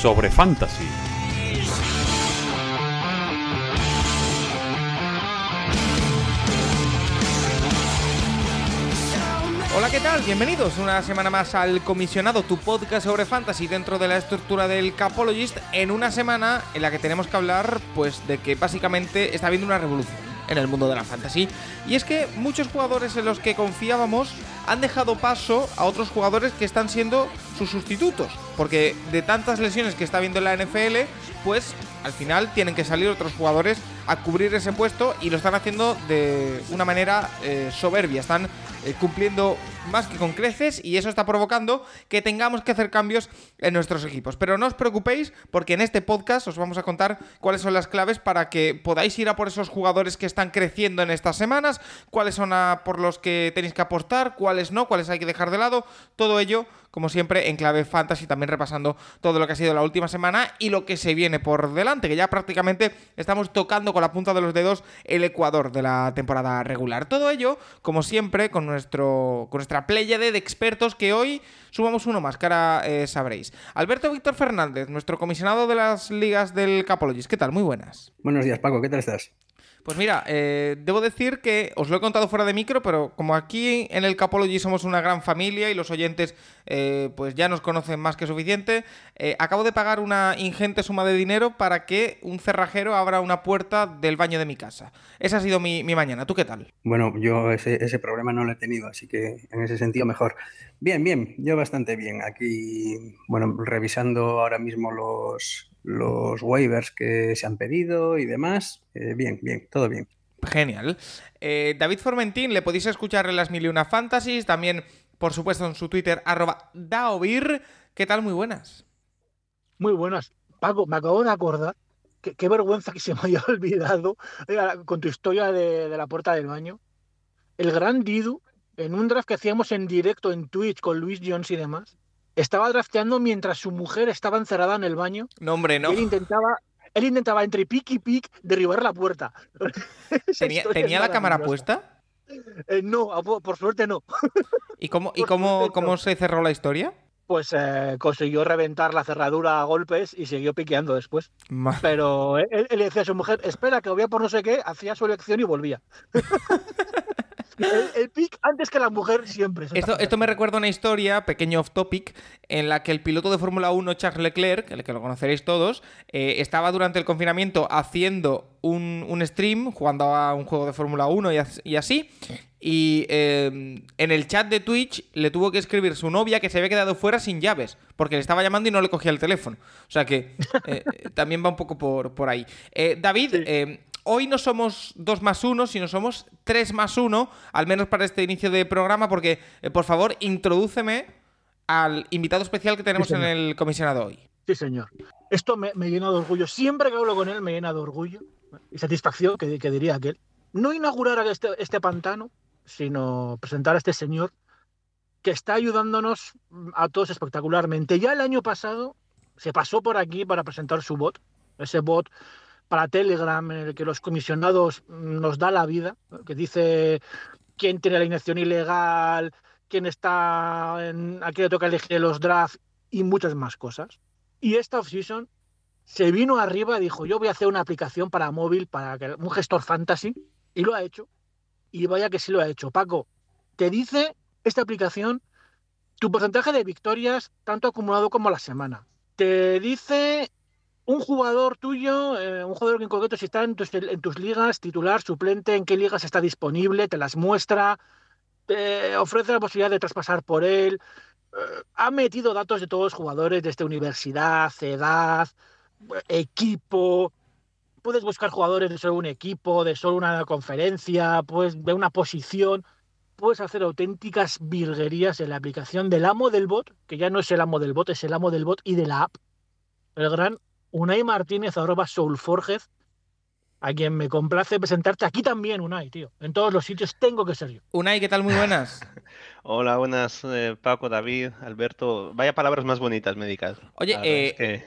sobre 0.00 0.30
fantasy. 0.30 0.88
Hola, 9.76 9.90
¿qué 9.90 10.00
tal? 10.00 10.22
Bienvenidos 10.22 10.78
una 10.78 11.02
semana 11.02 11.28
más 11.28 11.54
al 11.54 11.82
Comisionado, 11.82 12.42
tu 12.42 12.56
podcast 12.56 13.06
sobre 13.06 13.26
fantasy 13.26 13.66
dentro 13.66 13.98
de 13.98 14.08
la 14.08 14.16
estructura 14.16 14.68
del 14.68 14.94
Capologist, 14.94 15.58
en 15.72 15.90
una 15.90 16.10
semana 16.10 16.62
en 16.72 16.80
la 16.80 16.90
que 16.90 16.98
tenemos 16.98 17.26
que 17.26 17.36
hablar, 17.36 17.78
pues, 17.94 18.26
de 18.26 18.38
que 18.38 18.54
básicamente 18.54 19.34
está 19.34 19.48
habiendo 19.48 19.66
una 19.66 19.78
revolución 19.78 20.16
en 20.48 20.58
el 20.58 20.66
mundo 20.66 20.88
de 20.88 20.94
la 20.94 21.04
fantasy. 21.04 21.46
Y 21.86 21.94
es 21.94 22.04
que 22.04 22.26
muchos 22.36 22.68
jugadores 22.68 23.16
en 23.16 23.24
los 23.24 23.38
que 23.38 23.54
confiábamos 23.54 24.32
han 24.66 24.80
dejado 24.80 25.16
paso 25.16 25.68
a 25.76 25.84
otros 25.84 26.10
jugadores 26.10 26.52
que 26.52 26.64
están 26.64 26.88
siendo 26.88 27.28
sus 27.58 27.70
sustitutos. 27.70 28.32
Porque 28.56 28.94
de 29.12 29.22
tantas 29.22 29.58
lesiones 29.58 29.94
que 29.94 30.04
está 30.04 30.18
habiendo 30.18 30.38
en 30.38 30.44
la 30.44 30.56
NFL, 30.56 31.08
pues 31.44 31.74
al 32.04 32.12
final 32.12 32.52
tienen 32.54 32.74
que 32.74 32.84
salir 32.84 33.08
otros 33.08 33.32
jugadores 33.34 33.78
a 34.06 34.22
cubrir 34.22 34.54
ese 34.54 34.72
puesto 34.72 35.14
y 35.20 35.30
lo 35.30 35.36
están 35.36 35.54
haciendo 35.54 35.96
de 36.08 36.62
una 36.70 36.84
manera 36.84 37.30
eh, 37.42 37.70
soberbia. 37.72 38.20
Están 38.20 38.48
eh, 38.84 38.94
cumpliendo 38.98 39.56
más 39.90 40.06
que 40.06 40.16
con 40.16 40.32
creces 40.32 40.80
y 40.82 40.96
eso 40.96 41.08
está 41.08 41.26
provocando 41.26 41.84
que 42.08 42.22
tengamos 42.22 42.62
que 42.62 42.72
hacer 42.72 42.90
cambios 42.90 43.28
en 43.58 43.74
nuestros 43.74 44.04
equipos. 44.04 44.36
Pero 44.36 44.56
no 44.56 44.66
os 44.66 44.74
preocupéis 44.74 45.32
porque 45.50 45.74
en 45.74 45.80
este 45.80 46.00
podcast 46.00 46.48
os 46.48 46.56
vamos 46.56 46.78
a 46.78 46.82
contar 46.82 47.18
cuáles 47.40 47.60
son 47.60 47.74
las 47.74 47.88
claves 47.88 48.18
para 48.18 48.48
que 48.48 48.74
podáis 48.74 49.18
ir 49.18 49.28
a 49.28 49.36
por 49.36 49.48
esos 49.48 49.68
jugadores 49.68 50.16
que 50.16 50.26
están 50.26 50.50
creciendo 50.50 51.02
en 51.02 51.10
estas 51.10 51.36
semanas, 51.36 51.80
cuáles 52.10 52.34
son 52.34 52.50
por 52.84 52.98
los 52.98 53.18
que 53.18 53.52
tenéis 53.54 53.74
que 53.74 53.82
apostar, 53.82 54.34
cuáles 54.34 54.49
no, 54.72 54.88
cuáles 54.88 55.08
hay 55.10 55.18
que 55.18 55.26
dejar 55.26 55.50
de 55.50 55.58
lado, 55.58 55.84
todo 56.16 56.40
ello 56.40 56.66
como 56.90 57.08
siempre 57.08 57.48
en 57.48 57.56
clave 57.56 57.84
fantasy, 57.84 58.26
también 58.26 58.48
repasando 58.48 58.96
todo 59.20 59.38
lo 59.38 59.46
que 59.46 59.52
ha 59.52 59.56
sido 59.56 59.74
la 59.74 59.82
última 59.82 60.08
semana 60.08 60.54
y 60.58 60.70
lo 60.70 60.84
que 60.84 60.96
se 60.96 61.14
viene 61.14 61.38
por 61.38 61.72
delante, 61.72 62.08
que 62.08 62.16
ya 62.16 62.28
prácticamente 62.28 62.92
estamos 63.16 63.52
tocando 63.52 63.92
con 63.92 64.02
la 64.02 64.12
punta 64.12 64.34
de 64.34 64.40
los 64.40 64.54
dedos 64.54 64.82
el 65.04 65.24
ecuador 65.24 65.72
de 65.72 65.82
la 65.82 66.12
temporada 66.14 66.62
regular. 66.62 67.08
Todo 67.08 67.30
ello, 67.30 67.58
como 67.82 68.02
siempre, 68.02 68.50
con, 68.50 68.66
nuestro, 68.66 69.48
con 69.50 69.58
nuestra 69.58 69.86
pléyade 69.86 70.32
de 70.32 70.38
expertos 70.38 70.94
que 70.94 71.12
hoy 71.12 71.42
sumamos 71.70 72.06
uno 72.06 72.20
más, 72.20 72.36
que 72.36 72.48
eh, 72.50 73.06
sabréis. 73.06 73.52
Alberto 73.74 74.10
Víctor 74.10 74.34
Fernández, 74.34 74.88
nuestro 74.88 75.18
comisionado 75.18 75.66
de 75.66 75.76
las 75.76 76.10
ligas 76.10 76.54
del 76.54 76.84
Capologist. 76.84 77.30
¿Qué 77.30 77.36
tal? 77.36 77.52
Muy 77.52 77.62
buenas. 77.62 78.12
Buenos 78.22 78.44
días, 78.44 78.58
Paco, 78.58 78.82
¿qué 78.82 78.88
tal 78.88 78.98
estás? 78.98 79.32
Pues 79.84 79.96
mira, 79.96 80.22
eh, 80.26 80.76
debo 80.78 81.00
decir 81.00 81.40
que 81.40 81.72
os 81.76 81.88
lo 81.88 81.96
he 81.96 82.00
contado 82.00 82.28
fuera 82.28 82.44
de 82.44 82.52
micro, 82.52 82.82
pero 82.82 83.12
como 83.16 83.34
aquí 83.34 83.86
en 83.90 84.04
el 84.04 84.16
Capology 84.16 84.58
somos 84.58 84.84
una 84.84 85.00
gran 85.00 85.22
familia 85.22 85.70
y 85.70 85.74
los 85.74 85.90
oyentes 85.90 86.34
eh, 86.66 87.10
pues 87.16 87.34
ya 87.34 87.48
nos 87.48 87.60
conocen 87.60 87.98
más 87.98 88.16
que 88.16 88.26
suficiente, 88.26 88.84
eh, 89.16 89.36
acabo 89.38 89.64
de 89.64 89.72
pagar 89.72 90.00
una 90.00 90.34
ingente 90.38 90.82
suma 90.82 91.04
de 91.04 91.14
dinero 91.14 91.56
para 91.56 91.86
que 91.86 92.18
un 92.22 92.38
cerrajero 92.38 92.94
abra 92.94 93.20
una 93.20 93.42
puerta 93.42 93.86
del 93.86 94.16
baño 94.16 94.38
de 94.38 94.44
mi 94.44 94.56
casa. 94.56 94.92
Esa 95.18 95.38
ha 95.38 95.40
sido 95.40 95.60
mi, 95.60 95.82
mi 95.82 95.94
mañana. 95.94 96.26
¿Tú 96.26 96.34
qué 96.34 96.44
tal? 96.44 96.72
Bueno, 96.84 97.12
yo 97.18 97.50
ese, 97.50 97.82
ese 97.84 97.98
problema 97.98 98.32
no 98.32 98.44
lo 98.44 98.52
he 98.52 98.56
tenido, 98.56 98.88
así 98.88 99.06
que 99.06 99.36
en 99.50 99.62
ese 99.62 99.78
sentido 99.78 100.06
mejor. 100.06 100.36
Bien, 100.82 101.04
bien, 101.04 101.34
yo 101.36 101.56
bastante 101.56 101.94
bien. 101.94 102.22
Aquí, 102.22 103.14
bueno, 103.28 103.54
revisando 103.64 104.40
ahora 104.40 104.58
mismo 104.58 104.90
los, 104.90 105.70
los 105.82 106.42
waivers 106.42 106.90
que 106.90 107.36
se 107.36 107.46
han 107.46 107.58
pedido 107.58 108.16
y 108.16 108.24
demás. 108.24 108.82
Eh, 108.94 109.12
bien, 109.14 109.38
bien, 109.42 109.68
todo 109.70 109.90
bien. 109.90 110.08
Genial. 110.42 110.96
Eh, 111.38 111.76
David 111.78 111.98
Formentín, 111.98 112.54
le 112.54 112.62
podéis 112.62 112.86
escuchar 112.86 113.28
en 113.28 113.36
las 113.36 113.50
Mil 113.50 113.66
y 113.66 113.68
Una 113.68 113.84
Fantasies, 113.84 114.46
también, 114.46 114.82
por 115.18 115.34
supuesto, 115.34 115.66
en 115.66 115.74
su 115.74 115.90
Twitter, 115.90 116.22
arroba 116.24 116.70
daovir. 116.72 117.60
¿Qué 117.92 118.06
tal? 118.06 118.22
Muy 118.22 118.32
buenas. 118.32 118.86
Muy 119.76 119.92
buenas. 119.92 120.32
Paco, 120.60 120.86
me 120.86 120.96
acabo 120.96 121.22
de 121.22 121.30
acordar. 121.30 121.76
Qué, 122.22 122.34
qué 122.34 122.48
vergüenza 122.48 122.92
que 122.92 123.00
se 123.00 123.12
me 123.12 123.20
haya 123.22 123.42
olvidado 123.48 124.16
con 124.86 125.00
tu 125.00 125.08
historia 125.08 125.52
de, 125.52 125.90
de 125.90 125.96
la 125.98 126.06
puerta 126.06 126.34
del 126.34 126.46
baño. 126.46 126.80
El 127.58 127.70
gran 127.70 128.00
Didu, 128.00 128.40
en 128.80 128.94
un 128.94 129.08
draft 129.08 129.28
que 129.28 129.34
hacíamos 129.34 129.72
en 129.72 129.86
directo 129.86 130.32
en 130.32 130.48
Twitch 130.48 130.80
con 130.80 130.98
Luis 130.98 131.20
Jones 131.24 131.50
y 131.50 131.56
demás, 131.56 131.96
estaba 132.36 132.68
drafteando 132.70 133.20
mientras 133.20 133.58
su 133.58 133.70
mujer 133.70 134.08
estaba 134.08 134.38
encerrada 134.38 134.76
en 134.76 134.84
el 134.84 134.96
baño. 134.96 135.28
No, 135.40 135.54
hombre, 135.54 135.78
no. 135.78 135.90
Y 135.90 135.94
él 135.96 136.00
intentaba, 136.00 136.58
él 136.94 137.04
intentaba 137.04 137.44
entre 137.44 137.66
pic 137.66 137.90
y 137.90 137.98
pic 137.98 138.30
derribar 138.42 138.82
la 138.82 138.92
puerta. 138.92 139.32
¿Tenía, 140.72 141.00
la 141.00 141.10
cámara 141.10 141.38
puesta? 141.38 142.02
Eh, 142.68 142.80
no, 142.82 143.08
por 143.22 143.56
suerte 143.56 143.86
no. 143.86 144.02
¿Y 144.78 144.88
cómo, 144.88 145.12
y 145.94 145.98
se 145.98 146.16
cerró 146.16 146.42
la 146.42 146.50
historia? 146.50 146.94
Pues 147.26 147.54
eh, 147.56 147.94
consiguió 148.00 148.42
reventar 148.42 148.92
la 148.92 149.04
cerradura 149.04 149.60
a 149.60 149.64
golpes 149.64 150.14
y 150.18 150.26
siguió 150.26 150.52
piqueando 150.52 150.94
después. 150.96 151.30
Ma- 151.48 151.78
Pero 151.80 152.38
él, 152.38 152.66
él 152.70 152.78
le 152.78 152.84
decía 152.86 153.02
a 153.02 153.04
su 153.04 153.14
mujer, 153.14 153.40
espera, 153.44 153.80
que 153.80 153.90
voy 153.90 154.02
a 154.02 154.08
por 154.08 154.20
no 154.20 154.28
sé 154.28 154.42
qué, 154.42 154.60
hacía 154.64 154.96
su 154.96 155.06
elección 155.06 155.38
y 155.38 155.44
volvía. 155.44 155.80
el, 157.64 158.02
el 158.02 158.10
pick 158.10 158.38
antes 158.42 158.70
que 158.70 158.78
la 158.78 158.90
mujer 158.90 159.26
siempre. 159.28 159.66
Esto, 159.74 159.98
esto 159.98 160.16
me 160.16 160.26
recuerda 160.26 160.58
una 160.58 160.68
historia, 160.68 161.24
pequeño 161.24 161.60
off 161.60 161.70
topic, 161.70 162.14
en 162.48 162.68
la 162.68 162.82
que 162.82 162.92
el 162.92 163.00
piloto 163.00 163.30
de 163.30 163.38
Fórmula 163.38 163.70
1, 163.70 163.94
Charles 163.94 164.22
Leclerc, 164.22 164.70
el 164.70 164.82
que 164.84 164.92
lo 164.92 165.00
conoceréis 165.00 165.44
todos, 165.44 165.82
eh, 166.12 166.36
estaba 166.38 166.72
durante 166.72 166.98
el 166.98 167.04
confinamiento 167.04 167.68
haciendo 167.70 168.48
un, 168.62 169.04
un 169.08 169.26
stream, 169.26 169.70
jugando 169.72 170.14
a 170.14 170.34
un 170.34 170.44
juego 170.44 170.66
de 170.66 170.72
Fórmula 170.72 171.06
1 171.06 171.32
y, 171.32 171.36
as- 171.38 171.60
y 171.64 171.76
así. 171.76 172.10
Y 172.62 173.06
eh, 173.08 173.82
en 173.96 174.10
el 174.12 174.26
chat 174.26 174.46
de 174.48 174.60
Twitch 174.60 175.04
le 175.14 175.30
tuvo 175.30 175.50
que 175.50 175.58
escribir 175.58 175.96
su 175.96 176.10
novia 176.10 176.40
que 176.40 176.50
se 176.50 176.58
había 176.58 176.68
quedado 176.68 176.94
fuera 176.94 177.18
sin 177.18 177.40
llaves, 177.40 177.78
porque 177.96 178.16
le 178.16 178.20
estaba 178.20 178.42
llamando 178.42 178.68
y 178.68 178.72
no 178.72 178.82
le 178.82 178.90
cogía 178.90 179.10
el 179.10 179.18
teléfono. 179.18 179.56
O 179.88 179.90
sea 179.90 180.04
que 180.04 180.36
eh, 180.66 180.84
eh, 180.92 181.08
también 181.14 181.42
va 181.44 181.48
un 181.48 181.56
poco 181.56 181.78
por, 181.78 182.14
por 182.14 182.28
ahí. 182.28 182.44
David, 182.98 183.30
Sí. 183.46 183.80
Hoy 184.04 184.26
no 184.26 184.38
somos 184.38 184.92
dos 184.96 185.22
más 185.22 185.44
uno, 185.44 185.66
sino 185.66 185.88
somos 185.88 186.26
tres 186.44 186.72
más 186.72 186.96
uno, 186.96 187.30
al 187.52 187.66
menos 187.66 187.88
para 187.88 188.04
este 188.04 188.22
inicio 188.22 188.50
de 188.50 188.64
programa, 188.66 189.08
porque, 189.08 189.40
eh, 189.62 189.70
por 189.70 189.84
favor, 189.84 190.16
introdúceme 190.20 191.06
al 191.66 192.06
invitado 192.10 192.42
especial 192.42 192.76
que 192.76 192.82
tenemos 192.82 193.08
Sí, 193.08 193.14
en 193.14 193.22
el 193.22 193.56
comisionado 193.56 194.06
hoy. 194.06 194.18
Sí, 194.46 194.54
señor. 194.54 194.88
Esto 195.30 195.56
me, 195.56 195.72
me 195.74 195.90
llena 195.90 196.10
de 196.10 196.16
orgullo. 196.16 196.46
Siempre 196.46 196.90
que 196.90 196.96
hablo 196.96 197.14
con 197.14 197.28
él 197.28 197.40
me 197.40 197.52
llena 197.52 197.72
de 197.72 197.78
orgullo 197.78 198.20
y 198.70 198.78
satisfacción, 198.78 199.36
que, 199.36 199.58
que 199.58 199.70
diría 199.70 199.94
aquel. 199.94 200.18
No 200.52 200.72
inaugurar 200.72 201.24
este, 201.26 201.50
este 201.58 201.80
pantano, 201.80 202.30
sino 202.64 203.38
presentar 203.40 203.76
a 203.76 203.78
este 203.78 203.92
señor 203.92 204.32
que 205.22 205.30
está 205.30 205.54
ayudándonos 205.54 206.32
a 206.74 206.88
todos 206.88 207.10
espectacularmente. 207.10 208.00
Ya 208.00 208.12
el 208.12 208.20
año 208.20 208.42
pasado 208.42 208.96
se 209.36 209.52
pasó 209.52 209.82
por 209.82 209.96
aquí 209.96 210.24
para 210.24 210.44
presentar 210.44 210.82
su 210.82 210.96
bot, 210.96 211.20
ese 211.58 211.80
bot 211.80 212.08
para 212.70 212.86
Telegram 212.86 213.50
en 213.50 213.58
el 213.58 213.74
que 213.74 213.84
los 213.84 214.00
comisionados 214.00 214.84
nos 214.86 215.38
da 215.38 215.50
la 215.50 215.66
vida, 215.66 215.96
que 216.24 216.36
dice 216.36 217.02
quién 217.56 217.80
tiene 217.80 217.98
la 217.98 218.04
inyección 218.04 218.38
ilegal, 218.38 219.32
quién 219.66 219.86
está 219.86 220.76
en, 220.88 221.20
a 221.20 221.32
quién 221.32 221.46
le 221.46 221.48
toca 221.50 221.66
elegir 221.66 222.00
los 222.00 222.20
drafts 222.20 222.60
y 222.88 223.02
muchas 223.02 223.34
más 223.34 223.56
cosas. 223.56 223.98
Y 224.40 224.54
esta 224.54 224.78
offseason 224.78 225.28
se 225.84 226.12
vino 226.12 226.38
arriba 226.38 226.78
y 226.78 226.82
dijo, 226.82 227.06
yo 227.06 227.18
voy 227.18 227.26
a 227.26 227.32
hacer 227.32 227.48
una 227.48 227.58
aplicación 227.58 228.08
para 228.08 228.30
móvil, 228.30 228.68
para 228.68 228.96
que, 228.98 229.14
un 229.14 229.30
gestor 229.32 229.62
fantasy, 229.62 230.14
y 230.54 230.62
lo 230.62 230.72
ha 230.72 230.84
hecho. 230.84 231.08
Y 231.72 231.88
vaya 231.88 232.08
que 232.08 232.20
sí 232.20 232.30
lo 232.30 232.40
ha 232.40 232.46
hecho. 232.46 232.70
Paco, 232.70 233.08
te 233.56 233.68
dice 233.68 234.14
esta 234.44 234.62
aplicación 234.62 235.22
tu 235.98 236.12
porcentaje 236.12 236.52
de 236.52 236.62
victorias, 236.62 237.32
tanto 237.42 237.66
acumulado 237.66 238.10
como 238.10 238.30
la 238.30 238.38
semana. 238.38 238.86
Te 239.16 239.58
dice 239.58 240.30
un 240.90 241.00
jugador 241.00 241.56
tuyo, 241.56 242.18
eh, 242.18 242.44
un 242.44 242.54
jugador 242.54 242.78
que 242.78 242.84
en 242.84 242.88
concreto 242.88 243.16
si 243.16 243.26
está 243.26 243.44
en 243.44 243.54
tus, 243.54 244.18
ligas, 244.18 244.58
titular, 244.58 245.00
suplente, 245.02 245.54
en 245.54 245.64
qué 245.64 245.76
ligas 245.76 246.02
está 246.04 246.20
disponible, 246.20 246.88
te 246.88 246.98
las 246.98 247.16
muestra, 247.16 247.78
te 248.46 248.96
ofrece 248.96 249.32
la 249.32 249.40
posibilidad 249.40 249.70
de 249.70 249.78
traspasar 249.78 250.24
por 250.24 250.42
él, 250.42 250.80
eh, 251.32 251.62
ha 251.74 251.92
metido 251.92 252.34
datos 252.34 252.60
de 252.60 252.66
todos 252.66 252.84
los 252.84 252.94
jugadores 252.94 253.42
desde 253.42 253.64
universidad, 253.64 254.52
edad, 254.62 255.28
equipo. 256.08 257.12
Puedes 257.82 258.02
buscar 258.02 258.30
jugadores 258.30 258.68
de 258.68 258.78
solo 258.78 258.94
un 258.94 259.06
equipo, 259.06 259.62
de 259.62 259.76
solo 259.76 259.96
una 259.96 260.24
conferencia, 260.24 261.22
pues 261.22 261.64
de 261.64 261.72
una 261.72 261.90
posición. 261.90 262.64
Puedes 263.14 263.40
hacer 263.40 263.62
auténticas 263.62 264.38
virguerías 264.40 265.20
en 265.20 265.30
la 265.30 265.36
aplicación 265.36 265.88
del 265.88 266.04
amo 266.04 266.30
del 266.30 266.48
bot, 266.48 266.74
que 266.88 266.98
ya 266.98 267.10
no 267.10 267.20
es 267.20 267.30
el 267.30 267.40
amo 267.40 267.60
del 267.60 267.74
bot, 267.74 267.90
es 267.90 268.02
el 268.02 268.12
amo 268.12 268.32
del 268.32 268.44
bot 268.44 268.60
y 268.64 268.74
de 268.74 268.86
la 268.86 269.02
app. 269.02 269.16
el 269.94 270.10
gran 270.10 270.38
Unai 270.70 271.02
Martínez, 271.04 271.56
arroba 271.56 271.86
Soulforged, 271.86 272.62
a 273.60 273.74
quien 273.74 273.94
me 273.94 274.08
complace 274.08 274.58
presentarte 274.58 275.04
aquí 275.04 275.22
también, 275.22 275.60
Unai, 275.60 275.90
tío. 275.90 276.10
En 276.20 276.32
todos 276.32 276.52
los 276.52 276.64
sitios 276.64 276.96
tengo 276.98 277.26
que 277.26 277.34
ser 277.34 277.50
yo. 277.50 277.60
Unai, 277.72 278.00
¿qué 278.00 278.08
tal? 278.08 278.22
Muy 278.22 278.34
buenas. 278.34 278.80
Hola, 279.42 279.76
buenas, 279.78 280.22
eh, 280.24 280.56
Paco, 280.60 280.88
David, 280.88 281.30
Alberto. 281.42 282.12
Vaya 282.14 282.34
palabras 282.34 282.64
más 282.64 282.78
bonitas 282.78 283.16
médicas. 283.16 283.58
Oye, 283.74 283.98
eh, 284.02 284.64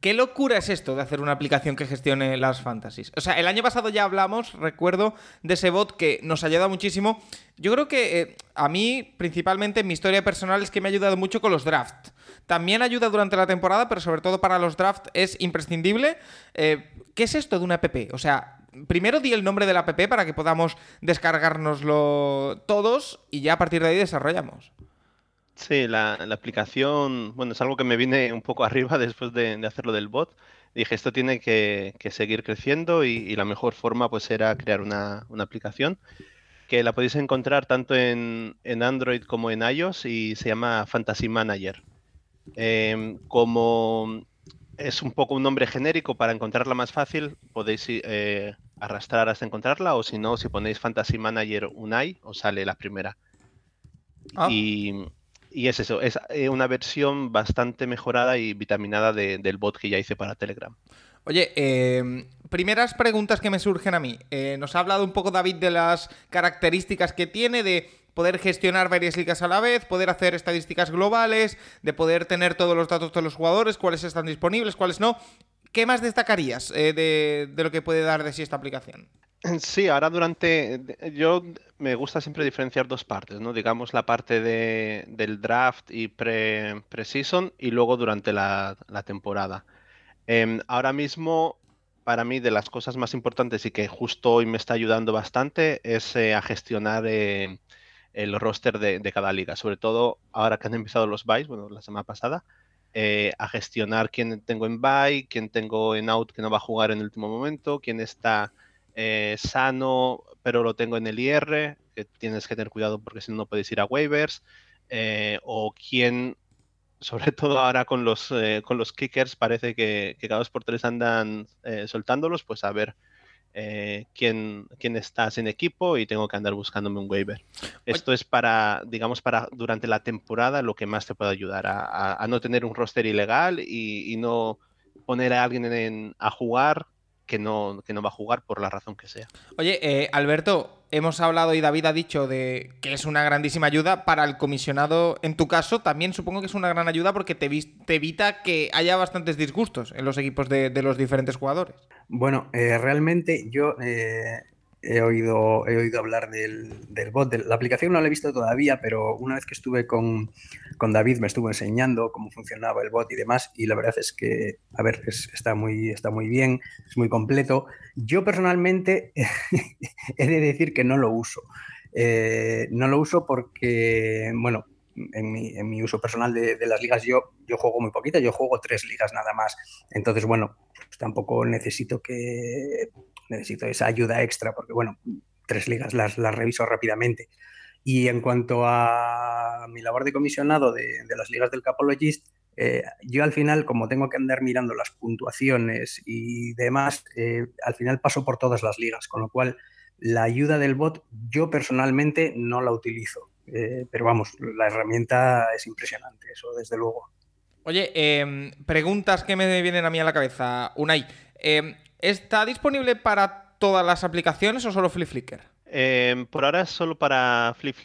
¿qué 0.00 0.12
locura 0.12 0.58
es 0.58 0.68
esto 0.68 0.94
de 0.96 1.02
hacer 1.02 1.20
una 1.20 1.32
aplicación 1.32 1.76
que 1.76 1.86
gestione 1.86 2.36
las 2.36 2.60
fantasies? 2.60 3.12
O 3.16 3.20
sea, 3.20 3.38
el 3.38 3.46
año 3.46 3.62
pasado 3.62 3.88
ya 3.88 4.04
hablamos, 4.04 4.52
recuerdo, 4.54 5.14
de 5.42 5.54
ese 5.54 5.70
bot 5.70 5.96
que 5.96 6.20
nos 6.22 6.44
ayuda 6.44 6.68
muchísimo. 6.68 7.22
Yo 7.56 7.72
creo 7.72 7.88
que 7.88 8.20
eh, 8.20 8.36
a 8.54 8.68
mí, 8.68 9.14
principalmente, 9.16 9.84
mi 9.84 9.94
historia 9.94 10.22
personal 10.22 10.62
es 10.62 10.70
que 10.70 10.80
me 10.80 10.88
ha 10.88 10.90
ayudado 10.90 11.16
mucho 11.16 11.40
con 11.40 11.52
los 11.52 11.64
drafts. 11.64 12.12
También 12.48 12.82
ayuda 12.82 13.08
durante 13.10 13.36
la 13.36 13.46
temporada, 13.46 13.88
pero 13.88 14.00
sobre 14.00 14.22
todo 14.22 14.40
para 14.40 14.58
los 14.58 14.76
drafts 14.76 15.10
es 15.14 15.36
imprescindible. 15.38 16.18
¿Qué 16.54 17.24
es 17.24 17.34
esto 17.36 17.58
de 17.58 17.64
una 17.64 17.76
app? 17.76 17.94
O 18.12 18.18
sea, 18.18 18.58
primero 18.86 19.20
di 19.20 19.32
el 19.32 19.44
nombre 19.44 19.66
de 19.66 19.74
la 19.74 19.80
app 19.80 20.08
para 20.08 20.24
que 20.24 20.34
podamos 20.34 20.76
descargárnoslo 21.00 22.64
todos 22.66 23.20
y 23.30 23.42
ya 23.42 23.52
a 23.52 23.58
partir 23.58 23.82
de 23.82 23.88
ahí 23.88 23.96
desarrollamos. 23.96 24.72
Sí, 25.54 25.88
la, 25.88 26.14
aplicación, 26.14 27.34
bueno, 27.34 27.52
es 27.52 27.60
algo 27.60 27.76
que 27.76 27.84
me 27.84 27.96
viene 27.96 28.32
un 28.32 28.42
poco 28.42 28.64
arriba 28.64 28.96
después 28.96 29.32
de, 29.32 29.60
hacerlo 29.66 29.92
del 29.92 30.08
bot. 30.08 30.34
Dije, 30.74 30.94
esto 30.94 31.12
tiene 31.12 31.40
que, 31.40 31.94
seguir 32.10 32.44
creciendo 32.44 33.04
y, 33.04 33.34
la 33.36 33.44
mejor 33.44 33.74
forma 33.74 34.08
pues 34.08 34.30
era 34.30 34.56
crear 34.56 34.80
una, 34.80 35.26
aplicación 35.38 35.98
que 36.68 36.82
la 36.82 36.92
podéis 36.92 37.16
encontrar 37.16 37.66
tanto 37.66 37.94
en, 37.94 38.56
Android 38.64 39.22
como 39.24 39.50
en 39.50 39.62
iOS 39.62 40.04
y 40.06 40.36
se 40.36 40.50
llama 40.50 40.86
Fantasy 40.86 41.28
Manager. 41.28 41.82
Em, 42.56 43.18
como 43.28 44.22
es 44.76 45.02
un 45.02 45.12
poco 45.12 45.34
un 45.34 45.42
nombre 45.42 45.66
genérico 45.66 46.14
para 46.14 46.32
encontrarla 46.32 46.74
más 46.74 46.92
fácil, 46.92 47.36
podéis 47.52 47.84
eh, 47.88 48.54
arrastrar 48.80 49.28
hasta 49.28 49.44
encontrarla 49.44 49.94
o 49.96 50.02
si 50.02 50.18
no, 50.18 50.36
si 50.36 50.48
ponéis 50.48 50.78
Fantasy 50.78 51.18
Manager 51.18 51.68
Unai, 51.74 52.18
os 52.22 52.38
sale 52.38 52.64
la 52.64 52.76
primera. 52.76 53.16
Ah. 54.36 54.48
Y, 54.50 55.06
es 55.50 55.80
eso, 55.80 56.00
es 56.00 56.18
eh, 56.28 56.48
una 56.48 56.66
versión 56.66 57.32
bastante 57.32 57.86
mejorada 57.86 58.38
y 58.38 58.54
vitaminada 58.54 59.12
del 59.12 59.56
bot 59.56 59.78
que 59.78 59.88
ya 59.88 59.98
hice 59.98 60.14
para 60.14 60.34
Telegram. 60.34 60.76
Oye, 61.24 61.52
em, 61.56 62.28
primeras 62.48 62.94
preguntas 62.94 63.40
que 63.40 63.50
me 63.50 63.58
surgen 63.58 63.94
a 63.94 64.00
mí. 64.00 64.18
Eh, 64.30 64.56
nos 64.58 64.76
ha 64.76 64.80
hablado 64.80 65.04
un 65.04 65.12
poco 65.12 65.30
David 65.30 65.56
de 65.56 65.70
las 65.70 66.08
características 66.30 67.12
que 67.12 67.26
tiene 67.26 67.62
de 67.62 67.90
poder 68.14 68.38
gestionar 68.38 68.88
varias 68.88 69.16
ligas 69.16 69.42
a 69.42 69.48
la 69.48 69.60
vez, 69.60 69.84
poder 69.84 70.10
hacer 70.10 70.34
estadísticas 70.34 70.90
globales, 70.90 71.56
de 71.82 71.92
poder 71.92 72.24
tener 72.26 72.54
todos 72.54 72.76
los 72.76 72.88
datos 72.88 73.12
de 73.12 73.22
los 73.22 73.34
jugadores, 73.34 73.78
cuáles 73.78 74.04
están 74.04 74.26
disponibles, 74.26 74.76
cuáles 74.76 75.00
no. 75.00 75.16
¿Qué 75.72 75.86
más 75.86 76.02
destacarías 76.02 76.72
eh, 76.74 76.92
de, 76.92 77.62
lo 77.62 77.70
que 77.70 77.82
puede 77.82 78.02
dar 78.02 78.24
de 78.24 78.32
sí 78.32 78.42
esta 78.42 78.56
aplicación? 78.56 79.08
Sí, 79.60 79.88
ahora 79.88 80.10
durante. 80.10 80.80
Yo 81.14 81.44
me 81.78 81.94
gusta 81.94 82.20
siempre 82.20 82.44
diferenciar 82.44 82.88
dos 82.88 83.04
partes, 83.04 83.38
¿no? 83.40 83.52
Digamos 83.52 83.94
la 83.94 84.04
parte 84.04 84.40
de, 84.40 85.04
del 85.06 85.40
draft 85.40 85.90
y 85.90 86.08
pre-season 86.08 87.52
y 87.56 87.70
luego 87.70 87.96
durante 87.96 88.32
la, 88.32 88.76
temporada. 89.04 89.64
Em, 90.26 90.60
ahora 90.66 90.92
mismo, 90.92 91.56
para 92.02 92.24
mí, 92.24 92.40
de 92.40 92.50
las 92.50 92.68
cosas 92.68 92.96
más 92.96 93.14
importantes 93.14 93.64
y 93.64 93.70
que 93.70 93.86
justo 93.86 94.32
hoy 94.32 94.46
me 94.46 94.56
está 94.56 94.74
ayudando 94.74 95.12
bastante 95.12 95.80
es 95.84 96.16
eh, 96.16 96.34
a 96.34 96.42
gestionar 96.42 97.04
eh, 97.06 97.60
el 98.18 98.38
roster 98.40 98.80
de, 98.80 99.12
cada 99.12 99.32
liga. 99.32 99.54
Sobre 99.54 99.76
todo 99.76 100.18
ahora 100.32 100.58
que 100.58 100.66
han 100.66 100.74
empezado 100.74 101.06
los 101.06 101.24
buys, 101.24 101.46
bueno, 101.46 101.68
la 101.68 101.82
semana 101.82 102.02
pasada. 102.02 102.44
Eh, 102.92 103.32
a 103.38 103.48
gestionar 103.48 104.10
quién 104.10 104.40
tengo 104.40 104.66
en 104.66 104.80
buy, 104.80 105.28
quién 105.28 105.50
tengo 105.50 105.94
en 105.94 106.10
out 106.10 106.32
que 106.32 106.42
no 106.42 106.50
va 106.50 106.56
a 106.56 106.60
jugar 106.60 106.90
en 106.90 106.98
el 106.98 107.04
último 107.04 107.28
momento, 107.28 107.78
quién 107.78 108.00
está 108.00 108.52
eh, 108.94 109.36
sano 109.38 110.24
pero 110.42 110.62
lo 110.62 110.74
tengo 110.74 110.96
en 110.96 111.06
el 111.06 111.20
IR, 111.20 111.76
que 111.94 112.04
tienes 112.06 112.48
que 112.48 112.56
tener 112.56 112.70
cuidado 112.70 112.98
porque 112.98 113.20
si 113.20 113.30
no, 113.30 113.36
no 113.36 113.46
puedes 113.46 113.70
ir 113.70 113.80
a 113.80 113.84
waivers, 113.84 114.42
eh, 114.88 115.38
o 115.44 115.72
quién, 115.72 116.36
sobre 117.00 117.30
todo 117.30 117.60
ahora 117.60 117.84
con 117.84 118.04
los, 118.04 118.32
con 118.64 118.78
los 118.78 118.92
kickers, 118.92 119.36
parece 119.36 119.76
que, 119.76 120.16
que, 120.18 120.28
cada 120.28 120.40
dos 120.40 120.50
por 120.50 120.64
tres 120.64 120.84
andan 120.84 121.46
soltándolos, 121.86 122.42
pues 122.42 122.64
a 122.64 122.72
ver 122.72 122.96
eh, 123.54 124.06
quién, 124.14 124.68
quién, 124.78 124.96
está 124.96 125.30
sin 125.30 125.46
equipo 125.46 125.96
y 125.98 126.06
tengo 126.06 126.28
que 126.28 126.36
andar 126.36 126.54
buscándome 126.54 127.00
un 127.00 127.10
waiver. 127.10 127.44
Esto 127.86 128.12
es 128.12 128.24
para, 128.24 128.82
digamos, 128.86 129.22
para 129.22 129.48
durante 129.52 129.86
la 129.86 130.02
temporada 130.02 130.62
lo 130.62 130.74
que 130.74 130.86
más 130.86 131.06
te 131.06 131.14
puede 131.14 131.30
ayudar 131.30 131.66
a, 131.66 132.24
no 132.28 132.40
tener 132.40 132.64
un 132.64 132.74
roster 132.74 133.06
ilegal 133.06 133.60
y, 133.60 134.16
no 134.18 134.58
poner 135.06 135.32
a 135.32 135.44
alguien 135.44 136.14
a 136.18 136.30
jugar 136.30 136.86
que 137.28 137.38
no, 137.38 137.82
que 137.86 137.92
no 137.92 138.02
va 138.02 138.08
a 138.08 138.12
jugar 138.12 138.42
por 138.42 138.60
la 138.60 138.70
razón 138.70 138.96
que 138.96 139.06
sea. 139.06 139.28
Oye, 139.56 139.78
eh, 139.82 140.08
Alberto, 140.12 140.78
hemos 140.90 141.20
hablado 141.20 141.54
y 141.54 141.60
David 141.60 141.84
ha 141.84 141.92
dicho 141.92 142.26
de 142.26 142.72
que 142.80 142.92
es 142.94 143.04
una 143.04 143.22
grandísima 143.22 143.66
ayuda 143.66 144.04
para 144.04 144.24
el 144.24 144.38
comisionado. 144.38 145.18
En 145.22 145.36
tu 145.36 145.46
caso, 145.46 145.80
también 145.80 146.12
supongo 146.14 146.40
que 146.40 146.46
es 146.46 146.54
una 146.54 146.68
gran 146.68 146.88
ayuda 146.88 147.12
porque 147.12 147.34
te, 147.34 147.48
te 147.86 147.94
evita 147.94 148.42
que 148.42 148.70
haya 148.72 148.96
bastantes 148.96 149.36
disgustos 149.36 149.92
en 149.94 150.04
los 150.04 150.16
equipos 150.18 150.48
de, 150.48 150.70
los 150.82 150.96
diferentes 150.96 151.36
jugadores. 151.36 151.76
Bueno, 152.08 152.48
eh, 152.54 152.78
realmente 152.78 153.48
yo 153.50 153.76
eh, 153.82 154.40
he 154.80 155.02
oído, 155.02 155.66
he 155.68 155.76
oído 155.76 155.98
hablar 155.98 156.30
del, 156.30 156.72
bot. 157.12 157.30
De 157.30 157.38
la 157.38 157.54
aplicación 157.54 157.92
no 157.92 158.00
la 158.00 158.06
he 158.06 158.10
visto 158.10 158.32
todavía, 158.32 158.80
pero 158.80 159.16
una 159.16 159.34
vez 159.34 159.44
que 159.44 159.54
estuve 159.54 159.86
con, 159.86 160.30
David 160.80 161.18
me 161.18 161.26
estuvo 161.26 161.48
enseñando 161.48 162.10
cómo 162.12 162.30
funcionaba 162.30 162.82
el 162.82 162.90
bot 162.90 163.12
y 163.12 163.16
demás. 163.16 163.50
Y 163.54 163.66
la 163.66 163.74
verdad 163.74 163.94
es 163.98 164.14
que, 164.14 164.56
a 164.74 164.82
ver, 164.82 165.02
está, 165.06 165.54
muy, 165.54 165.90
está 165.90 166.10
muy 166.10 166.28
bien, 166.28 166.60
es 166.88 166.96
muy 166.96 167.10
completo. 167.10 167.66
Yo 167.94 168.24
personalmente 168.24 169.12
he 170.16 170.26
de 170.26 170.40
decir 170.40 170.72
que 170.72 170.84
no 170.84 170.96
lo 170.96 171.10
uso. 171.10 171.42
Eh, 171.92 172.68
no 172.70 172.88
lo 172.88 173.00
uso 173.00 173.26
porque, 173.26 174.32
bueno, 174.34 174.64
en 175.12 175.70
mi, 175.70 175.82
uso 175.82 176.00
personal 176.00 176.34
de, 176.34 176.58
las 176.66 176.80
ligas 176.82 177.04
yo, 177.04 177.32
yo 177.46 177.56
juego 177.56 177.80
muy 177.80 177.90
poquito, 177.90 178.18
yo 178.18 178.32
juego 178.32 178.60
tres 178.60 178.84
ligas 178.84 179.12
nada 179.12 179.32
más. 179.32 179.56
Entonces, 179.90 180.24
bueno, 180.24 180.56
pues 180.88 180.98
tampoco 180.98 181.44
necesito 181.44 182.00
que 182.00 182.88
necesito 183.28 183.66
esa 183.66 183.86
ayuda 183.86 184.22
extra 184.22 184.54
porque, 184.54 184.72
bueno, 184.72 184.98
tres 185.46 185.68
ligas 185.68 185.94
las, 185.94 186.16
reviso 186.16 186.66
rápidamente. 186.66 187.28
Y 187.84 188.08
en 188.08 188.20
cuanto 188.20 188.66
a 188.66 189.66
mi 189.70 189.80
labor 189.80 190.04
de 190.04 190.12
comisionado 190.12 190.72
de, 190.72 191.04
las 191.16 191.30
ligas 191.30 191.50
del 191.50 191.62
Capologist, 191.62 192.26
eh, 192.56 192.82
yo 193.02 193.22
al 193.22 193.32
final, 193.32 193.64
como 193.64 193.88
tengo 193.88 194.08
que 194.08 194.16
andar 194.16 194.42
mirando 194.42 194.74
las 194.74 194.90
puntuaciones 194.90 196.02
y 196.04 196.54
demás, 196.54 197.04
eh, 197.16 197.46
al 197.64 197.74
final 197.74 198.00
paso 198.00 198.24
por 198.24 198.36
todas 198.36 198.62
las 198.62 198.78
ligas, 198.78 199.06
con 199.06 199.22
lo 199.22 199.28
cual 199.28 199.56
la 199.98 200.24
ayuda 200.24 200.58
del 200.58 200.74
bot 200.74 201.04
yo 201.28 201.50
personalmente 201.50 202.32
no 202.36 202.60
la 202.60 202.72
utilizo. 202.72 203.30
Eh, 203.46 203.86
pero 203.90 204.04
vamos, 204.04 204.36
la 204.38 204.66
herramienta 204.66 205.54
es 205.54 205.66
impresionante, 205.66 206.28
eso 206.32 206.52
desde 206.52 206.76
luego. 206.76 207.10
Oye, 207.68 207.92
em, 207.94 208.50
preguntas 208.64 209.24
que 209.24 209.36
me 209.36 209.60
vienen 209.60 209.84
a 209.84 209.90
mí 209.90 210.00
a 210.00 210.04
la 210.04 210.14
cabeza. 210.14 210.72
Unai, 210.74 211.06
em, 211.38 211.76
¿Está 211.98 212.46
disponible 212.46 212.96
para 212.96 213.56
todas 213.58 213.84
las 213.84 214.04
aplicaciones 214.04 214.64
o 214.64 214.72
solo 214.72 214.88
Flip 214.88 215.10
em, 215.66 216.24
por 216.24 216.46
ahora 216.46 216.62
es 216.62 216.70
solo 216.70 216.96
para 216.96 217.54
Flip 217.58 217.76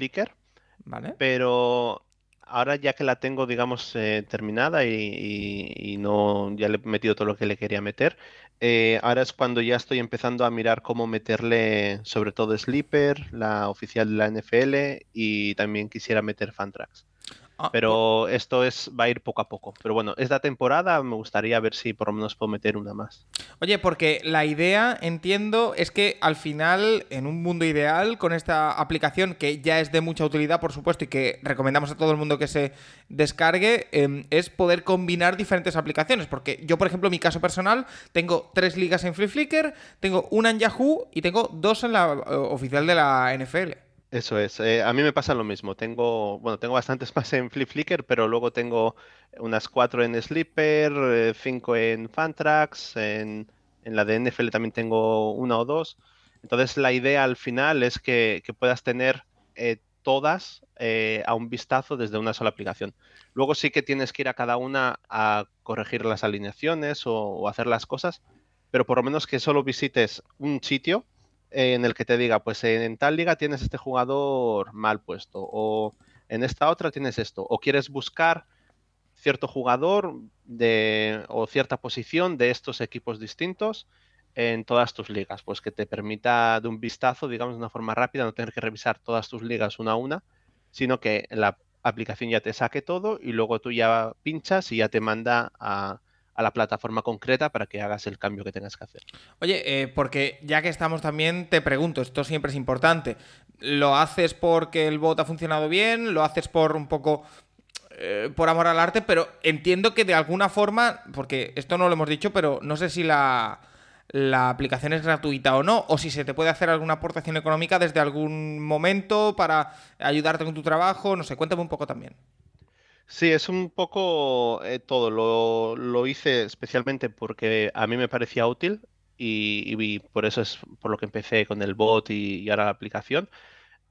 Vale. 0.86 1.16
Pero 1.18 2.02
ahora 2.44 2.78
ya 2.78 2.94
que 2.94 3.04
la 3.04 3.18
tengo, 3.18 3.46
digamos, 3.46 3.94
eh, 3.96 4.24
terminada 4.26 4.86
y, 4.86 5.98
no 6.00 6.56
ya 6.56 6.70
le 6.70 6.78
he 6.78 6.88
metido 6.88 7.14
todo 7.16 7.28
lo 7.28 7.36
que 7.36 7.46
le 7.46 7.58
quería 7.58 7.82
meter, 7.82 8.16
eh, 8.62 9.02
ahora 9.04 9.22
es 9.22 9.34
cuando 9.34 9.60
ya 9.60 9.76
estoy 9.76 10.00
empezando 10.00 10.46
a 10.46 10.50
mirar 10.50 10.82
cómo 10.82 11.08
meterle 11.08 12.00
sobre 12.04 12.32
todo 12.32 12.58
Sleeper, 12.58 13.34
la 13.34 13.68
oficial 13.68 14.08
de 14.10 14.16
la 14.16 14.28
NFL, 14.28 15.06
y 15.12 15.56
también 15.56 15.90
quisiera 15.90 16.22
meter 16.22 16.54
Fantrax. 16.54 17.06
Ah, 17.58 17.70
pero 17.72 18.28
esto 18.28 18.64
es 18.64 18.90
va 19.00 19.06
a 19.06 19.10
ir 19.10 19.22
poco 19.22 19.42
a 19.42 19.50
poco. 19.50 19.74
Pero 19.82 19.94
bueno, 19.94 20.16
esta 20.18 20.40
temporada 20.40 21.02
me 21.04 21.16
gustaría 21.16 21.60
ver 21.60 21.76
si 21.76 21.94
por 21.94 22.08
lo 22.08 22.14
menos 22.14 22.36
puedo 22.36 22.52
meter 22.52 22.78
una 22.78 22.94
más. 22.94 23.26
Oye, 23.60 23.78
porque 23.78 24.22
la 24.24 24.46
idea, 24.46 24.98
entiendo, 25.02 25.74
es 25.76 25.92
que 25.92 26.18
al 26.22 26.36
final, 26.36 27.06
en 27.10 27.28
un 27.28 27.44
mundo 27.44 27.66
ideal, 27.66 28.18
con 28.18 28.34
esta 28.34 28.72
aplicación 28.72 29.36
que 29.36 29.62
ya 29.62 29.80
es 29.80 29.92
de 29.92 30.02
mucha 30.02 30.26
utilidad, 30.26 30.60
por 30.60 30.74
supuesto, 30.74 31.04
y 31.04 31.08
que 31.08 31.40
recomendamos 31.44 31.92
a 31.92 31.96
todo 31.96 32.12
el 32.12 32.18
mundo 32.18 32.40
que 32.40 32.48
se 32.48 32.74
descargue, 33.10 33.88
em, 33.92 34.26
es 34.32 34.50
poder 34.50 34.84
combinar 34.84 35.38
diferentes 35.38 35.76
aplicaciones. 35.76 36.28
Porque 36.28 36.64
yo, 36.66 36.78
por 36.78 36.88
ejemplo, 36.88 37.08
en 37.08 37.12
mi 37.12 37.20
caso 37.20 37.40
personal, 37.40 37.86
tengo 38.12 38.52
tres 38.54 38.78
ligas 38.78 39.04
en 39.04 39.14
Free 39.14 39.28
Flickr, 39.28 39.74
tengo 40.00 40.28
una 40.32 40.50
en 40.50 40.60
Yahoo 40.60 41.08
y 41.14 41.22
tengo 41.22 41.50
dos 41.54 41.84
en 41.84 41.94
la 41.94 42.14
eh, 42.14 42.34
oficial 42.34 42.88
de 42.88 42.96
la 42.96 43.34
NFL. 43.38 43.83
Eso 44.14 44.38
es. 44.38 44.60
Eh, 44.60 44.84
a 44.84 44.94
mí 44.94 45.02
me 45.02 45.12
pasa 45.12 45.34
lo 45.34 45.44
mismo. 45.44 45.74
Tengo, 45.76 46.38
bueno, 46.38 46.60
tengo 46.60 46.76
bastantes 46.76 47.12
más 47.16 47.34
en 47.34 47.50
Flip 47.50 47.68
Flickr, 47.68 48.04
pero 48.04 48.28
luego 48.28 48.54
tengo 48.54 48.96
unas 49.40 49.68
cuatro 49.68 50.04
en 50.04 50.22
Sleeper, 50.22 50.94
eh, 50.96 51.34
cinco 51.36 51.76
en 51.76 52.08
Fantrax, 52.10 52.96
en, 52.96 53.52
en, 53.84 53.96
la 53.96 54.06
de 54.06 54.20
NFL 54.20 54.50
también 54.50 54.72
tengo 54.72 55.34
una 55.34 55.58
o 55.58 55.66
dos. 55.66 55.98
Entonces 56.44 56.78
la 56.78 56.92
idea 56.92 57.24
al 57.24 57.38
final 57.38 57.82
es 57.82 57.98
que, 57.98 58.44
puedas 58.60 58.84
tener 58.84 59.24
eh, 59.56 59.78
todas 60.04 60.62
a 61.26 61.34
un 61.34 61.50
vistazo 61.50 61.98
desde 61.98 62.20
una 62.20 62.36
sola 62.36 62.52
aplicación. 62.52 62.94
Luego 63.34 63.56
sí 63.56 63.72
que 63.72 63.82
tienes 63.82 64.14
que 64.14 64.22
ir 64.22 64.28
a 64.28 64.36
cada 64.36 64.58
una 64.58 65.00
a 65.10 65.46
corregir 65.64 66.06
las 66.06 66.24
alineaciones 66.24 67.04
o, 67.06 67.48
hacer 67.48 67.66
las 67.66 67.88
cosas, 67.88 68.22
pero 68.70 68.86
por 68.86 68.98
lo 68.98 69.04
menos 69.04 69.26
que 69.26 69.40
solo 69.40 69.64
visites 69.64 70.22
un 70.38 70.62
sitio 70.62 71.06
en 71.54 71.86
el 71.86 71.94
que 71.94 72.06
te 72.06 72.18
diga, 72.18 72.44
pues 72.44 72.64
en 72.64 72.98
tal 72.98 73.16
liga 73.16 73.36
tienes 73.36 73.62
este 73.62 73.78
jugador 73.78 74.74
mal 74.74 75.02
puesto, 75.02 75.40
o 75.42 75.96
en 76.30 76.44
esta 76.44 76.70
otra 76.70 76.92
tienes 76.92 77.20
esto, 77.20 77.46
o 77.48 77.60
quieres 77.60 77.90
buscar 77.90 78.46
cierto 79.14 79.48
jugador 79.48 80.16
de, 80.46 81.24
o 81.30 81.48
cierta 81.48 81.78
posición 81.78 82.38
de 82.38 82.50
estos 82.50 82.82
equipos 82.82 83.20
distintos 83.20 83.88
en 84.36 84.66
todas 84.66 84.94
tus 84.94 85.10
ligas, 85.10 85.44
pues 85.44 85.62
que 85.62 85.72
te 85.72 85.86
permita 85.86 86.60
de 86.60 86.68
un 86.68 86.80
vistazo, 86.80 87.28
digamos, 87.28 87.56
de 87.56 87.60
una 87.60 87.70
forma 87.70 87.96
rápida, 87.96 88.24
no 88.26 88.34
tener 88.34 88.54
que 88.54 88.62
revisar 88.62 89.00
todas 89.00 89.30
tus 89.30 89.44
ligas 89.44 89.80
una 89.80 89.92
a 89.92 89.96
una, 89.96 90.24
sino 90.72 91.00
que 91.00 91.28
la 91.30 91.58
aplicación 91.84 92.30
ya 92.32 92.42
te 92.42 92.54
saque 92.54 92.82
todo 92.82 93.20
y 93.22 93.32
luego 93.34 93.60
tú 93.60 93.72
ya 93.72 94.14
pinchas 94.24 94.72
y 94.72 94.78
ya 94.78 94.90
te 94.90 95.02
manda 95.02 95.52
a, 95.60 96.02
la 96.42 96.52
plataforma 96.52 97.02
concreta 97.02 97.50
para 97.50 97.68
que 97.68 97.82
hagas 97.82 98.08
el 98.08 98.18
cambio 98.18 98.44
que 98.44 98.52
tengas 98.52 98.76
que 98.76 98.84
hacer. 98.84 99.02
Oye, 99.40 99.82
eh, 99.82 99.88
porque 99.88 100.40
ya 100.44 100.62
que 100.62 100.70
estamos 100.70 101.02
también, 101.02 101.48
te 101.50 101.62
pregunto, 101.62 102.02
esto 102.02 102.24
siempre 102.24 102.50
es 102.50 102.58
importante. 102.58 103.18
¿Lo 103.60 103.96
haces 103.96 104.34
porque 104.34 104.88
el 104.88 105.00
bot 105.00 105.20
ha 105.20 105.26
funcionado 105.26 105.70
bien? 105.70 106.14
¿Lo 106.14 106.24
haces 106.24 106.48
por 106.48 106.76
un 106.76 106.88
poco 106.88 107.24
eh, 107.92 108.32
por 108.36 108.50
amor 108.50 108.68
al 108.68 108.80
arte? 108.80 109.02
Pero 109.02 109.28
entiendo 109.44 109.94
que 109.94 110.06
de 110.06 110.16
alguna 110.16 110.50
forma, 110.50 111.02
porque 111.14 111.54
esto 111.56 111.78
no 111.78 111.88
lo 111.88 111.94
hemos 111.94 112.10
dicho, 112.10 112.34
pero 112.34 112.60
no 112.64 112.76
sé 112.78 112.90
si 112.90 113.04
la 113.04 113.60
la 114.10 114.50
aplicación 114.50 114.94
es 114.94 115.02
gratuita 115.02 115.56
o 115.56 115.64
no, 115.64 115.86
o 115.88 115.98
si 115.98 116.12
se 116.12 116.24
te 116.24 116.36
puede 116.36 116.52
hacer 116.52 116.70
alguna 116.70 116.94
aportación 116.94 117.36
económica 117.36 117.80
desde 117.80 118.00
algún 118.00 118.60
momento 118.60 119.36
para 119.36 119.74
ayudarte 119.98 120.46
con 120.46 120.54
tu 120.54 120.62
trabajo, 120.62 121.16
no 121.16 121.24
sé, 121.24 121.36
cuéntame 121.36 121.64
un 121.64 121.68
poco 121.68 121.88
también. 121.88 122.16
Sí, 123.14 123.32
es 123.32 123.48
un 123.48 123.70
poco 123.70 124.64
eh, 124.66 124.80
todo. 124.80 125.12
Lo, 125.12 126.08
hice 126.08 126.44
especialmente 126.44 127.10
porque 127.12 127.70
a 127.76 127.86
mí 127.86 127.96
me 127.96 128.08
parecía 128.10 128.48
útil 128.48 128.82
y, 129.18 130.00
por 130.00 130.26
eso 130.26 130.42
es 130.42 130.58
por 130.80 130.90
lo 130.90 130.98
que 130.98 131.06
empecé 131.06 131.46
con 131.46 131.62
el 131.62 131.76
bot 131.76 132.10
y, 132.10 132.50
ahora 132.50 132.66
la 132.66 132.72
aplicación. 132.72 133.30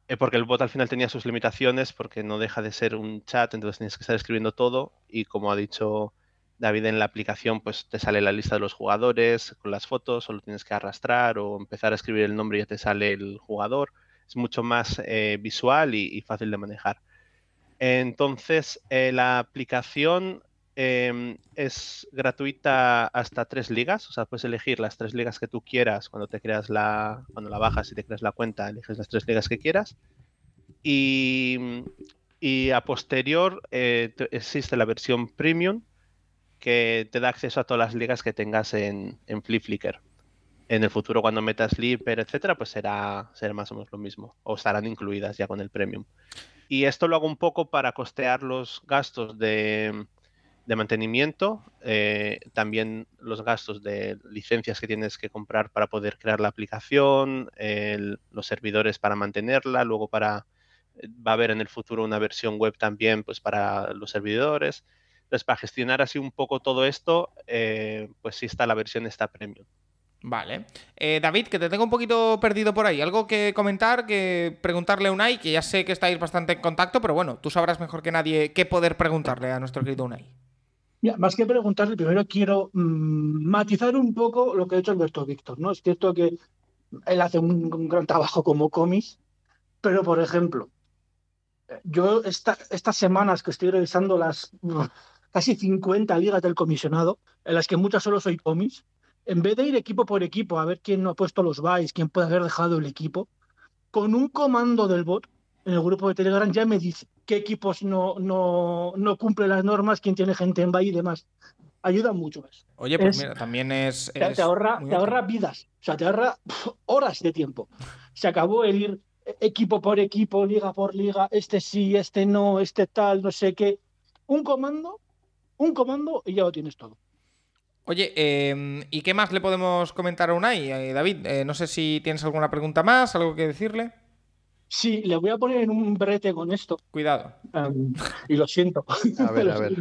Eh, 0.08 0.16
porque 0.16 0.38
el 0.38 0.44
bot 0.44 0.62
al 0.62 0.70
final 0.70 0.88
tenía 0.88 1.08
sus 1.08 1.26
limitaciones 1.26 1.92
porque 1.92 2.24
no 2.24 2.38
deja 2.38 2.62
de 2.62 2.72
ser 2.72 2.96
un 2.96 3.24
chat, 3.24 3.54
entonces 3.54 3.78
tienes 3.78 3.98
que 3.98 4.02
estar 4.04 4.16
escribiendo 4.16 4.52
todo 4.52 4.94
y 5.08 5.24
como 5.26 5.52
ha 5.52 5.56
dicho 5.56 6.14
David 6.58 6.86
en 6.86 6.98
la 6.98 7.06
aplicación 7.06 7.60
pues 7.60 7.88
te 7.88 7.98
sale 8.00 8.20
la 8.22 8.32
lista 8.32 8.56
de 8.56 8.60
los 8.60 8.74
jugadores 8.74 9.56
con 9.60 9.70
las 9.72 9.86
fotos, 9.86 10.24
solo 10.24 10.40
tienes 10.40 10.64
que 10.64 10.74
arrastrar 10.74 11.38
o 11.38 11.58
empezar 11.58 11.92
a 11.92 11.96
escribir 11.96 12.24
el 12.24 12.36
nombre 12.36 12.58
y 12.58 12.62
ya 12.62 12.66
te 12.66 12.78
sale 12.78 13.12
el 13.12 13.38
jugador. 13.38 13.92
Es 14.28 14.36
mucho 14.36 14.62
más 14.62 15.00
eh, 15.06 15.38
visual 15.40 15.94
y, 15.94 16.22
fácil 16.22 16.50
de 16.50 16.58
manejar. 16.58 17.00
Entonces, 17.84 18.80
eh, 18.90 19.10
la 19.10 19.40
aplicación 19.40 20.44
em, 20.76 21.36
es 21.56 22.06
gratuita 22.12 23.08
hasta 23.08 23.44
tres 23.46 23.70
ligas, 23.70 24.08
o 24.08 24.12
sea, 24.12 24.24
puedes 24.24 24.44
elegir 24.44 24.78
las 24.78 24.96
tres 24.96 25.14
ligas 25.14 25.40
que 25.40 25.48
tú 25.48 25.62
quieras 25.62 26.08
cuando 26.08 26.28
te 26.28 26.40
creas 26.40 26.70
la, 26.70 27.24
cuando 27.32 27.50
la 27.50 27.58
bajas 27.58 27.90
y 27.90 27.96
te 27.96 28.04
creas 28.04 28.22
la 28.22 28.30
cuenta, 28.30 28.68
eliges 28.68 28.98
las 28.98 29.08
tres 29.08 29.26
ligas 29.26 29.48
que 29.48 29.58
quieras. 29.58 29.96
Y, 30.84 31.58
a 32.72 32.84
posterior 32.84 33.60
eh, 33.72 34.14
existe 34.30 34.76
la 34.76 34.84
versión 34.84 35.26
premium, 35.26 35.82
que 36.60 37.08
te 37.10 37.18
da 37.18 37.30
acceso 37.30 37.58
a 37.58 37.64
todas 37.64 37.80
las 37.80 37.94
ligas 37.96 38.22
que 38.22 38.32
tengas 38.32 38.74
en, 38.74 39.18
en 39.26 39.42
Flickr. 39.42 40.00
En 40.68 40.84
el 40.84 40.90
futuro, 40.90 41.20
cuando 41.20 41.42
metas 41.42 41.74
Flipper, 41.74 42.20
etcétera, 42.20 42.54
pues 42.54 42.70
será, 42.70 43.32
será 43.34 43.52
más 43.54 43.72
o 43.72 43.74
menos 43.74 43.90
lo 43.90 43.98
mismo. 43.98 44.36
O 44.44 44.54
estarán 44.54 44.86
incluidas 44.86 45.36
ya 45.36 45.48
con 45.48 45.60
el 45.60 45.68
Premium. 45.68 46.04
Y 46.72 46.86
esto 46.86 47.06
lo 47.06 47.16
hago 47.16 47.26
un 47.26 47.36
poco 47.36 47.68
para 47.68 47.92
costear 47.92 48.42
los 48.42 48.80
gastos 48.86 49.38
de, 49.38 50.06
mantenimiento, 50.66 51.62
eh, 51.82 52.40
también 52.54 53.06
los 53.18 53.44
gastos 53.44 53.82
de 53.82 54.16
licencias 54.24 54.80
que 54.80 54.86
tienes 54.86 55.18
que 55.18 55.28
comprar 55.28 55.68
para 55.68 55.88
poder 55.88 56.16
crear 56.16 56.40
la 56.40 56.48
aplicación, 56.48 57.50
los 58.30 58.46
servidores 58.46 58.98
para 58.98 59.16
mantenerla, 59.16 59.84
luego 59.84 60.08
para 60.08 60.46
va 61.04 61.32
a 61.32 61.34
haber 61.34 61.50
en 61.50 61.60
el 61.60 61.68
futuro 61.68 62.04
una 62.04 62.18
versión 62.18 62.56
web 62.58 62.78
también 62.78 63.22
pues 63.22 63.38
para 63.38 63.92
los 63.92 64.10
servidores. 64.10 64.82
Entonces, 65.24 65.44
para 65.44 65.58
gestionar 65.58 66.00
así 66.00 66.18
un 66.18 66.32
poco 66.32 66.60
todo 66.60 66.86
esto, 66.86 67.34
eh, 67.46 68.08
pues 68.22 68.36
sí 68.36 68.46
está 68.46 68.66
la 68.66 68.72
versión 68.72 69.04
esta 69.04 69.28
premium. 69.30 69.66
Vale. 70.22 70.66
Eh, 70.96 71.18
David, 71.20 71.48
que 71.48 71.58
te 71.58 71.68
tengo 71.68 71.84
un 71.84 71.90
poquito 71.90 72.38
perdido 72.40 72.72
por 72.72 72.86
ahí. 72.86 73.00
¿Algo 73.00 73.26
que 73.26 73.52
comentar, 73.54 74.06
que 74.06 74.56
preguntarle 74.60 75.08
a 75.08 75.12
Unai? 75.12 75.40
Que 75.40 75.52
ya 75.52 75.62
sé 75.62 75.84
que 75.84 75.92
estáis 75.92 76.18
bastante 76.18 76.52
en 76.52 76.60
contacto, 76.60 77.00
pero 77.00 77.14
bueno, 77.14 77.38
tú 77.38 77.50
sabrás 77.50 77.80
mejor 77.80 78.02
que 78.02 78.12
nadie 78.12 78.52
qué 78.52 78.64
poder 78.64 78.96
preguntarle 78.96 79.50
a 79.50 79.58
nuestro 79.58 79.82
querido 79.82 80.04
Unai. 80.04 80.24
más 81.18 81.34
que 81.34 81.44
preguntarle, 81.44 81.96
primero 81.96 82.24
quiero 82.26 82.70
mm, 82.72 83.44
matizar 83.44 83.96
un 83.96 84.14
poco 84.14 84.54
lo 84.54 84.68
que 84.68 84.76
ha 84.76 84.78
hecho 84.78 84.92
Alberto 84.92 85.26
Víctor. 85.26 85.58
¿no? 85.58 85.72
Es 85.72 85.82
cierto 85.82 86.14
que 86.14 86.38
él 87.06 87.20
hace 87.20 87.38
un, 87.38 87.88
gran 87.88 88.06
trabajo 88.06 88.44
como 88.44 88.70
cómics, 88.70 89.18
pero 89.80 90.04
por 90.04 90.20
ejemplo, 90.20 90.68
yo 91.82 92.22
estas 92.24 92.96
semanas 92.96 93.42
que 93.42 93.50
estoy 93.50 93.70
revisando 93.70 94.18
las 94.18 94.52
casi 95.32 95.56
50 95.56 96.16
ligas 96.18 96.42
del 96.42 96.54
comisionado, 96.54 97.18
en 97.44 97.54
las 97.54 97.66
que 97.66 97.76
muchas 97.76 98.04
solo 98.04 98.20
soy 98.20 98.36
comis, 98.36 98.84
en 99.26 99.42
vez 99.42 99.56
de 99.56 99.64
ir 99.64 99.76
equipo 99.76 100.04
por 100.04 100.22
equipo 100.22 100.58
a 100.58 100.64
ver 100.64 100.80
quién 100.80 101.02
no 101.02 101.10
ha 101.10 101.14
puesto 101.14 101.42
los 101.42 101.60
buys, 101.60 101.92
quién 101.92 102.08
puede 102.08 102.26
haber 102.26 102.42
dejado 102.42 102.78
el 102.78 102.86
equipo, 102.86 103.28
con 103.90 104.14
un 104.14 104.28
comando 104.28 104.88
del 104.88 105.04
bot 105.04 105.26
en 105.64 105.74
el 105.74 105.82
grupo 105.82 106.08
de 106.08 106.14
Telegram 106.14 106.50
ya 106.50 106.66
me 106.66 106.78
dice 106.78 107.06
qué 107.24 107.36
equipos 107.36 107.82
no, 107.82 108.16
no, 108.18 108.94
no 108.96 109.16
cumplen 109.16 109.50
las 109.50 109.62
normas, 109.64 110.00
quién 110.00 110.14
tiene 110.14 110.34
gente 110.34 110.62
en 110.62 110.72
buy 110.72 110.88
y 110.88 110.92
demás. 110.92 111.26
Ayuda 111.82 112.12
mucho 112.12 112.44
eso. 112.50 112.64
Oye, 112.76 112.98
pues 112.98 113.18
mira, 113.18 113.34
también 113.34 113.70
es. 113.72 114.10
te, 114.12 114.42
ahorra, 114.42 114.80
te 114.88 114.94
ahorra 114.94 115.22
vidas, 115.22 115.68
o 115.80 115.84
sea, 115.84 115.96
te 115.96 116.04
ahorra 116.04 116.38
horas 116.86 117.20
de 117.20 117.32
tiempo. 117.32 117.68
Se 118.12 118.28
acabó 118.28 118.64
el 118.64 118.82
ir 118.82 119.00
equipo 119.40 119.80
por 119.80 119.98
equipo, 120.00 120.46
liga 120.46 120.72
por 120.72 120.94
liga, 120.94 121.28
este 121.30 121.60
sí, 121.60 121.96
este 121.96 122.26
no, 122.26 122.60
este 122.60 122.86
tal, 122.86 123.22
no 123.22 123.32
sé 123.32 123.54
qué. 123.54 123.78
Un 124.26 124.44
comando 124.44 125.00
un 125.62 125.74
comando 125.74 126.22
y 126.26 126.34
ya 126.34 126.42
lo 126.42 126.52
tienes 126.52 126.76
todo. 126.76 126.96
Oye, 127.84 128.12
em, 128.16 128.84
¿y 128.90 129.02
qué 129.02 129.12
más 129.12 129.32
le 129.32 129.40
podemos 129.40 129.92
comentar 129.92 130.30
a 130.30 130.34
Unai? 130.34 130.70
Eh, 130.70 130.92
David, 130.92 131.26
eh, 131.26 131.44
no 131.44 131.54
sé 131.54 131.66
si 131.66 132.00
tienes 132.02 132.22
alguna 132.24 132.50
pregunta 132.50 132.82
más, 132.82 133.14
algo 133.16 133.34
que 133.34 133.48
decirle. 133.48 133.92
Sí, 134.68 135.02
le 135.02 135.16
voy 135.16 135.30
a 135.30 135.38
poner 135.38 135.62
en 135.62 135.70
un 135.70 135.94
brete 135.94 136.32
con 136.32 136.52
esto. 136.52 136.78
Cuidado. 136.90 137.34
Y 138.28 138.36
lo 138.36 138.46
siento. 138.46 138.84
A 139.18 139.32
ver, 139.32 139.50
a 139.50 139.58
ver. 139.58 139.74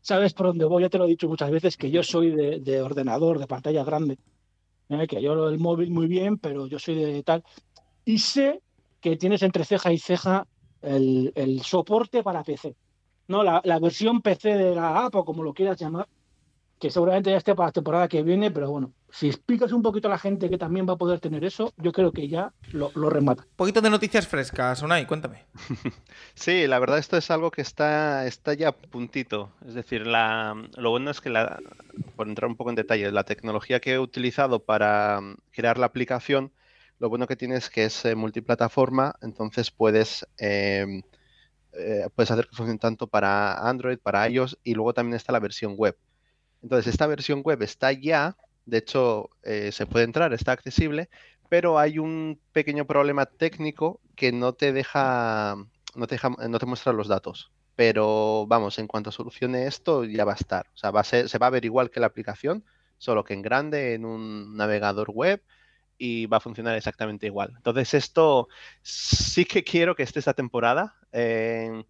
Sabes 0.00 0.32
por 0.32 0.46
dónde 0.46 0.64
voy, 0.64 0.82
ya 0.82 0.88
te 0.88 0.98
lo 0.98 1.04
he 1.04 1.08
dicho 1.08 1.28
muchas 1.28 1.50
veces, 1.50 1.76
que 1.76 1.90
yo 1.90 2.02
soy 2.02 2.30
de, 2.30 2.82
ordenador, 2.82 3.38
de 3.38 3.46
pantalla 3.46 3.84
grande. 3.84 4.18
¿eh? 4.88 5.06
que 5.06 5.22
yo 5.22 5.48
el 5.48 5.58
móvil 5.58 5.90
muy 5.90 6.06
bien, 6.06 6.38
pero 6.38 6.66
yo 6.66 6.78
soy 6.78 6.96
de 6.96 7.22
tal. 7.22 7.44
Y 8.04 8.18
sé 8.18 8.60
que 9.00 9.16
tienes 9.16 9.42
entre 9.42 9.64
ceja 9.64 9.92
y 9.92 9.98
ceja 9.98 10.46
el, 10.80 11.32
el 11.34 11.60
soporte 11.62 12.22
para 12.22 12.42
PC. 12.42 12.74
¿no? 13.28 13.42
La, 13.42 13.78
versión 13.80 14.20
PC 14.20 14.56
de 14.56 14.74
la 14.74 15.04
app 15.06 15.14
o 15.14 15.24
como 15.24 15.42
lo 15.42 15.54
quieras 15.54 15.80
llamar, 15.80 16.06
que 16.82 16.90
seguramente 16.90 17.30
ya 17.30 17.36
esté 17.36 17.54
para 17.54 17.68
la 17.68 17.72
temporada 17.72 18.08
que 18.08 18.24
viene, 18.24 18.50
pero 18.50 18.68
bueno, 18.68 18.92
si 19.08 19.28
explicas 19.28 19.70
un 19.70 19.82
poquito 19.82 20.08
a 20.08 20.10
la 20.10 20.18
gente 20.18 20.50
que 20.50 20.58
también 20.58 20.84
va 20.84 20.94
a 20.94 20.96
poder 20.96 21.20
tener 21.20 21.44
eso, 21.44 21.72
yo 21.76 21.92
creo 21.92 22.10
que 22.10 22.26
ya 22.26 22.52
lo, 22.72 22.90
remata. 23.08 23.44
Un 23.44 23.54
poquito 23.54 23.80
de 23.80 23.88
noticias 23.88 24.26
frescas, 24.26 24.82
Unai, 24.82 25.06
cuéntame. 25.06 25.44
Sí, 26.34 26.66
la 26.66 26.80
verdad 26.80 26.98
esto 26.98 27.16
es 27.16 27.30
algo 27.30 27.52
que 27.52 27.62
está, 27.62 28.26
está 28.26 28.54
ya 28.54 28.72
puntito. 28.72 29.52
Es 29.64 29.74
decir, 29.74 30.08
la, 30.08 30.60
lo 30.76 30.90
bueno 30.90 31.12
es 31.12 31.20
que, 31.20 31.30
la, 31.30 31.60
por 32.16 32.26
entrar 32.26 32.50
un 32.50 32.56
poco 32.56 32.70
en 32.70 32.76
detalle, 32.76 33.12
la 33.12 33.22
tecnología 33.22 33.78
que 33.78 33.92
he 33.92 33.98
utilizado 34.00 34.64
para 34.64 35.20
crear 35.52 35.78
la 35.78 35.86
aplicación, 35.86 36.50
lo 36.98 37.08
bueno 37.08 37.28
que 37.28 37.36
tiene 37.36 37.54
es 37.54 37.70
que 37.70 37.84
es 37.84 38.04
eh, 38.06 38.16
multiplataforma, 38.16 39.14
entonces 39.22 39.70
puedes... 39.70 40.26
Eh, 40.36 41.02
eh, 41.74 42.08
puedes 42.14 42.30
hacer 42.30 42.48
que 42.48 42.56
funcione 42.56 42.78
tanto 42.78 43.06
para 43.06 43.66
Android, 43.66 43.98
para 43.98 44.28
iOS 44.28 44.58
y 44.64 44.74
luego 44.74 44.92
también 44.92 45.14
está 45.14 45.32
la 45.32 45.38
versión 45.38 45.74
web. 45.76 45.96
Entonces, 46.62 46.92
esta 46.92 47.06
versión 47.06 47.42
web 47.42 47.62
está 47.62 47.92
ya, 47.92 48.36
de 48.66 48.78
hecho, 48.78 49.30
eh, 49.42 49.72
se 49.72 49.86
puede 49.86 50.04
entrar, 50.04 50.32
está 50.32 50.52
accesible, 50.52 51.10
pero 51.48 51.78
hay 51.78 51.98
un 51.98 52.40
pequeño 52.52 52.86
problema 52.86 53.26
técnico 53.26 54.00
que 54.16 54.32
no 54.32 54.54
te 54.54 54.72
deja, 54.72 55.56
no 55.94 56.06
te, 56.06 56.18
no 56.48 56.58
te 56.58 56.66
muestra 56.66 56.92
los 56.92 57.08
datos. 57.08 57.50
Pero 57.74 58.46
vamos, 58.46 58.78
en 58.78 58.86
cuanto 58.86 59.10
solucione 59.10 59.66
esto, 59.66 60.04
ya 60.04 60.24
va 60.24 60.32
a 60.32 60.36
estar. 60.36 60.66
O 60.74 60.76
sea, 60.76 60.90
va 60.90 61.00
a 61.00 61.04
ser, 61.04 61.28
se 61.28 61.38
va 61.38 61.48
a 61.48 61.50
ver 61.50 61.64
igual 61.64 61.90
que 61.90 62.00
la 62.00 62.06
aplicación, 62.06 62.64
solo 62.98 63.24
que 63.24 63.34
en 63.34 63.42
grande, 63.42 63.94
en 63.94 64.04
un 64.04 64.56
navegador 64.56 65.10
web 65.10 65.42
y 65.98 66.26
va 66.26 66.38
a 66.38 66.40
funcionar 66.40 66.76
exactamente 66.76 67.26
igual. 67.26 67.52
Entonces 67.56 67.94
esto 67.94 68.48
sí 68.82 69.44
que 69.44 69.64
quiero 69.64 69.94
que 69.94 70.02
esté 70.02 70.18
esta 70.18 70.34
temporada. 70.34 70.96
Eh, 71.12 71.84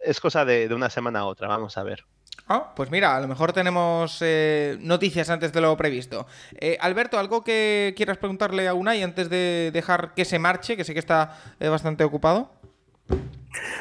es 0.00 0.20
cosa 0.20 0.44
de, 0.44 0.72
una 0.74 0.90
semana 0.90 1.20
a 1.20 1.26
otra, 1.26 1.48
vamos 1.48 1.76
a 1.76 1.82
ver. 1.82 2.04
Ah, 2.48 2.72
pues 2.74 2.90
mira, 2.90 3.14
a 3.14 3.20
lo 3.20 3.28
mejor 3.28 3.52
tenemos 3.52 4.18
eh, 4.22 4.78
noticias 4.80 5.28
antes 5.28 5.52
de 5.52 5.60
lo 5.60 5.76
previsto. 5.76 6.26
Eh, 6.54 6.78
Alberto, 6.80 7.18
¿algo 7.18 7.44
que 7.44 7.92
quieras 7.96 8.16
preguntarle 8.16 8.66
a 8.68 8.74
Unai 8.74 9.02
antes 9.02 9.28
de 9.28 9.70
dejar 9.72 10.14
que 10.14 10.24
se 10.24 10.38
marche, 10.38 10.76
que 10.76 10.84
sé 10.84 10.94
que 10.94 10.98
está 10.98 11.38
bastante 11.60 12.04
ocupado? 12.04 12.57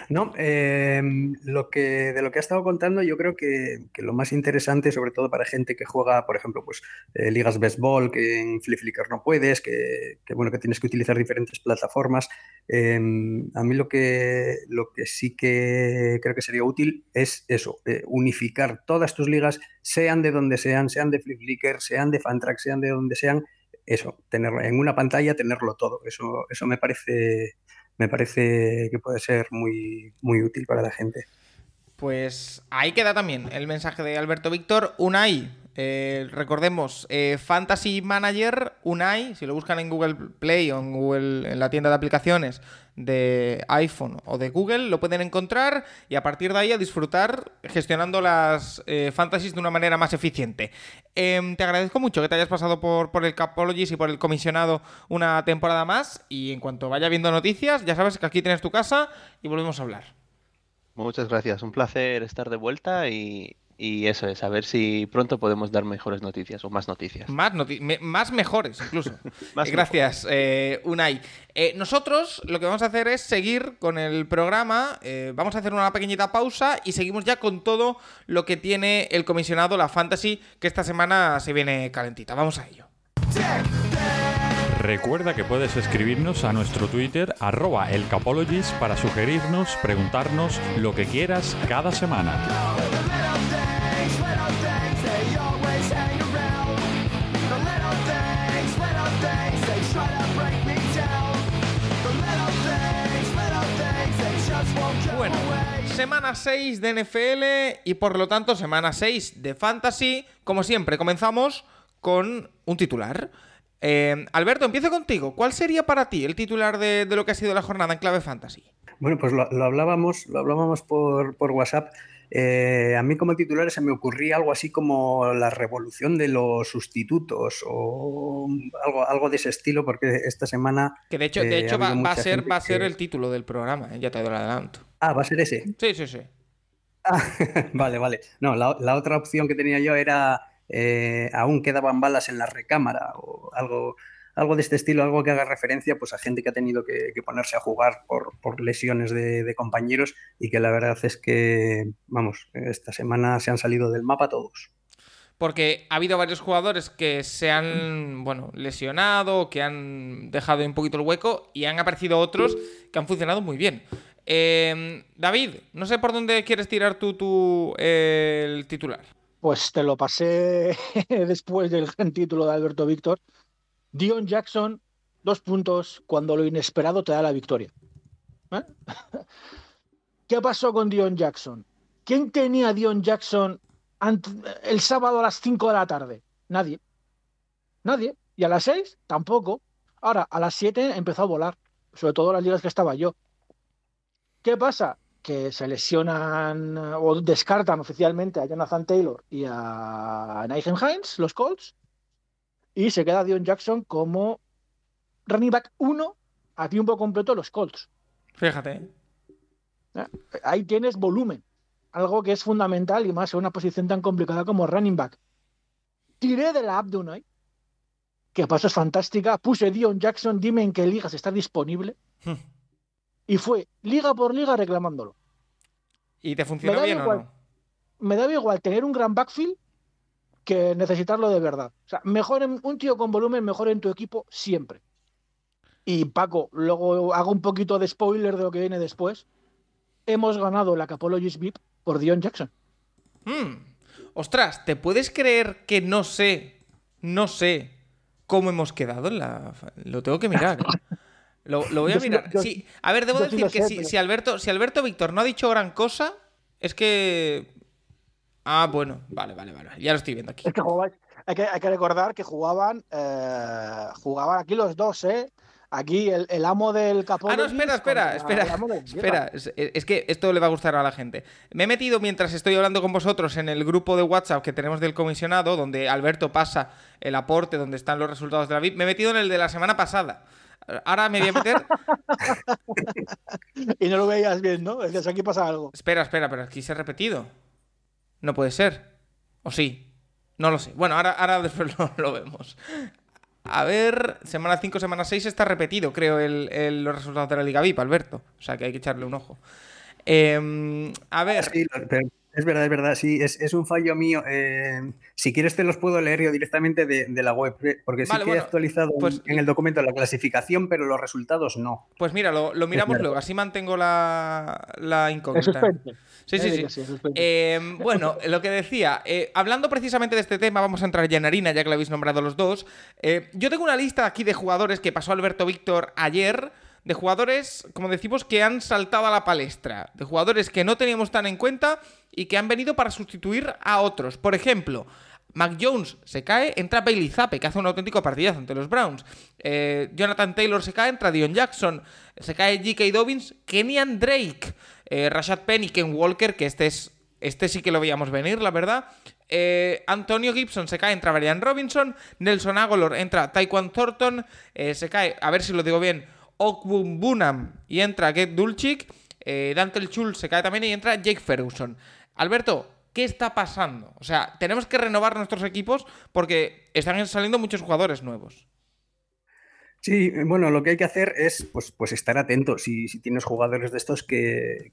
No, 0.10 0.34
eh, 0.38 1.02
lo 1.44 1.70
que, 1.70 2.14
de 2.14 2.22
lo 2.22 2.32
que 2.32 2.40
ha 2.40 2.42
estado 2.42 2.64
contando, 2.64 3.04
yo 3.04 3.18
creo 3.18 3.36
que, 3.36 3.88
que, 3.94 4.02
lo 4.02 4.14
más 4.14 4.32
interesante, 4.32 4.92
sobre 4.92 5.12
todo 5.12 5.30
para 5.30 5.44
gente 5.46 5.76
que 5.76 5.84
juega, 5.86 6.26
por 6.26 6.38
ejemplo, 6.38 6.64
pues 6.64 6.82
eh, 7.14 7.30
ligas 7.30 7.60
béisbol, 7.60 8.12
que 8.12 8.40
en 8.40 8.62
Flip 8.62 8.80
Flicker 8.80 9.10
no 9.10 9.22
puedes, 9.24 9.60
que, 9.62 10.20
bueno, 10.34 10.52
que 10.52 10.60
tienes 10.60 10.80
que 10.80 10.88
utilizar 10.88 11.18
diferentes 11.18 11.60
plataformas. 11.60 12.30
Eh, 12.70 12.96
a 12.96 13.64
mí 13.64 13.76
lo 13.76 13.90
que, 13.90 14.60
lo 14.70 14.92
que 14.94 15.06
sí 15.06 15.36
que 15.36 16.20
creo 16.22 16.36
que 16.36 16.42
sería 16.42 16.64
útil 16.64 17.06
es 17.14 17.44
eso, 17.50 17.80
eh, 17.86 18.04
unificar 18.08 18.86
todas 18.86 19.14
tus 19.14 19.28
ligas, 19.28 19.60
sean 19.82 20.22
de 20.22 20.32
donde 20.32 20.58
sean, 20.58 20.90
sean 20.90 21.12
de 21.12 21.20
Flip 21.20 21.40
Flicker, 21.40 21.82
sean 21.82 22.12
de 22.12 22.20
Fantrack, 22.20 22.60
sean 22.60 22.80
de 22.80 22.90
donde 22.90 23.16
sean, 23.16 23.44
eso, 23.86 24.18
tenerlo 24.30 24.62
en 24.62 24.80
una 24.80 24.96
pantalla, 24.96 25.36
tenerlo 25.36 25.76
todo. 25.76 26.02
Eso, 26.06 26.46
eso 26.50 26.66
me 26.66 26.78
parece 26.78 27.56
me 27.98 28.08
parece 28.08 28.90
que 28.92 29.00
puede 29.00 29.20
ser 29.20 29.48
muy, 29.52 30.14
muy 30.22 30.44
útil 30.44 30.66
para 30.66 30.82
la 30.82 30.92
gente. 30.92 31.26
Pues 31.96 32.62
ahí 32.70 32.92
queda 32.92 33.14
también 33.14 33.50
el 33.52 33.66
mensaje 33.66 34.04
de 34.04 34.18
Alberto 34.18 34.52
Víctor. 34.52 34.94
Unai, 34.98 35.50
eh, 35.80 36.28
recordemos, 36.32 37.06
eh, 37.10 37.38
Fantasy 37.38 38.02
Manager 38.02 38.74
Unai, 38.82 39.36
si 39.36 39.46
lo 39.46 39.54
buscan 39.54 39.78
en 39.80 39.92
Google 39.92 40.16
Play 40.16 40.72
o 40.72 40.80
en, 40.80 40.92
Google, 40.92 41.52
en 41.52 41.60
la 41.60 41.70
tienda 41.70 41.90
de 41.90 41.96
aplicaciones 41.96 42.62
de 42.96 43.64
iPhone 43.68 44.18
o 44.26 44.40
de 44.40 44.50
Google, 44.50 44.90
lo 44.90 45.00
pueden 45.00 45.22
encontrar 45.22 45.86
y 46.10 46.16
a 46.16 46.24
partir 46.24 46.52
de 46.52 46.58
ahí 46.58 46.72
a 46.72 46.80
disfrutar 46.80 47.52
gestionando 47.64 48.22
las 48.22 48.84
eh, 48.88 49.12
fantasies 49.14 49.54
de 49.54 49.60
una 49.60 49.70
manera 49.70 49.98
más 49.98 50.14
eficiente. 50.14 50.72
Eh, 51.14 51.40
te 51.56 51.64
agradezco 51.64 52.00
mucho 52.00 52.24
que 52.24 52.28
te 52.28 52.34
hayas 52.34 52.48
pasado 52.48 52.80
por, 52.80 53.12
por 53.12 53.24
el 53.24 53.36
Capologist 53.36 53.92
y 53.92 53.98
por 53.98 54.10
el 54.10 54.18
comisionado 54.18 54.82
una 55.10 55.46
temporada 55.46 55.86
más 55.86 56.26
y 56.28 56.54
en 56.54 56.60
cuanto 56.60 56.90
vaya 56.90 57.08
viendo 57.08 57.32
noticias, 57.32 57.86
ya 57.86 57.96
sabes 57.96 58.18
que 58.18 58.26
aquí 58.26 58.42
tienes 58.42 58.62
tu 58.62 58.72
casa 58.72 59.10
y 59.44 59.48
volvemos 59.48 59.80
a 59.80 59.84
hablar. 59.84 60.16
Muchas 60.96 61.30
gracias, 61.30 61.62
un 61.62 61.72
placer 61.72 62.24
estar 62.24 62.50
de 62.50 62.56
vuelta 62.56 63.08
y, 63.10 63.56
y 63.78 64.08
eso 64.08 64.28
es, 64.28 64.44
a 64.44 64.50
ver 64.50 64.66
si 64.66 65.06
pronto 65.06 65.38
podemos 65.38 65.72
dar 65.72 65.86
mejores 65.86 66.24
noticias 66.24 66.66
o 66.66 66.70
más 66.72 66.88
noticias. 66.88 67.30
Más, 67.30 67.54
noti 67.54 67.80
me 67.80 68.00
más 68.00 68.32
mejores, 68.32 68.80
incluso. 68.82 69.12
más 69.56 69.70
Gracias, 69.70 70.26
eh, 70.30 70.82
Unai. 70.84 71.22
Eh, 71.54 71.74
nosotros 71.76 72.42
lo 72.46 72.60
que 72.60 72.66
vamos 72.66 72.82
a 72.82 72.88
hacer 72.88 73.08
es 73.08 73.22
seguir 73.22 73.78
con 73.80 74.00
el 74.00 74.28
programa. 74.28 74.98
Eh, 75.04 75.32
vamos 75.36 75.56
a 75.56 75.60
hacer 75.60 75.74
una 75.74 75.94
pequeñita 75.94 76.32
pausa 76.32 76.80
y 76.86 76.94
seguimos 76.94 77.24
ya 77.24 77.38
con 77.38 77.64
todo 77.64 77.98
lo 78.26 78.46
que 78.46 78.58
tiene 78.58 79.08
el 79.12 79.26
comisionado, 79.26 79.78
la 79.78 79.90
Fantasy, 79.90 80.42
que 80.60 80.68
esta 80.68 80.84
semana 80.84 81.40
se 81.40 81.54
viene 81.54 81.92
calentita. 81.92 82.34
Vamos 82.34 82.58
a 82.58 82.68
ello. 82.68 82.88
Recuerda 84.80 85.36
que 85.36 85.44
puedes 85.44 85.76
escribirnos 85.76 86.44
a 86.44 86.54
nuestro 86.54 86.88
Twitter, 86.88 87.36
arroba 87.40 87.92
elcapologist, 87.92 88.74
para 88.76 88.96
sugerirnos, 88.96 89.76
preguntarnos 89.82 90.60
lo 90.78 90.96
que 90.96 91.06
quieras 91.06 91.58
cada 91.68 91.92
semana. 91.92 92.34
Bueno, 105.18 105.36
semana 105.96 106.36
6 106.36 106.80
de 106.80 106.94
NFL 106.94 107.80
y 107.86 107.96
por 107.96 108.20
lo 108.20 108.28
tanto 108.28 108.56
semana 108.56 108.94
6 108.94 109.42
de 109.42 109.56
Fantasy. 109.56 110.26
Como 110.44 110.62
siempre, 110.62 111.00
comenzamos 111.00 111.66
con 112.02 112.52
un 112.66 112.78
titular. 112.78 113.32
Eh, 113.82 114.28
Alberto, 114.32 114.66
empiezo 114.66 114.92
contigo. 114.92 115.36
¿Cuál 115.36 115.54
sería 115.54 115.88
para 115.88 116.10
ti 116.10 116.24
el 116.24 116.36
titular 116.36 116.78
de, 116.78 117.08
de, 117.08 117.16
lo 117.16 117.26
que 117.26 117.32
ha 117.32 117.36
sido 117.36 117.56
la 117.56 117.64
jornada 117.64 117.94
en 117.94 118.00
clave 118.00 118.22
fantasy? 118.22 118.64
Bueno, 119.00 119.18
pues 119.18 119.34
lo, 119.34 119.50
lo 119.50 119.64
hablábamos, 119.64 120.28
lo 120.28 120.38
hablábamos 120.38 120.84
por, 120.84 121.36
por 121.36 121.50
WhatsApp. 121.50 121.92
Eh, 122.30 122.96
a 122.96 123.02
mí 123.02 123.18
como 123.18 123.36
titular 123.36 123.72
se 123.72 123.82
me 123.82 123.92
ocurría 123.92 124.36
algo 124.36 124.52
así 124.52 124.70
como 124.70 125.34
la 125.34 125.50
revolución 125.50 126.18
de 126.20 126.28
los 126.28 126.68
sustitutos 126.68 127.64
o 127.66 128.48
algo, 128.86 129.08
algo 129.08 129.30
de 129.32 129.38
ese 129.38 129.50
estilo, 129.50 129.84
porque 129.84 130.22
esta 130.26 130.46
semana... 130.46 130.96
Que 131.10 131.18
de 131.18 131.26
hecho, 131.26 131.42
de 131.42 131.58
hecho 131.58 131.80
va, 131.80 131.96
va, 131.96 132.12
a 132.12 132.16
ser, 132.16 132.50
va 132.50 132.58
a 132.58 132.62
ser 132.62 132.82
que... 132.82 132.86
el 132.86 132.98
título 132.98 133.32
del 133.32 133.46
programa, 133.46 133.96
¿eh? 133.96 134.00
ya 134.00 134.12
te 134.12 134.20
el 134.20 134.28
adelanto. 134.28 134.87
Ah, 135.00 135.14
¿va 135.14 135.22
a 135.22 135.26
ser 135.26 135.40
ese? 135.40 135.64
Sí, 135.78 135.94
sí, 135.94 136.08
sí. 136.08 136.20
Ah, 137.04 137.22
vale, 137.74 137.98
vale. 137.98 138.20
No, 138.40 138.56
la, 138.56 138.76
la, 138.80 138.96
otra 138.96 139.18
opción 139.18 139.48
que 139.48 139.56
tenía 139.56 139.80
yo 139.80 139.96
era 139.96 140.42
eh, 140.70 141.30
aún 141.34 141.62
quedaban 141.62 142.02
balas 142.02 142.30
en 142.30 142.38
la 142.38 142.46
recámara 142.46 143.14
o 143.16 143.52
algo 143.54 143.96
algo 144.38 144.56
de 144.56 144.62
este 144.62 144.76
estilo, 144.76 145.04
algo 145.04 145.24
que 145.24 145.32
haga 145.32 145.46
referencia 145.46 145.98
pues, 145.98 146.14
a 146.14 146.20
gente 146.20 146.44
que 146.44 146.50
ha 146.50 146.54
tenido 146.54 146.86
que, 146.86 147.12
que 147.14 147.24
ponerse 147.24 147.58
a 147.58 147.60
jugar 147.60 148.04
por, 148.08 148.40
por 148.40 148.62
lesiones 148.62 149.10
de, 149.10 149.44
de, 149.44 149.56
compañeros 149.56 150.14
y 150.40 150.52
que 150.52 150.60
la 150.60 150.70
verdad 150.70 150.98
es 151.02 151.18
que, 151.18 151.90
vamos, 152.06 152.48
esta 152.54 152.92
semana 152.94 153.40
se 153.40 153.50
han 153.50 153.58
salido 153.58 153.92
del 153.92 154.04
mapa 154.04 154.30
todos. 154.30 154.70
Porque 155.40 155.88
ha 155.90 155.96
habido 155.96 156.20
varios 156.20 156.40
jugadores 156.40 156.92
que 156.92 157.24
se 157.24 157.50
han, 157.50 158.24
bueno, 158.24 158.52
lesionado, 158.54 159.50
que 159.50 159.64
han 159.64 160.30
dejado 160.30 160.66
un 160.66 160.74
poquito 160.74 160.98
el 160.98 161.06
hueco 161.06 161.52
y 161.54 161.66
han 161.66 161.80
aparecido 161.80 162.20
otros 162.20 162.58
que 162.92 163.00
han 163.00 163.08
funcionado 163.08 163.42
muy 163.42 163.58
bien. 163.58 163.84
Eh, 164.30 165.06
David, 165.16 165.56
no 165.72 165.86
sé 165.86 166.00
por 166.00 166.12
dónde 166.12 166.44
quieres 166.44 166.68
tirar 166.68 167.00
tú, 167.00 167.74
el 167.78 168.68
titular. 168.68 169.00
Pues 169.40 169.72
te 169.72 169.84
lo 169.84 169.96
pasé 169.96 170.78
después 171.10 171.72
del 171.72 171.88
gran 171.88 172.12
título 172.12 172.46
de 172.46 172.54
Alberto 172.54 172.86
Víctor. 172.86 173.20
Dion 173.94 174.28
Jackson, 174.28 174.82
dos 175.24 175.40
puntos, 175.40 176.04
cuando 176.08 176.36
lo 176.36 176.44
inesperado 176.44 177.06
te 177.06 177.14
da 177.14 177.22
la 177.22 177.32
victoria. 177.32 177.72
¿Eh? 178.52 178.64
¿Qué 180.28 180.42
pasó 180.42 180.74
con 180.74 180.90
Dion 180.90 181.16
Jackson? 181.16 181.66
¿Quién 182.04 182.30
tenía 182.30 182.70
a 182.70 182.74
Dion 182.74 183.02
Jackson 183.02 183.62
el 184.64 184.82
sábado 184.82 185.20
a 185.20 185.24
las 185.24 185.40
5 185.40 185.68
de 185.70 185.74
la 185.74 185.88
tarde? 185.88 186.22
Nadie. 186.50 186.82
Nadie. 187.84 188.14
Y 188.36 188.44
a 188.44 188.50
las 188.50 188.66
6 188.66 188.98
tampoco. 189.08 189.62
Ahora, 190.02 190.28
a 190.30 190.40
las 190.42 190.54
7 190.56 190.98
empezó 190.98 191.22
a 191.22 191.26
volar, 191.26 191.58
sobre 191.94 192.12
todo 192.12 192.34
las 192.34 192.44
ligas 192.44 192.62
que 192.62 192.68
estaba 192.68 192.94
yo. 192.94 193.16
¿Qué 194.42 194.58
pasa? 194.58 194.98
Que 195.22 195.52
se 195.52 195.68
lesionan 195.68 196.78
o 196.78 197.22
descartan 197.22 197.80
oficialmente 197.80 198.40
a 198.40 198.46
Jonathan 198.46 198.86
Taylor 198.86 199.24
y 199.30 199.46
a 199.48 200.46
Nigel 200.50 200.76
Hines, 200.76 201.20
los 201.20 201.34
Colts, 201.34 201.76
y 202.74 202.92
se 202.92 203.04
queda 203.04 203.24
Dion 203.24 203.44
Jackson 203.44 203.84
como 203.84 204.40
running 205.26 205.52
back 205.52 205.72
1 205.78 206.16
a 206.56 206.70
tiempo 206.70 206.98
completo 206.98 207.36
los 207.36 207.52
Colts. 207.52 207.90
Fíjate. 208.36 208.90
Ahí 210.44 210.64
tienes 210.64 210.96
volumen, 210.96 211.44
algo 211.92 212.22
que 212.24 212.32
es 212.32 212.44
fundamental 212.44 213.06
y 213.06 213.12
más 213.12 213.34
en 213.34 213.40
una 213.40 213.52
posición 213.52 213.88
tan 213.88 214.02
complicada 214.02 214.46
como 214.46 214.68
running 214.68 214.96
back. 214.96 215.18
Tiré 216.20 216.54
de 216.54 216.64
la 216.64 216.78
app 216.78 216.88
de 216.88 216.98
Unai, 216.98 217.26
que 218.32 218.48
paso 218.48 218.68
es 218.68 218.74
fantástica, 218.74 219.38
puse 219.40 219.72
Dion 219.72 220.00
Jackson, 220.00 220.40
dime 220.40 220.62
en 220.62 220.72
qué 220.72 220.86
ligas 220.86 221.14
está 221.14 221.32
disponible. 221.32 221.98
Y 223.28 223.38
fue 223.38 223.68
liga 223.84 224.14
por 224.16 224.34
liga 224.34 224.56
reclamándolo. 224.56 225.16
¿Y 226.22 226.36
te 226.36 226.46
funcionó 226.46 226.82
bien 226.82 227.00
igual, 227.00 227.18
o 227.18 227.22
no? 227.24 227.32
Me 228.00 228.16
daba 228.16 228.32
igual 228.34 228.62
tener 228.62 228.86
un 228.86 228.92
gran 228.92 229.14
backfield 229.14 229.56
que 230.44 230.76
necesitarlo 230.76 231.30
de 231.30 231.42
verdad. 231.42 231.74
O 231.86 231.90
sea, 231.90 232.00
mejor 232.06 232.42
en, 232.42 232.60
un 232.64 232.78
tío 232.78 232.96
con 232.96 233.12
volumen, 233.12 233.44
mejor 233.44 233.68
en 233.68 233.82
tu 233.82 233.90
equipo 233.90 234.26
siempre. 234.30 234.82
Y 235.84 236.06
Paco, 236.06 236.50
luego 236.54 237.14
hago 237.14 237.32
un 237.32 237.42
poquito 237.42 237.78
de 237.80 237.88
spoiler 237.88 238.38
de 238.38 238.44
lo 238.44 238.52
que 238.52 238.62
viene 238.62 238.80
después. 238.80 239.28
Hemos 240.06 240.38
ganado 240.38 240.76
la 240.78 240.88
Capologist 240.88 241.38
VIP 241.38 241.58
por 241.84 242.00
Dion 242.00 242.22
Jackson. 242.22 242.50
Mm. 243.26 243.56
Ostras, 244.14 244.64
¿te 244.64 244.76
puedes 244.76 245.12
creer 245.12 245.66
que 245.66 245.82
no 245.82 246.04
sé, 246.04 246.62
no 247.02 247.28
sé 247.28 247.72
cómo 248.26 248.50
hemos 248.50 248.74
quedado 248.74 249.10
en 249.10 249.20
la... 249.20 249.54
Lo 249.84 250.02
tengo 250.02 250.20
que 250.20 250.30
mirar. 250.30 250.60
Lo, 251.48 251.68
lo, 251.70 251.82
voy 251.82 251.94
a 251.94 251.96
yo, 251.96 252.02
mirar. 252.02 252.30
Yo, 252.32 252.42
sí, 252.42 252.66
a 252.82 252.94
ver, 252.94 253.06
debo 253.06 253.20
decir 253.20 253.40
sí 253.40 253.52
que 253.52 253.62
sé, 253.64 253.68
si, 253.68 253.76
pero... 253.78 253.90
si, 253.90 253.98
Alberto, 253.98 254.40
si 254.40 254.50
Alberto 254.50 254.84
Víctor 254.84 255.14
no 255.14 255.22
ha 255.22 255.24
dicho 255.24 255.50
gran 255.50 255.72
cosa, 255.72 256.14
es 256.60 256.74
que 256.74 257.58
Ah, 258.50 258.70
bueno, 258.72 259.02
vale, 259.10 259.34
vale, 259.34 259.52
vale. 259.52 259.72
Ya 259.78 259.92
lo 259.92 259.98
estoy 259.98 260.14
viendo 260.14 260.32
aquí. 260.32 260.48
Es 260.48 260.54
que 260.54 260.62
jugaban, 260.62 260.94
hay, 261.26 261.36
que, 261.36 261.44
hay 261.44 261.60
que 261.60 261.70
recordar 261.70 262.16
que 262.16 262.24
jugaban, 262.24 262.82
eh, 262.90 263.88
jugaban 264.02 264.40
aquí 264.40 264.56
los 264.56 264.74
dos, 264.78 265.04
¿eh? 265.04 265.30
Aquí 265.70 266.10
el, 266.10 266.26
el 266.30 266.46
amo 266.46 266.72
del 266.72 267.04
capó. 267.04 267.30
Ah, 267.30 267.36
no, 267.36 267.44
espera, 267.44 267.76
espera, 267.76 268.16
espera. 268.16 268.44
Espera, 268.86 269.30
es, 269.34 269.52
es, 269.58 269.84
que 269.84 270.06
esto 270.08 270.32
le 270.32 270.40
va 270.40 270.46
a 270.46 270.50
gustar 270.50 270.76
a 270.78 270.82
la 270.82 270.94
gente. 270.94 271.26
Me 271.52 271.66
he 271.66 271.68
metido 271.68 272.00
mientras 272.00 272.34
estoy 272.34 272.56
hablando 272.56 272.82
con 272.82 272.94
vosotros 272.94 273.36
en 273.36 273.50
el 273.50 273.66
grupo 273.66 273.98
de 273.98 274.04
WhatsApp 274.04 274.42
que 274.42 274.54
tenemos 274.54 274.80
del 274.80 274.94
comisionado, 274.94 275.58
donde 275.58 275.90
Alberto 275.90 276.32
pasa 276.32 276.70
el 277.02 277.16
aporte, 277.16 277.58
donde 277.58 277.76
están 277.76 278.00
los 278.00 278.10
resultados 278.10 278.48
de 278.48 278.54
la 278.54 278.62
VIP. 278.62 278.78
Me 278.78 278.86
he 278.86 278.88
metido 278.88 279.12
en 279.12 279.18
el 279.18 279.28
de 279.28 279.38
la 279.38 279.50
semana 279.50 279.76
pasada. 279.76 280.24
Ahora 280.86 281.08
me 281.10 281.20
voy 281.20 281.30
a 281.30 281.34
meter. 281.34 281.66
y 283.80 283.88
no 283.90 283.98
lo 283.98 284.08
veías 284.08 284.42
bien, 284.42 284.64
¿no? 284.64 284.84
Es 284.84 284.92
que 284.92 285.10
aquí 285.10 285.24
pasa 285.24 285.48
algo. 285.48 285.72
Espera, 285.74 286.02
espera, 286.02 286.30
pero 286.30 286.44
aquí 286.44 286.62
se 286.62 286.72
ha 286.72 286.76
repetido. 286.76 287.26
No 288.22 288.34
puede 288.34 288.52
ser. 288.52 288.98
¿O 289.44 289.52
sí? 289.52 289.94
No 290.38 290.52
lo 290.52 290.60
sé. 290.60 290.74
Bueno, 290.76 290.96
ahora, 290.96 291.12
ahora 291.12 291.42
después 291.42 291.76
lo, 291.80 291.92
lo 291.98 292.12
vemos. 292.12 292.58
A 293.44 293.64
ver, 293.64 294.18
semana 294.26 294.58
5, 294.58 294.80
semana 294.80 295.06
6 295.06 295.26
está 295.26 295.46
repetido, 295.46 295.94
creo, 295.94 296.20
el, 296.20 296.50
el- 296.52 296.84
los 296.84 296.96
resultados 296.96 297.30
de 297.30 297.38
la 297.38 297.44
Liga 297.44 297.62
VIP, 297.62 297.80
Alberto. 297.80 298.22
O 298.38 298.42
sea 298.42 298.58
que 298.58 298.66
hay 298.66 298.72
que 298.72 298.80
echarle 298.80 299.06
un 299.06 299.14
ojo. 299.14 299.38
Em, 300.06 300.92
a 301.10 301.24
ver, 301.24 301.46
Sí, 301.46 301.64
lo- 301.64 301.88
pero 301.88 302.08
es 302.38 302.46
verdad, 302.46 302.64
es 302.64 302.70
verdad, 302.70 302.96
sí, 302.96 303.20
es, 303.22 303.42
es 303.42 303.54
un 303.54 303.66
fallo 303.66 303.96
mío. 303.96 304.24
eh, 304.28 304.94
si 305.16 305.34
quieres 305.34 305.56
te 305.56 305.64
los 305.66 305.76
puedo 305.78 306.00
leer 306.00 306.22
yo 306.22 306.32
directamente 306.32 306.86
de, 306.86 307.06
de 307.08 307.24
la 307.24 307.34
web, 307.34 307.56
eh, 307.64 307.78
porque 307.84 308.06
sí 308.06 308.12
Vale, 308.12 308.24
que 308.24 308.30
bueno, 308.30 308.42
he 308.42 308.46
actualizado 308.46 308.92
en- 308.94 309.00
pues- 309.00 309.22
en 309.26 309.40
el 309.40 309.46
documento 309.46 309.82
la 309.82 309.92
clasificación, 309.92 310.70
pero 310.70 310.86
los 310.86 311.00
resultados 311.02 311.58
no. 311.58 311.88
pues 311.98 312.14
mira, 312.14 312.32
lo, 312.32 312.54
lo 312.54 312.68
miramos 312.68 313.00
luego, 313.00 313.16
así 313.18 313.34
mantengo 313.34 313.76
la, 313.76 314.68
la 314.78 315.12
incógnita. 315.12 315.62
Sí, 316.26 316.40
sí, 316.40 316.66
sí. 316.68 316.84
sí. 316.86 316.98
Eh, 317.16 317.60
bueno, 317.80 318.18
lo 318.28 318.42
que 318.42 318.50
decía, 318.50 319.02
eh, 319.06 319.32
hablando 319.34 319.70
precisamente 319.70 320.16
de 320.16 320.22
este 320.22 320.38
tema, 320.38 320.62
vamos 320.62 320.82
a 320.82 320.86
entrar 320.86 321.08
ya 321.08 321.18
en 321.18 321.26
harina, 321.26 321.52
ya 321.52 321.64
que 321.64 321.70
lo 321.70 321.74
habéis 321.74 321.90
nombrado 321.90 322.22
los 322.22 322.36
dos. 322.38 322.66
Eh, 323.02 323.30
yo 323.34 323.50
tengo 323.50 323.64
una 323.64 323.76
lista 323.76 324.06
aquí 324.06 324.24
de 324.24 324.34
jugadores 324.34 324.80
que 324.80 324.92
pasó 324.92 325.12
Alberto 325.14 325.46
Víctor 325.46 325.94
ayer, 325.96 326.52
de 326.88 326.94
jugadores, 326.94 327.68
como 327.74 327.90
decimos, 327.90 328.24
que 328.24 328.42
han 328.42 328.62
saltado 328.62 329.06
a 329.06 329.12
la 329.12 329.26
palestra, 329.26 329.92
de 329.94 330.06
jugadores 330.06 330.50
que 330.50 330.64
no 330.64 330.78
teníamos 330.78 331.12
tan 331.12 331.28
en 331.28 331.36
cuenta 331.36 331.82
y 332.16 332.28
que 332.28 332.38
han 332.38 332.48
venido 332.48 332.78
para 332.78 332.92
sustituir 332.92 333.54
a 333.60 333.82
otros. 333.82 334.18
Por 334.18 334.34
ejemplo, 334.34 334.88
Mac 335.34 335.58
Jones 335.60 335.98
se 336.06 336.24
cae, 336.24 336.54
entra 336.56 336.80
Bailey 336.80 337.10
Zappe, 337.10 337.42
que 337.42 337.48
hace 337.48 337.60
un 337.60 337.68
auténtico 337.68 338.02
partidazo 338.02 338.40
ante 338.40 338.56
los 338.56 338.70
Browns. 338.70 339.04
Eh, 339.38 339.90
Jonathan 339.96 340.34
Taylor 340.34 340.64
se 340.64 340.72
cae, 340.72 340.88
entra 340.88 341.12
Dion 341.12 341.34
Jackson. 341.34 341.84
Se 342.16 342.34
cae 342.34 342.58
J.K. 342.60 342.86
Dobbins, 342.94 343.36
Kenyan 343.46 344.00
Drake, 344.00 344.54
eh, 344.86 345.10
Rashad 345.10 345.40
Penny, 345.40 345.68
Ken 345.68 345.94
Walker, 345.94 346.38
que 346.38 346.46
este 346.46 346.68
es. 346.68 346.92
Este 347.20 347.50
sí 347.50 347.64
que 347.64 347.72
lo 347.72 347.80
veíamos 347.82 348.12
venir, 348.12 348.42
la 348.42 348.52
verdad. 348.52 348.86
Eh, 349.28 349.84
Antonio 349.88 350.34
Gibson 350.34 350.68
se 350.68 350.78
cae, 350.78 350.94
entra 350.94 351.12
Brian 351.12 351.42
Robinson. 351.42 351.96
Nelson 352.20 352.58
Agolor 352.58 352.96
entra 352.96 353.32
Taekwon 353.34 353.72
Thornton. 353.72 354.26
se 354.56 354.90
cae, 354.90 355.18
a 355.20 355.32
ver 355.32 355.42
si 355.42 355.52
lo 355.52 355.64
digo 355.64 355.80
bien, 355.80 356.06
Okbun 356.38 357.00
Bunam 357.00 357.62
y 357.68 357.80
entra 357.82 358.14
Get 358.14 358.30
Dulcich. 358.32 358.88
Eh, 359.20 359.54
Dante 359.56 359.86
Chul 359.88 360.16
se 360.16 360.30
cae 360.30 360.42
también 360.44 360.64
y 360.64 360.72
entra 360.72 360.96
Jake 360.96 361.20
Ferguson. 361.20 361.78
Alberto, 362.16 362.72
¿qué 362.94 363.04
está 363.04 363.34
pasando? 363.36 363.94
O 364.00 364.04
sea, 364.04 364.36
tenemos 364.40 364.66
que 364.66 364.78
renovar 364.78 365.16
nuestros 365.18 365.44
equipos 365.44 365.86
porque 366.12 366.70
están 366.74 367.06
saliendo 367.08 367.38
muchos 367.38 367.62
jugadores 367.62 368.04
nuevos. 368.04 368.48
Sí, 369.82 370.12
bueno, 370.26 370.50
lo 370.50 370.64
que 370.64 370.72
hay 370.72 370.78
que 370.78 370.84
hacer 370.84 371.14
es 371.18 371.48
pues, 371.52 371.72
pues 371.72 371.92
estar 371.92 372.18
atento 372.18 372.58
si, 372.58 372.88
si 372.88 373.00
tienes 373.00 373.24
jugadores 373.24 373.72
de 373.72 373.78
estos 373.78 374.04
que- 374.04 374.70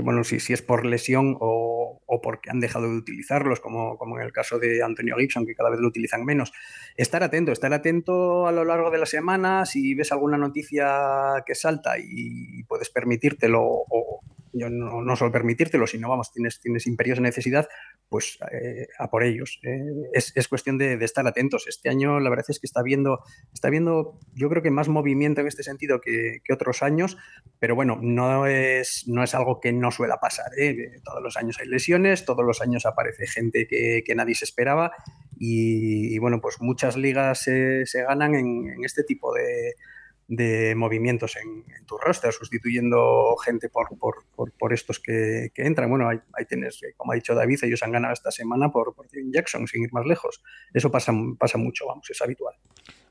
bueno, 0.00 0.24
si, 0.24 0.40
si 0.40 0.52
es 0.52 0.62
por 0.62 0.84
lesión 0.84 1.36
o, 1.40 2.02
o 2.06 2.20
porque 2.20 2.50
han 2.50 2.60
dejado 2.60 2.90
de 2.90 2.96
utilizarlos, 2.96 3.60
como, 3.60 3.96
como 3.96 4.18
en 4.18 4.24
el 4.24 4.32
caso 4.32 4.58
de 4.58 4.82
Antonio 4.82 5.16
Gibson, 5.16 5.46
que 5.46 5.54
cada 5.54 5.70
vez 5.70 5.80
lo 5.80 5.88
utilizan 5.88 6.24
menos. 6.24 6.52
Estar 6.96 7.22
atento, 7.22 7.52
estar 7.52 7.72
atento 7.72 8.46
a 8.46 8.52
lo 8.52 8.64
largo 8.64 8.90
de 8.90 8.98
la 8.98 9.06
semana, 9.06 9.66
si 9.66 9.94
ves 9.94 10.12
alguna 10.12 10.36
noticia 10.36 11.42
que 11.46 11.54
salta 11.54 11.98
y 11.98 12.64
puedes 12.64 12.90
permitírtelo, 12.90 13.62
o 13.62 14.20
yo 14.52 14.70
no, 14.70 15.02
no 15.02 15.16
solo 15.16 15.32
permitírtelo, 15.32 15.86
sino 15.86 16.08
vamos, 16.08 16.32
tienes, 16.32 16.60
tienes 16.60 16.86
imperiosa 16.86 17.20
necesidad, 17.20 17.68
pues 18.08 18.38
eh, 18.52 18.88
a 18.98 19.10
por 19.10 19.24
ellos. 19.24 19.60
Eh, 19.62 20.08
es, 20.12 20.32
es 20.36 20.48
cuestión 20.48 20.78
de, 20.78 20.96
de 20.96 21.04
estar 21.04 21.26
atentos. 21.26 21.66
Este 21.68 21.88
año 21.88 22.20
la 22.20 22.30
verdad 22.30 22.46
es 22.48 22.58
que 22.58 22.66
está 22.66 22.82
viendo, 22.82 23.20
está 23.52 23.70
viendo 23.70 24.18
yo 24.34 24.48
creo 24.48 24.62
que 24.62 24.70
más 24.70 24.88
movimiento 24.88 25.40
en 25.40 25.46
este 25.46 25.62
sentido 25.62 26.00
que, 26.00 26.38
que 26.44 26.52
otros 26.52 26.82
años, 26.82 27.16
pero 27.58 27.74
bueno, 27.74 27.98
no 28.02 28.46
es, 28.46 29.04
no 29.06 29.22
es 29.22 29.34
algo 29.34 29.60
que 29.60 29.72
no 29.72 29.90
suela 29.90 30.18
pasar. 30.18 30.50
¿eh? 30.58 31.00
Todos 31.04 31.22
los 31.22 31.36
años 31.36 31.58
hay 31.60 31.68
lesiones, 31.68 32.24
todos 32.24 32.44
los 32.44 32.60
años 32.60 32.86
aparece 32.86 33.26
gente 33.26 33.66
que, 33.66 34.02
que 34.04 34.14
nadie 34.14 34.34
se 34.34 34.44
esperaba 34.44 34.92
y, 35.42 36.18
bueno, 36.18 36.40
pues 36.42 36.56
muchas 36.60 36.98
ligas 36.98 37.40
se, 37.44 37.84
ganan 38.06 38.34
en, 38.34 38.84
este 38.84 39.04
tipo 39.04 39.32
de, 39.32 39.74
de 40.30 40.76
movimientos 40.76 41.36
en, 41.36 41.64
tu 41.86 41.98
roster, 41.98 42.32
sustituyendo 42.32 43.36
gente 43.44 43.68
por, 43.68 43.88
por, 43.98 44.24
por, 44.52 44.72
estos 44.72 45.00
que, 45.00 45.50
que, 45.52 45.66
entran. 45.66 45.90
Bueno, 45.90 46.08
ahí, 46.08 46.18
ahí, 46.34 46.44
tienes, 46.44 46.80
como 46.96 47.12
ha 47.12 47.16
dicho 47.16 47.34
David, 47.34 47.58
ellos 47.62 47.82
han 47.82 47.90
ganado 47.90 48.14
esta 48.14 48.30
semana 48.30 48.70
por, 48.70 48.94
por 48.94 49.08
Jackson, 49.10 49.66
sin 49.66 49.82
ir 49.82 49.92
más 49.92 50.06
lejos. 50.06 50.40
Eso 50.72 50.88
pasa, 50.88 51.12
pasa 51.36 51.58
mucho, 51.58 51.84
vamos, 51.86 52.08
es 52.08 52.22
habitual. 52.22 52.54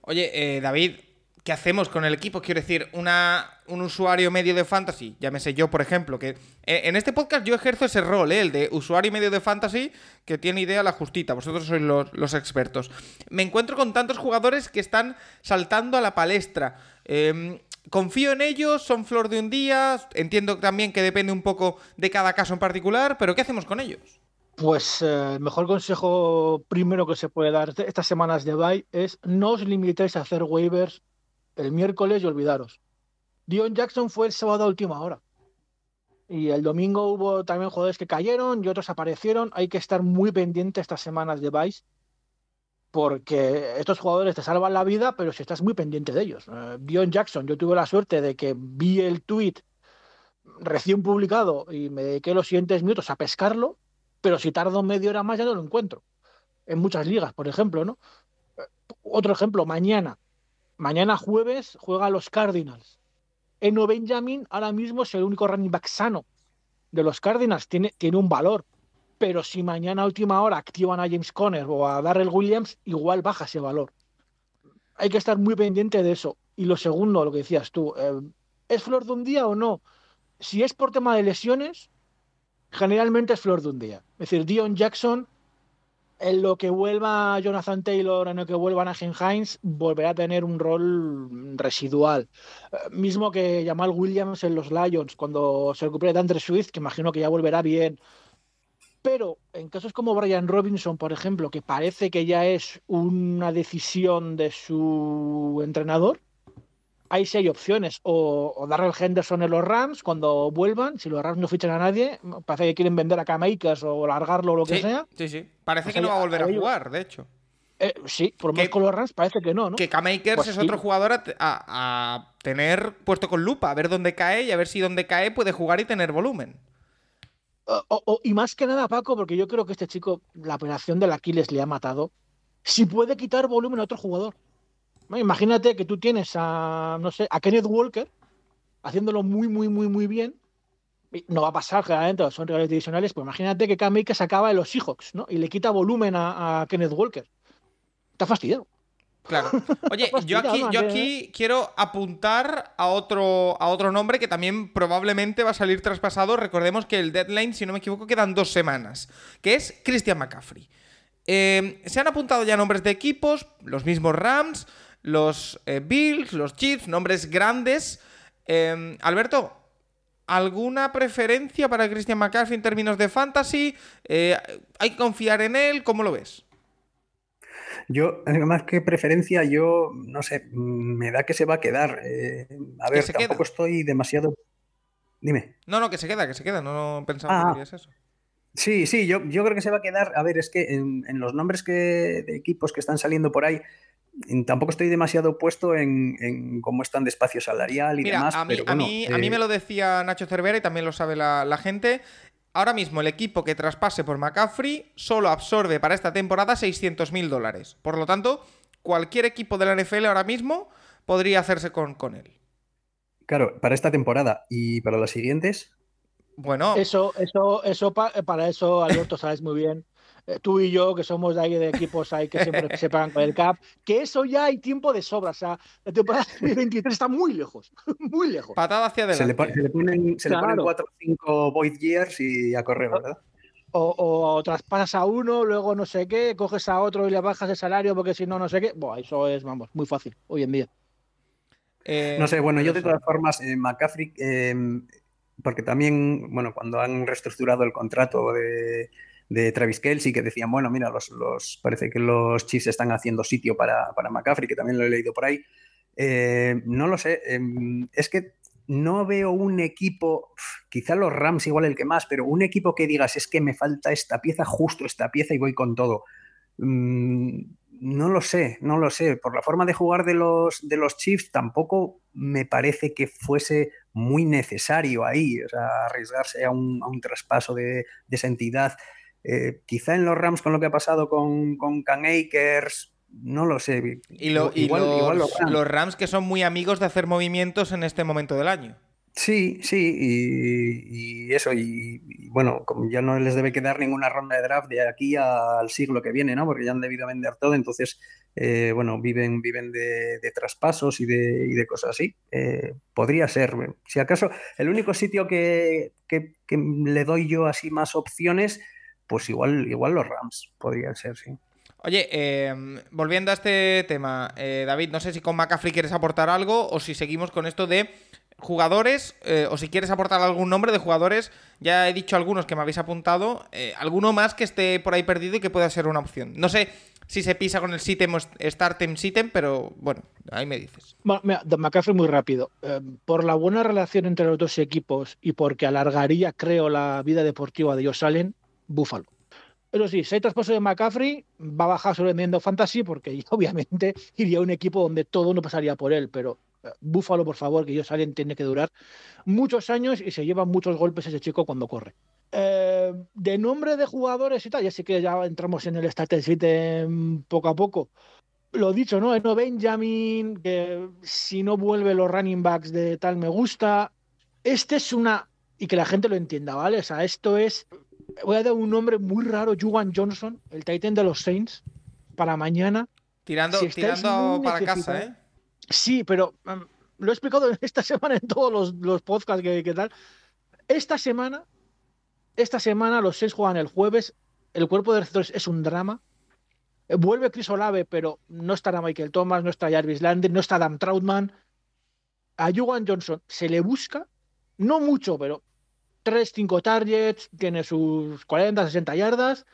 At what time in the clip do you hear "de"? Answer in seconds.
4.55-4.63, 8.51-8.69, 9.29-9.41, 19.29-19.39, 21.97-22.11, 28.45-28.53, 41.41-41.49, 46.11-46.21, 48.21-48.35, 66.91-67.03, 76.01-76.13, 79.05-79.11, 81.17-81.23, 83.61-83.69, 96.13-96.19, 104.35-104.51, 116.91-117.01, 144.49-144.53, 162.81-162.89, 172.97-173.09, 192.25-192.35, 197.03-197.09, 209.57-209.65, 221.35-221.41, 221.55-221.69, 224.93-225.01, 242.73-242.81, 248.33-248.89, 249.29-249.51, 269.65-269.73, 270.05-270.13, 270.67-270.77, 277.53-277.85, 278.07-278.15, 286.79-286.85, 294.37-294.43, 294.69-294.87, 299.71-300.19, 300.19-300.31, 301.05-301.47, 301.53-301.67, 317.67-317.89, 320.71-320.77, 331.43-331.57, 337.75-337.85, 340.53-340.59, 353.13-353.37, 353.75-353.85, 362.71-362.97, 370.93-371.03, 384.93-385.01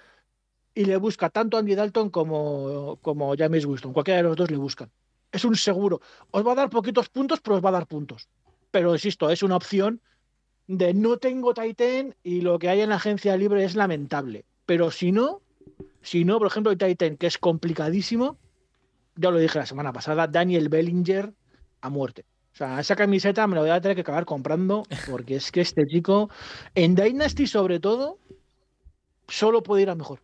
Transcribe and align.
y 0.74 0.86
le 0.86 0.98
busca 0.98 1.30
tanto 1.30 1.58
Andy 1.58 1.76
Dalton 1.76 2.10
como, 2.10 3.00
como 3.02 3.36
James 3.38 3.66
Winston. 3.66 3.94
Cualquiera 3.94 4.18
de 4.18 4.24
los 4.24 4.38
dos 4.38 4.52
le 4.52 4.58
buscan. 4.58 4.92
Es 5.32 5.46
un 5.46 5.56
seguro. 5.56 6.02
Os 6.32 6.46
va 6.46 6.52
a 6.52 6.56
dar 6.56 6.70
poquitos 6.70 7.10
puntos, 7.10 7.40
pero 7.42 7.56
os 7.56 7.64
va 7.64 7.70
a 7.70 7.74
dar 7.74 7.88
puntos. 7.88 8.28
Pero 8.72 8.94
insisto, 8.94 9.30
es 9.30 9.42
una 9.42 9.56
opción 9.56 10.02
de 10.68 10.94
no 10.94 11.18
tengo 11.18 11.54
Titan 11.54 12.16
y 12.24 12.42
lo 12.42 12.60
que 12.60 12.70
hay 12.70 12.82
en 12.82 12.90
la 12.90 12.96
agencia 12.96 13.38
libre 13.38 13.64
es 13.64 13.76
lamentable. 13.76 14.46
Pero 14.66 14.92
si 14.92 15.12
no, 15.12 15.42
si 16.02 16.26
no, 16.26 16.38
por 16.40 16.48
ejemplo, 16.48 16.72
el 16.72 16.78
Titan, 16.78 17.18
que 17.18 17.28
es 17.28 17.38
complicadísimo, 17.38 18.38
ya 19.16 19.32
lo 19.32 19.40
dije 19.40 19.60
la 19.60 19.66
semana 19.66 19.94
pasada, 19.94 20.28
Daniel 20.28 20.70
Bellinger 20.70 21.34
a 21.82 21.90
muerte. 21.90 22.26
O 22.56 22.58
sea, 22.58 22.80
esa 22.80 22.96
camiseta 22.96 23.46
me 23.48 23.56
la 23.56 23.62
voy 23.62 23.70
a 23.70 23.82
tener 23.82 23.96
que 23.96 24.02
acabar 24.02 24.24
comprando 24.24 24.84
porque 25.12 25.36
es 25.36 25.52
que 25.52 25.60
este 25.60 25.86
chico, 25.88 26.30
en 26.74 26.96
Dynasty 26.96 27.48
sobre 27.48 27.82
todo, 27.82 28.18
solo 29.28 29.62
puede 29.62 29.82
ir 29.82 29.90
a 29.90 29.96
mejor. 29.96 30.22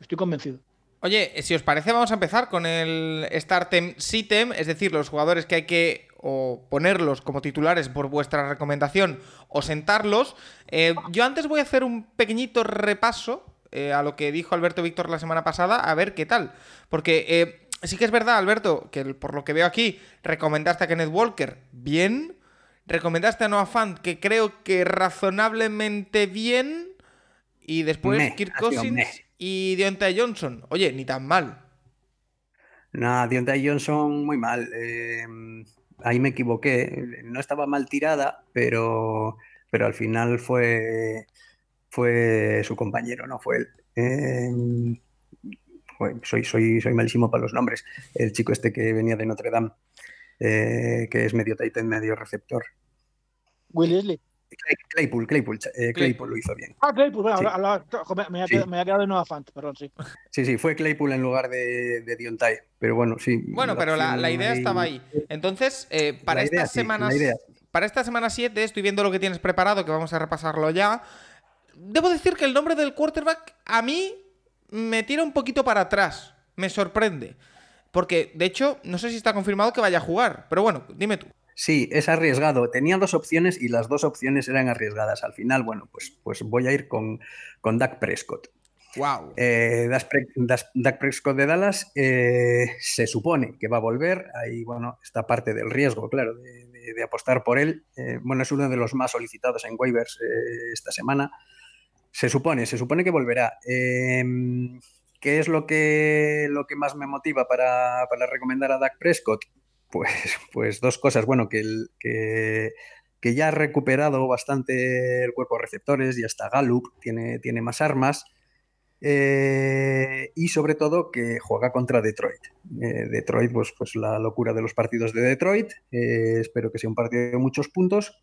Estoy 0.00 0.16
convencido. 0.16 0.60
Oye, 1.00 1.32
si 1.42 1.52
os 1.52 1.64
parece, 1.64 1.90
vamos 1.90 2.12
a 2.12 2.14
empezar 2.14 2.48
con 2.48 2.64
el 2.64 3.26
Startem 3.32 3.96
Sitem, 3.98 4.52
es 4.52 4.68
decir, 4.68 4.92
los 4.92 5.08
jugadores 5.08 5.46
que 5.46 5.56
hay 5.56 5.62
que 5.66 6.06
o 6.16 6.64
ponerlos 6.70 7.20
como 7.20 7.42
titulares 7.42 7.88
por 7.88 8.06
vuestra 8.06 8.48
recomendación 8.48 9.18
o 9.48 9.60
sentarlos. 9.60 10.36
Eh, 10.68 10.94
yo 11.10 11.24
antes 11.24 11.48
voy 11.48 11.58
a 11.58 11.64
hacer 11.64 11.82
un 11.82 12.04
pequeñito 12.04 12.62
repaso 12.62 13.44
eh, 13.72 13.92
a 13.92 14.04
lo 14.04 14.14
que 14.14 14.30
dijo 14.30 14.54
Alberto 14.54 14.84
Víctor 14.84 15.10
la 15.10 15.18
semana 15.18 15.42
pasada, 15.42 15.80
a 15.80 15.92
ver 15.96 16.14
qué 16.14 16.26
tal. 16.26 16.52
Porque 16.88 17.26
eh, 17.28 17.63
Sí 17.84 17.96
que 17.96 18.04
es 18.04 18.10
verdad, 18.10 18.38
Alberto, 18.38 18.88
que 18.90 19.04
por 19.14 19.34
lo 19.34 19.44
que 19.44 19.52
veo 19.52 19.66
aquí, 19.66 20.00
recomendaste 20.22 20.84
a 20.84 20.86
Kenneth 20.86 21.10
Walker 21.10 21.58
bien. 21.72 22.36
Recomendaste 22.86 23.44
a 23.44 23.48
Noah 23.48 23.66
Fant, 23.66 23.98
que 23.98 24.20
creo 24.20 24.62
que 24.62 24.84
razonablemente 24.84 26.26
bien. 26.26 26.88
Y 27.60 27.82
después 27.82 28.18
Me, 28.18 28.34
Kirk 28.34 28.54
Cousins 28.58 29.22
y 29.38 29.76
Deontay 29.76 30.18
Johnson. 30.18 30.64
Oye, 30.68 30.92
ni 30.92 31.04
tan 31.04 31.26
mal. 31.26 31.62
Nada, 32.92 33.26
Deontay 33.26 33.66
Johnson 33.66 34.24
muy 34.24 34.36
mal. 34.36 34.68
Eh, 34.74 35.26
ahí 36.04 36.20
me 36.20 36.30
equivoqué. 36.30 37.22
No 37.24 37.40
estaba 37.40 37.66
mal 37.66 37.86
tirada, 37.88 38.44
pero, 38.52 39.38
pero 39.70 39.86
al 39.86 39.94
final 39.94 40.38
fue, 40.38 41.26
fue 41.88 42.62
su 42.64 42.76
compañero, 42.76 43.26
no 43.26 43.38
fue 43.38 43.56
él. 43.56 43.68
Eh, 43.96 45.00
soy, 46.22 46.44
soy, 46.44 46.80
soy 46.80 46.94
malísimo 46.94 47.30
para 47.30 47.42
los 47.42 47.52
nombres. 47.52 47.84
El 48.14 48.32
chico 48.32 48.52
este 48.52 48.72
que 48.72 48.92
venía 48.92 49.16
de 49.16 49.26
Notre 49.26 49.50
Dame, 49.50 49.70
eh, 50.40 51.08
que 51.10 51.24
es 51.24 51.34
medio 51.34 51.56
tight 51.56 51.76
medio 51.82 52.14
receptor. 52.14 52.64
Will 53.72 53.90
Leslie. 53.90 54.20
Claypool, 54.88 55.26
Claypool, 55.26 55.58
eh, 55.74 55.92
Claypool, 55.92 56.30
lo 56.30 56.36
hizo 56.36 56.54
bien. 56.54 56.76
Ah, 56.80 56.92
Claypool, 56.94 57.22
bueno, 57.22 57.40
me, 58.30 58.42
ha 58.42 58.84
quedado, 58.84 59.00
de 59.00 59.06
nueva 59.06 59.24
fan, 59.24 59.44
perdón, 59.52 59.74
sí. 59.76 59.90
Sí, 60.30 60.44
sí, 60.44 60.58
fue 60.58 60.76
Claypool 60.76 61.12
en 61.12 61.22
lugar 61.22 61.48
de, 61.48 62.02
de 62.02 62.16
Diontai, 62.16 62.58
pero 62.78 62.94
bueno, 62.94 63.16
sí. 63.18 63.42
Bueno, 63.48 63.76
pero 63.76 63.96
la, 63.96 64.30
idea 64.30 64.52
estaba 64.52 64.82
ahí. 64.82 65.02
Entonces, 65.28 65.88
eh, 65.90 66.18
para 66.24 66.42
estas 66.42 66.70
semanas. 66.72 67.14
Para 67.70 67.86
esta 67.86 68.04
semana 68.04 68.30
7 68.30 68.62
estoy 68.62 68.84
viendo 68.84 69.02
lo 69.02 69.10
que 69.10 69.18
tienes 69.18 69.40
preparado, 69.40 69.84
que 69.84 69.90
vamos 69.90 70.12
a 70.12 70.20
repasarlo 70.20 70.70
ya. 70.70 71.02
Debo 71.74 72.08
decir 72.08 72.34
que 72.34 72.44
el 72.44 72.54
nombre 72.54 72.76
del 72.76 72.94
quarterback 72.94 73.56
a 73.64 73.82
mí 73.82 74.14
me 74.74 75.04
tira 75.04 75.22
un 75.22 75.32
poquito 75.32 75.64
para 75.64 75.82
atrás. 75.82 76.34
Me 76.56 76.68
sorprende. 76.68 77.36
Porque, 77.92 78.32
de 78.34 78.44
hecho, 78.44 78.80
no 78.82 78.98
sé 78.98 79.10
si 79.10 79.16
está 79.16 79.32
confirmado 79.32 79.72
que 79.72 79.80
vaya 79.80 79.98
a 79.98 80.00
jugar. 80.00 80.46
Pero 80.50 80.62
bueno, 80.62 80.84
dime 80.96 81.16
tú. 81.16 81.28
Sí, 81.54 81.88
es 81.92 82.08
arriesgado. 82.08 82.68
Tenía 82.70 82.96
dos 82.98 83.14
opciones 83.14 83.60
y 83.62 83.68
las 83.68 83.88
dos 83.88 84.02
opciones 84.02 84.48
eran 84.48 84.68
arriesgadas. 84.68 85.22
Al 85.22 85.32
final, 85.32 85.62
bueno, 85.62 85.88
pues, 85.92 86.10
pues 86.24 86.42
voy 86.42 86.66
a 86.66 86.72
ir 86.72 86.88
con, 86.88 87.20
con 87.60 87.78
Dak 87.78 88.00
Prescott. 88.00 88.48
Wow. 88.96 89.34
Eh, 89.36 89.88
Dak 90.74 90.98
Prescott 90.98 91.36
de 91.36 91.46
Dallas 91.46 91.92
eh, 91.94 92.76
se 92.80 93.06
supone 93.06 93.56
que 93.60 93.68
va 93.68 93.76
a 93.76 93.80
volver. 93.80 94.26
Ahí, 94.34 94.64
bueno, 94.64 94.98
está 95.04 95.24
parte 95.24 95.54
del 95.54 95.70
riesgo, 95.70 96.08
claro, 96.08 96.34
de, 96.34 97.02
apostar 97.04 97.44
por 97.44 97.60
él. 97.60 97.84
Eh, 97.96 98.18
bueno, 98.22 98.42
es 98.42 98.50
uno 98.50 98.68
de 98.68 98.76
los 98.76 98.92
más 98.94 99.12
solicitados 99.12 99.64
en 99.64 99.76
waivers 99.78 100.18
esta 100.72 100.90
semana. 100.90 101.30
Se 102.14 102.28
supone, 102.28 102.64
se 102.64 102.78
supone 102.78 103.02
que 103.02 103.10
volverá. 103.10 103.58
Em, 103.64 104.80
¿Qué 105.20 105.40
es 105.40 105.48
lo 105.48 105.66
que, 105.66 106.46
lo 106.48 106.64
que 106.64 106.76
más 106.76 106.94
me 106.94 107.08
motiva 107.08 107.48
para, 107.48 108.06
para 108.08 108.26
recomendar 108.26 108.70
a 108.70 108.78
Dak 108.78 108.98
Prescott? 108.98 109.44
Pues, 109.90 110.10
pues 110.52 110.80
dos 110.80 110.98
cosas. 110.98 111.24
Bueno, 111.24 111.48
que, 111.48 111.62
que, 112.00 113.34
ya 113.34 113.48
ha 113.48 113.50
recuperado 113.52 114.26
bastante 114.26 115.22
el 115.22 115.32
cuerpo 115.32 115.56
de 115.56 115.62
receptores, 115.62 116.18
y 116.18 116.24
hasta 116.24 116.48
Gallup 116.48 116.88
tiene, 117.00 117.38
tiene 117.38 117.62
más 117.62 117.80
armas. 117.80 118.24
Eh, 119.00 120.32
y 120.34 120.48
sobre 120.48 120.74
todo 120.74 121.12
que 121.12 121.38
juega 121.38 121.70
contra 121.70 122.00
Detroit. 122.00 122.40
Eh, 122.80 123.06
Detroit, 123.08 123.52
pues, 123.52 123.72
pues 123.76 123.94
la 123.94 124.18
locura 124.18 124.52
de 124.52 124.62
los 124.62 124.74
partidos 124.74 125.12
de 125.12 125.20
Detroit. 125.20 125.70
Eh, 125.92 126.38
espero 126.40 126.72
que 126.72 126.78
sea 126.78 126.90
un 126.90 126.96
partido 126.96 127.30
de 127.30 127.38
muchos 127.38 127.68
puntos. 127.68 128.20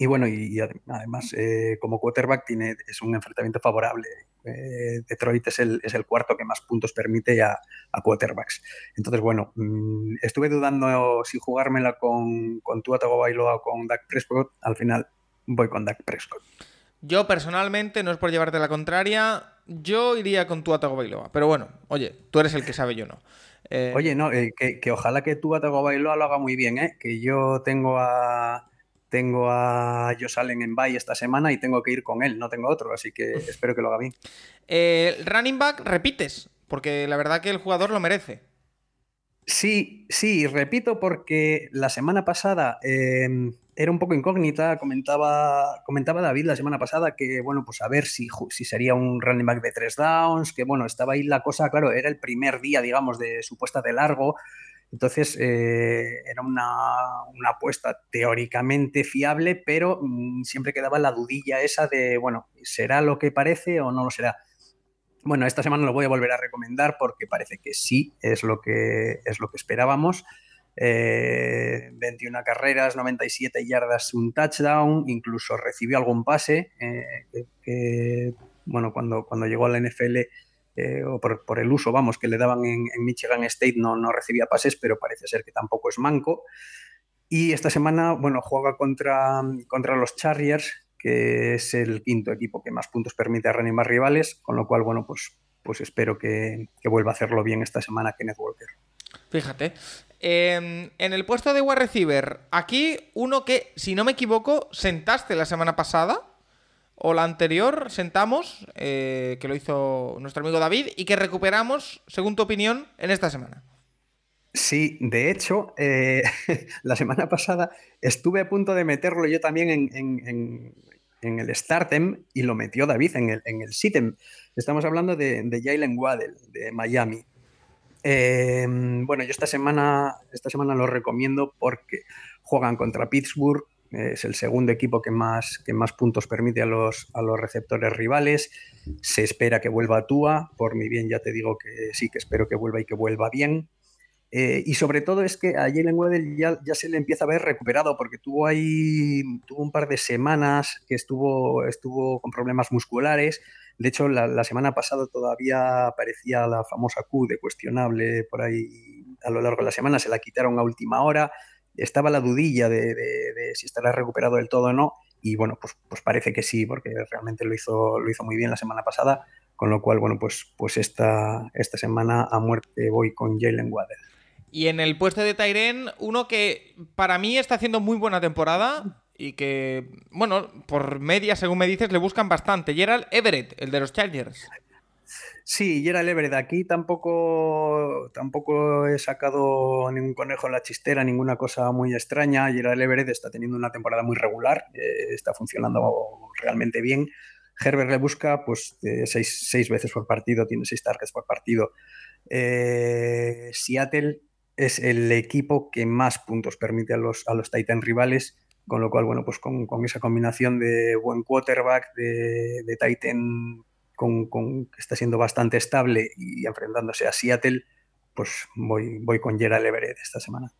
Y 0.00 0.06
bueno, 0.06 0.26
y, 0.26 0.58
además, 0.86 1.34
eh, 1.34 1.76
como 1.78 2.00
quarterback 2.00 2.46
tiene, 2.46 2.74
es 2.88 3.02
un 3.02 3.14
enfrentamiento 3.14 3.60
favorable. 3.60 4.08
Eh, 4.44 5.02
Detroit 5.06 5.46
es 5.46 5.58
el, 5.58 5.78
es 5.84 5.92
el, 5.92 6.06
cuarto 6.06 6.38
que 6.38 6.44
más 6.46 6.62
puntos 6.62 6.94
permite 6.94 7.42
a, 7.42 7.58
a 7.92 8.00
quarterbacks. 8.00 8.62
Entonces, 8.96 9.20
bueno, 9.20 9.52
mm, 9.56 10.14
estuve 10.22 10.48
dudando 10.48 11.20
si 11.24 11.38
jugármela 11.38 11.98
con, 11.98 12.60
con 12.60 12.80
Tua 12.80 12.98
Tagovailoa 12.98 13.56
o 13.56 13.60
con 13.60 13.86
Dak 13.86 14.06
Prescott. 14.08 14.52
Al 14.62 14.74
final 14.74 15.06
voy 15.44 15.68
con 15.68 15.84
Dak 15.84 16.02
Prescott. 16.02 16.42
Yo 17.02 17.26
personalmente, 17.26 18.02
no 18.02 18.10
es 18.10 18.16
por 18.16 18.30
llevarte 18.30 18.58
la 18.58 18.68
contraria, 18.68 19.52
yo 19.66 20.16
iría 20.16 20.46
con 20.46 20.64
Tua 20.64 20.80
Tagovailoa. 20.80 21.30
Pero 21.30 21.46
bueno, 21.46 21.68
oye, 21.88 22.14
tú 22.30 22.40
eres 22.40 22.54
el 22.54 22.64
que 22.64 22.72
sabe, 22.72 22.94
yo 22.94 23.06
no. 23.06 23.18
Eh, 23.68 23.92
oye, 23.94 24.14
no, 24.14 24.30
que, 24.30 24.80
que, 24.80 24.90
ojalá 24.92 25.22
que 25.22 25.36
Tua 25.36 25.60
Tagovailoa 25.60 26.16
lo 26.16 26.24
haga 26.24 26.38
muy 26.38 26.56
bien, 26.56 26.78
¿eh? 26.78 26.96
Que 26.98 27.20
yo 27.20 27.60
tengo 27.60 27.98
a 27.98 28.69
tengo 29.10 29.50
a 29.50 30.14
Josalen 30.18 30.62
en 30.62 30.74
bye 30.74 30.96
esta 30.96 31.14
semana 31.14 31.52
y 31.52 31.58
tengo 31.58 31.82
que 31.82 31.92
ir 31.92 32.02
con 32.02 32.22
él, 32.22 32.38
no 32.38 32.48
tengo 32.48 32.68
otro, 32.68 32.94
así 32.94 33.12
que 33.12 33.32
espero 33.34 33.74
que 33.74 33.82
lo 33.82 33.88
haga 33.88 33.98
bien. 33.98 34.14
Eh, 34.68 35.22
running 35.26 35.58
back, 35.58 35.80
repites, 35.80 36.48
porque 36.68 37.06
la 37.06 37.16
verdad 37.18 37.42
que 37.42 37.50
el 37.50 37.58
jugador 37.58 37.90
lo 37.90 38.00
merece. 38.00 38.42
Sí, 39.46 40.06
sí, 40.08 40.46
repito 40.46 41.00
porque 41.00 41.68
la 41.72 41.88
semana 41.88 42.24
pasada 42.24 42.78
em, 42.82 43.52
era 43.74 43.90
un 43.90 43.98
poco 43.98 44.14
incógnita, 44.14 44.78
comentaba, 44.78 45.82
comentaba 45.84 46.20
David 46.22 46.44
la 46.44 46.54
semana 46.54 46.78
pasada 46.78 47.16
que, 47.16 47.40
bueno, 47.40 47.64
pues 47.64 47.82
a 47.82 47.88
ver 47.88 48.06
si, 48.06 48.28
si 48.50 48.64
sería 48.64 48.94
un 48.94 49.20
running 49.20 49.46
back 49.46 49.60
de 49.60 49.72
tres 49.72 49.96
downs, 49.96 50.52
que 50.52 50.64
bueno, 50.64 50.86
estaba 50.86 51.14
ahí 51.14 51.24
la 51.24 51.42
cosa, 51.42 51.68
claro, 51.68 51.90
era 51.90 52.08
el 52.08 52.20
primer 52.20 52.60
día, 52.60 52.80
digamos, 52.80 53.18
de 53.18 53.42
su 53.42 53.56
puesta 53.56 53.82
de 53.82 53.92
largo, 53.92 54.36
entonces, 54.92 55.36
eh, 55.38 56.22
era 56.26 56.42
una, 56.42 56.70
apuesta 57.48 58.00
teóricamente 58.10 59.04
fiable, 59.04 59.54
pero 59.54 60.00
mm, 60.02 60.42
siempre 60.42 60.72
quedaba 60.72 60.98
la 60.98 61.12
dudilla 61.12 61.62
esa 61.62 61.86
de, 61.86 62.18
bueno, 62.18 62.48
¿será 62.62 63.00
lo 63.00 63.18
que 63.18 63.30
parece 63.30 63.80
o 63.80 63.92
no 63.92 64.04
lo 64.04 64.10
será? 64.10 64.36
Bueno, 65.22 65.46
esta 65.46 65.62
semana 65.62 65.84
lo 65.84 65.92
voy 65.92 66.06
a 66.06 66.08
volver 66.08 66.32
a 66.32 66.38
recomendar 66.38 66.96
porque 66.98 67.26
parece 67.26 67.58
que 67.58 67.72
sí, 67.72 68.14
es 68.20 68.42
lo 68.42 68.60
que, 68.60 69.20
es 69.24 69.38
lo 69.38 69.48
que 69.48 69.56
esperábamos. 69.56 70.24
21 70.76 72.38
eh, 72.38 72.42
carreras, 72.44 72.96
97 72.96 73.66
yardas, 73.66 74.14
un 74.14 74.32
touchdown, 74.32 75.04
incluso 75.08 75.56
recibió 75.56 75.98
algún 75.98 76.24
pase, 76.24 76.72
eh, 76.80 78.32
bueno, 78.64 78.92
cuando, 78.92 79.26
cuando 79.26 79.46
llegó 79.46 79.66
a 79.66 79.68
la 79.68 79.78
NFL 79.78 80.20
eh, 80.76 81.02
o 81.04 81.20
por, 81.20 81.58
el 81.58 81.72
uso, 81.72 81.92
vamos, 81.92 82.18
que 82.18 82.28
le 82.28 82.38
daban 82.38 82.64
en, 82.64 82.86
Michigan 82.98 83.44
State, 83.44 83.74
no, 83.76 83.96
no 83.96 84.12
recibía 84.12 84.46
pases, 84.46 84.76
pero 84.76 84.98
parece 84.98 85.26
ser 85.26 85.44
que 85.44 85.52
tampoco 85.52 85.88
es 85.88 85.98
manco. 85.98 86.44
Y 87.28 87.52
esta 87.52 87.70
semana, 87.70 88.12
bueno, 88.12 88.40
juega 88.42 88.76
contra, 88.76 89.42
contra 89.68 89.96
los 89.96 90.16
Chargers, 90.16 90.72
que 90.98 91.54
es 91.54 91.74
el 91.74 92.02
quinto 92.02 92.32
equipo 92.32 92.62
que 92.62 92.70
más 92.70 92.88
puntos 92.88 93.14
permite 93.14 93.48
a 93.48 93.52
más 93.52 93.86
rivales, 93.86 94.40
con 94.42 94.56
lo 94.56 94.66
cual, 94.66 94.82
bueno, 94.82 95.06
pues, 95.06 95.38
pues 95.62 95.80
espero 95.80 96.18
que, 96.18 96.68
vuelva 96.84 97.12
a 97.12 97.14
hacerlo 97.14 97.42
bien 97.42 97.62
esta 97.62 97.80
semana 97.80 98.14
Kenneth 98.18 98.38
Walker. 98.38 98.68
Fíjate. 99.30 99.72
Em, 100.18 100.90
en 100.98 101.12
el 101.12 101.24
puesto 101.24 101.54
de 101.54 101.62
wide 101.62 101.76
receiver, 101.76 102.40
aquí 102.50 103.10
uno 103.14 103.44
que, 103.44 103.72
si 103.76 103.94
no 103.94 104.04
me 104.04 104.12
equivoco, 104.12 104.68
sentaste 104.70 105.34
la 105.34 105.46
semana 105.46 105.76
pasada 105.76 106.29
o 107.02 107.14
la 107.14 107.24
anterior 107.24 107.90
sentamos, 107.90 108.66
eh, 108.74 109.38
que 109.40 109.48
lo 109.48 109.54
hizo 109.54 110.18
nuestro 110.20 110.42
amigo 110.42 110.58
David, 110.58 110.88
y 110.96 111.06
que 111.06 111.16
recuperamos, 111.16 112.02
según 112.06 112.36
tu 112.36 112.42
opinión, 112.42 112.86
en 112.98 113.10
esta 113.10 113.30
semana. 113.30 113.64
Sí, 114.52 114.98
de 115.00 115.30
hecho, 115.30 115.74
eh, 115.78 116.22
la 116.82 116.96
semana 116.96 117.28
pasada 117.28 117.70
estuve 118.02 118.40
a 118.40 118.48
punto 118.48 118.74
de 118.74 118.84
meterlo 118.84 119.26
yo 119.26 119.40
también 119.40 119.90
en, 119.92 120.74
el 121.22 121.54
Startem 121.54 122.24
y 122.34 122.42
lo 122.42 122.54
metió 122.54 122.86
David 122.86 123.16
en 123.16 123.30
el, 123.30 123.42
en 123.46 123.72
Sitem. 123.72 124.16
Estamos 124.54 124.84
hablando 124.84 125.16
de, 125.16 125.42
de 125.42 125.62
Jalen 125.62 125.98
Waddell, 125.98 126.36
de 126.48 126.72
Miami. 126.72 127.24
Em, 128.02 129.06
bueno, 129.06 129.24
yo 129.24 129.30
esta 129.30 129.46
semana, 129.46 130.16
esta 130.32 130.50
semana 130.50 130.74
lo 130.74 130.86
recomiendo 130.86 131.54
porque 131.58 132.02
juegan 132.42 132.76
contra 132.76 133.08
Pittsburgh, 133.08 133.64
es 133.90 134.24
el 134.24 134.34
segundo 134.34 134.72
equipo 134.72 135.02
que 135.02 135.10
más, 135.10 135.58
que 135.64 135.72
más 135.72 135.92
puntos 135.92 136.26
permite 136.26 136.62
a 136.62 136.66
los, 136.66 137.08
a 137.14 137.22
los 137.22 137.38
receptores 137.38 137.92
rivales. 137.92 138.50
Se 139.02 139.24
espera 139.24 139.60
que 139.60 139.68
vuelva 139.68 139.98
a 139.98 140.06
Tua. 140.06 140.50
Por 140.56 140.76
mi 140.76 140.88
bien, 140.88 141.08
ya 141.08 141.18
te 141.18 141.32
digo 141.32 141.58
que 141.58 141.90
sí, 141.92 142.08
que 142.08 142.18
espero 142.18 142.48
que 142.48 142.56
vuelva 142.56 142.80
y 142.80 142.84
que 142.84 142.94
vuelva 142.94 143.30
bien. 143.30 143.68
Eh, 144.32 144.62
y 144.64 144.74
sobre 144.74 145.00
todo 145.00 145.24
es 145.24 145.36
que 145.36 145.56
a 145.56 145.62
Jalen 145.62 145.96
Waddell 145.96 146.36
ya, 146.36 146.60
ya, 146.64 146.76
se 146.76 146.88
le 146.88 146.96
empieza 146.96 147.24
a 147.24 147.28
ver 147.28 147.42
recuperado 147.42 147.96
porque 147.96 148.16
tuvo 148.16 148.46
ahí 148.46 149.22
tuvo 149.44 149.60
un 149.60 149.72
par 149.72 149.88
de 149.88 149.96
semanas 149.96 150.84
que 150.86 150.94
estuvo, 150.94 151.66
estuvo 151.66 152.20
con 152.20 152.30
problemas 152.30 152.70
musculares. 152.70 153.40
De 153.76 153.88
hecho, 153.88 154.08
la, 154.08 154.44
semana 154.44 154.72
pasada 154.72 155.06
todavía 155.12 155.88
aparecía 155.88 156.46
la 156.46 156.62
famosa 156.64 157.02
Q 157.08 157.26
de 157.28 157.38
cuestionable 157.38 158.24
por 158.30 158.42
ahí 158.42 158.68
a 159.24 159.30
lo 159.30 159.40
largo 159.40 159.58
de 159.58 159.64
la 159.64 159.72
semana. 159.72 159.98
Se 159.98 160.08
la 160.08 160.20
quitaron 160.20 160.58
a 160.58 160.62
última 160.62 161.02
hora 161.02 161.32
estaba 161.76 162.10
la 162.10 162.20
dudilla 162.20 162.68
de, 162.68 163.52
si 163.54 163.66
estará 163.66 163.92
recuperado 163.92 164.36
del 164.36 164.48
todo 164.48 164.64
o 164.64 164.72
no, 164.72 164.94
y 165.22 165.36
bueno, 165.36 165.58
pues, 165.60 165.76
pues 165.88 166.00
parece 166.02 166.32
que 166.32 166.42
sí, 166.42 166.66
porque 166.66 166.92
realmente 167.10 167.44
lo 167.44 167.54
hizo, 167.54 167.98
lo 167.98 168.10
hizo 168.10 168.24
muy 168.24 168.36
bien 168.36 168.50
la 168.50 168.56
semana 168.56 168.82
pasada, 168.82 169.26
con 169.56 169.70
lo 169.70 169.82
cual, 169.82 169.98
bueno, 169.98 170.18
pues, 170.18 170.52
pues 170.56 170.76
esta, 170.76 171.50
esta 171.52 171.76
semana 171.76 172.26
a 172.30 172.40
muerte 172.40 172.88
voy 172.90 173.14
con 173.14 173.38
Jalen 173.38 173.70
Waddell. 173.70 173.98
Y 174.50 174.66
en 174.66 174.80
el 174.80 174.98
puesto 174.98 175.20
de 175.20 175.34
Tyren, 175.34 175.90
uno 175.98 176.26
que 176.26 176.74
para 176.94 177.18
mí 177.18 177.38
está 177.38 177.54
haciendo 177.56 177.80
muy 177.80 177.96
buena 177.98 178.20
temporada 178.20 179.04
y 179.16 179.34
que, 179.34 179.90
bueno, 180.10 180.50
por 180.66 180.98
media, 180.98 181.36
según 181.36 181.58
me 181.58 181.66
dices, 181.66 181.92
le 181.92 181.98
buscan 181.98 182.28
bastante. 182.28 182.74
Gerald 182.74 183.06
Everett, 183.10 183.54
el 183.58 183.70
de 183.70 183.80
los 183.80 183.92
Chargers. 183.92 184.48
Sí, 185.44 185.82
Gerald 185.82 186.08
Everett, 186.08 186.34
aquí 186.34 186.64
tampoco, 186.64 188.10
tampoco 188.14 188.86
he 188.86 188.98
sacado 188.98 189.90
ningún 189.92 190.14
conejo 190.14 190.46
en 190.46 190.52
la 190.52 190.62
chistera, 190.62 191.04
ninguna 191.04 191.36
cosa 191.36 191.72
muy 191.72 191.94
extraña. 191.94 192.52
Gerald 192.52 192.80
Everett 192.80 193.08
está 193.08 193.30
teniendo 193.30 193.56
una 193.56 193.70
temporada 193.70 194.02
muy 194.02 194.16
regular, 194.16 194.64
eh, 194.74 195.14
está 195.14 195.34
funcionando 195.34 196.30
realmente 196.40 196.80
bien. 196.80 197.08
Herbert 197.62 197.90
le 197.90 197.98
busca 197.98 198.44
pues 198.44 198.78
seis, 199.04 199.46
seis, 199.50 199.68
veces 199.68 199.92
por 199.92 200.06
partido, 200.06 200.46
tiene 200.46 200.64
seis 200.64 200.82
targets 200.82 201.12
por 201.12 201.26
partido. 201.26 201.72
Eh, 202.28 203.50
Seattle 203.52 204.22
es 204.56 204.78
el 204.78 205.10
equipo 205.12 205.70
que 205.70 205.86
más 205.86 206.18
puntos 206.18 206.56
permite 206.56 206.94
a 206.94 206.96
los, 206.96 207.26
a 207.26 207.34
los 207.34 207.50
Titan 207.50 207.82
rivales, 207.82 208.36
con 208.66 208.80
lo 208.80 208.90
cual, 208.90 209.04
bueno, 209.04 209.24
pues 209.24 209.38
con, 209.38 209.66
esa 209.84 210.00
combinación 210.00 210.58
de 210.58 210.96
buen 210.96 211.22
quarterback, 211.22 211.94
de, 211.96 212.62
de 212.64 212.76
Titan 212.76 213.64
con, 214.00 214.66
que 214.66 214.78
está 214.80 214.96
siendo 214.96 215.18
bastante 215.18 215.58
estable 215.58 216.10
y 216.16 216.46
enfrentándose 216.46 217.06
a 217.06 217.12
Seattle, 217.12 217.64
pues 218.14 218.48
voy, 218.56 218.98
voy 218.98 219.20
con 219.20 219.38
Gerald 219.38 219.66
Everett 219.66 219.98
esta 220.02 220.20
semana. 220.20 220.50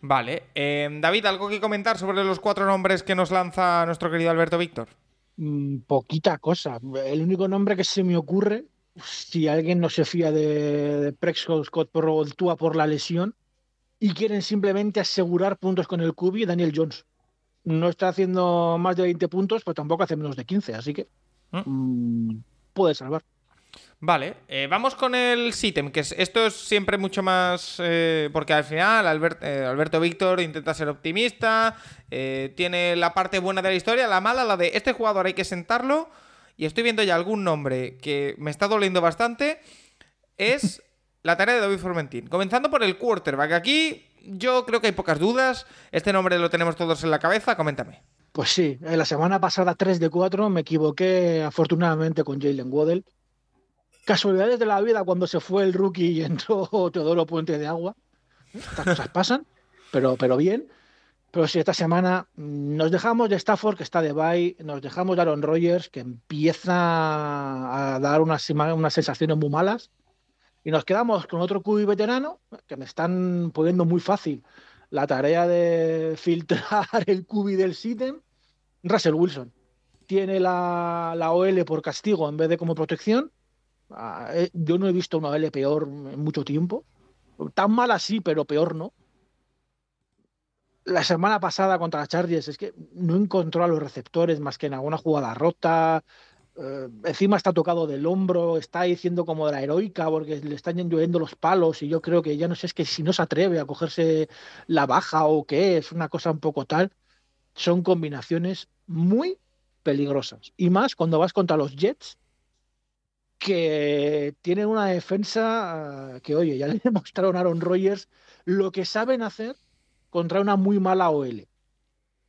Vale. 0.00 0.44
Em, 0.54 1.00
David, 1.00 1.26
¿algo 1.26 1.48
que 1.48 1.60
comentar 1.60 1.98
sobre 1.98 2.22
los 2.22 2.38
cuatro 2.38 2.66
nombres 2.66 3.02
que 3.02 3.16
nos 3.16 3.32
lanza 3.32 3.84
nuestro 3.84 4.10
querido 4.10 4.30
Alberto 4.30 4.58
Víctor? 4.58 4.88
Mm, 5.36 5.78
poquita 5.78 6.38
cosa. 6.38 6.78
El 7.04 7.22
único 7.22 7.48
nombre 7.48 7.74
que 7.74 7.82
se 7.82 8.04
me 8.04 8.16
ocurre, 8.16 8.66
si 9.02 9.48
alguien 9.48 9.80
no 9.80 9.90
se 9.90 10.04
fía 10.04 10.30
de, 10.30 11.12
de 11.12 11.34
Scott 11.34 11.90
por 11.90 12.32
Tua 12.32 12.56
por 12.56 12.76
la 12.76 12.86
lesión 12.86 13.34
y 13.98 14.14
quieren 14.14 14.42
simplemente 14.42 15.00
asegurar 15.00 15.58
puntos 15.58 15.88
con 15.88 16.00
el 16.00 16.14
Cubi, 16.14 16.46
Daniel 16.46 16.72
Jones. 16.74 17.06
No 17.64 17.88
está 17.88 18.08
haciendo 18.08 18.78
más 18.78 18.94
de 18.94 19.02
20 19.02 19.26
puntos, 19.26 19.64
pero 19.64 19.74
tampoco 19.74 20.04
hace 20.04 20.14
menos 20.14 20.36
de 20.36 20.44
15, 20.44 20.74
así 20.74 20.94
que 20.94 21.08
¿Mm? 21.50 21.62
Mm, 21.64 22.44
puede 22.78 22.94
salvar. 22.94 23.22
Vale, 24.00 24.36
eh, 24.46 24.68
vamos 24.70 24.94
con 24.94 25.16
el 25.16 25.52
Sitem, 25.52 25.90
que 25.90 26.00
esto 26.00 26.46
es 26.46 26.54
siempre 26.54 26.98
mucho 26.98 27.20
más. 27.20 27.76
Eh, 27.80 28.30
porque 28.32 28.52
al 28.52 28.62
final 28.62 29.04
eh, 29.42 29.64
Alberto 29.66 29.98
Víctor 29.98 30.40
intenta 30.40 30.72
ser 30.72 30.88
optimista, 30.88 31.76
tiene 32.08 32.94
la 32.94 33.12
parte 33.12 33.40
buena 33.40 33.60
de 33.60 33.70
la 33.70 33.74
historia, 33.74 34.06
la 34.06 34.20
mala, 34.20 34.44
la 34.44 34.56
de 34.56 34.70
este 34.74 34.92
jugador 34.92 35.26
hay 35.26 35.34
que 35.34 35.44
sentarlo. 35.44 36.08
Y 36.56 36.66
estoy 36.66 36.84
viendo 36.84 37.02
ya 37.02 37.16
algún 37.16 37.42
nombre 37.42 37.98
que 37.98 38.34
me 38.38 38.50
está 38.50 38.68
doliendo 38.68 39.00
bastante. 39.00 39.60
Es 40.36 40.80
la 41.24 41.36
tarea 41.36 41.56
de 41.56 41.60
David 41.60 41.78
Formentín. 41.78 42.28
Comenzando 42.28 42.70
por 42.70 42.84
el 42.84 42.98
quarterback. 42.98 43.52
Aquí 43.52 44.06
yo 44.22 44.64
creo 44.64 44.80
que 44.80 44.88
hay 44.88 44.92
pocas 44.92 45.18
dudas. 45.18 45.66
Este 45.90 46.12
nombre 46.12 46.38
lo 46.38 46.50
tenemos 46.50 46.76
todos 46.76 47.02
en 47.02 47.10
la 47.10 47.18
cabeza. 47.18 47.56
Coméntame. 47.56 48.02
Pues 48.32 48.50
sí, 48.50 48.78
la 48.80 49.04
semana 49.04 49.40
pasada 49.40 49.74
3 49.74 50.00
de 50.00 50.10
4 50.10 50.48
me 50.50 50.60
equivoqué 50.60 51.42
afortunadamente 51.42 52.24
con 52.24 52.40
Jalen 52.40 52.72
Waddell 52.72 53.04
casualidades 54.08 54.58
de 54.58 54.64
la 54.64 54.80
vida 54.80 55.04
cuando 55.04 55.26
se 55.26 55.38
fue 55.38 55.64
el 55.64 55.74
rookie 55.74 56.12
y 56.12 56.22
entró 56.22 56.66
Teodoro 56.92 57.26
Puente 57.26 57.58
de 57.58 57.66
Agua. 57.66 57.94
Estas 58.54 58.86
cosas 58.86 59.08
pasan, 59.08 59.46
pero, 59.92 60.16
pero 60.16 60.38
bien. 60.38 60.66
Pero 61.30 61.46
si 61.46 61.58
esta 61.58 61.74
semana 61.74 62.26
nos 62.34 62.90
dejamos 62.90 63.28
de 63.28 63.36
Stafford, 63.36 63.76
que 63.76 63.82
está 63.82 64.00
de 64.00 64.14
bye, 64.14 64.56
nos 64.60 64.80
dejamos 64.80 65.14
de 65.14 65.22
Aaron 65.22 65.42
Rodgers, 65.42 65.90
que 65.90 66.00
empieza 66.00 66.72
a 66.72 68.00
dar 68.00 68.22
unas, 68.22 68.48
unas 68.48 68.94
sensaciones 68.94 69.36
muy 69.36 69.50
malas, 69.50 69.90
y 70.64 70.70
nos 70.70 70.86
quedamos 70.86 71.26
con 71.26 71.42
otro 71.42 71.62
QB 71.62 71.84
veterano, 71.84 72.40
que 72.66 72.78
me 72.78 72.86
están 72.86 73.50
poniendo 73.52 73.84
muy 73.84 74.00
fácil 74.00 74.42
la 74.90 75.06
tarea 75.06 75.46
de 75.46 76.14
filtrar 76.16 76.86
el 77.06 77.26
QB 77.26 77.56
del 77.56 77.74
SITEM, 77.74 78.20
Russell 78.82 79.14
Wilson. 79.14 79.52
Tiene 80.06 80.40
la, 80.40 81.14
la 81.16 81.32
OL 81.32 81.64
por 81.64 81.82
castigo 81.82 82.28
en 82.28 82.36
vez 82.36 82.48
de 82.48 82.56
como 82.56 82.74
protección, 82.74 83.30
Ah, 83.90 84.30
eh, 84.34 84.50
yo 84.52 84.78
no 84.78 84.86
he 84.86 84.92
visto 84.92 85.18
una 85.18 85.34
L 85.36 85.50
peor 85.50 85.84
en 85.84 86.20
mucho 86.20 86.44
tiempo. 86.44 86.84
Tan 87.54 87.72
mala 87.72 87.98
sí, 87.98 88.20
pero 88.20 88.44
peor 88.44 88.74
no. 88.74 88.92
La 90.84 91.04
semana 91.04 91.38
pasada 91.38 91.78
contra 91.78 92.00
las 92.00 92.08
Chargers 92.08 92.48
es 92.48 92.56
que 92.56 92.72
no 92.94 93.16
encontró 93.16 93.62
a 93.62 93.68
los 93.68 93.78
receptores 93.78 94.40
más 94.40 94.56
que 94.58 94.66
en 94.66 94.74
alguna 94.74 94.96
jugada 94.96 95.34
rota. 95.34 96.04
Eh, 96.60 96.88
encima 97.04 97.36
está 97.36 97.52
tocado 97.52 97.86
del 97.86 98.04
hombro, 98.06 98.56
está 98.58 98.82
diciendo 98.82 99.24
como 99.24 99.46
de 99.46 99.52
la 99.52 99.62
heroica 99.62 100.08
porque 100.10 100.40
le 100.40 100.56
están 100.56 100.76
lloviendo 100.76 101.20
los 101.20 101.36
palos 101.36 101.82
y 101.82 101.88
yo 101.88 102.02
creo 102.02 102.20
que 102.22 102.36
ya 102.36 102.48
no 102.48 102.56
sé 102.56 102.66
es 102.66 102.74
que 102.74 102.84
si 102.84 103.04
no 103.04 103.12
se 103.12 103.22
atreve 103.22 103.60
a 103.60 103.64
cogerse 103.64 104.28
la 104.66 104.84
baja 104.86 105.26
o 105.26 105.46
qué, 105.46 105.78
es 105.78 105.92
una 105.92 106.08
cosa 106.08 106.32
un 106.32 106.40
poco 106.40 106.64
tal. 106.66 106.92
Son 107.54 107.82
combinaciones 107.82 108.68
muy 108.86 109.38
peligrosas. 109.82 110.52
Y 110.56 110.70
más 110.70 110.96
cuando 110.96 111.18
vas 111.18 111.32
contra 111.32 111.56
los 111.56 111.76
Jets, 111.76 112.18
que 113.38 114.34
tienen 114.42 114.66
una 114.66 114.86
defensa 114.86 116.16
ah, 116.16 116.20
que, 116.20 116.34
oye, 116.36 116.58
ya 116.58 116.66
le 116.68 116.80
demostraron 116.84 117.36
a 117.36 117.40
Aaron 117.40 117.60
Rodgers 117.60 118.08
lo 118.44 118.72
que 118.72 118.84
saben 118.84 119.22
hacer 119.22 119.56
contra 120.10 120.40
una 120.40 120.56
muy 120.56 120.80
mala 120.80 121.10
OL. 121.10 121.48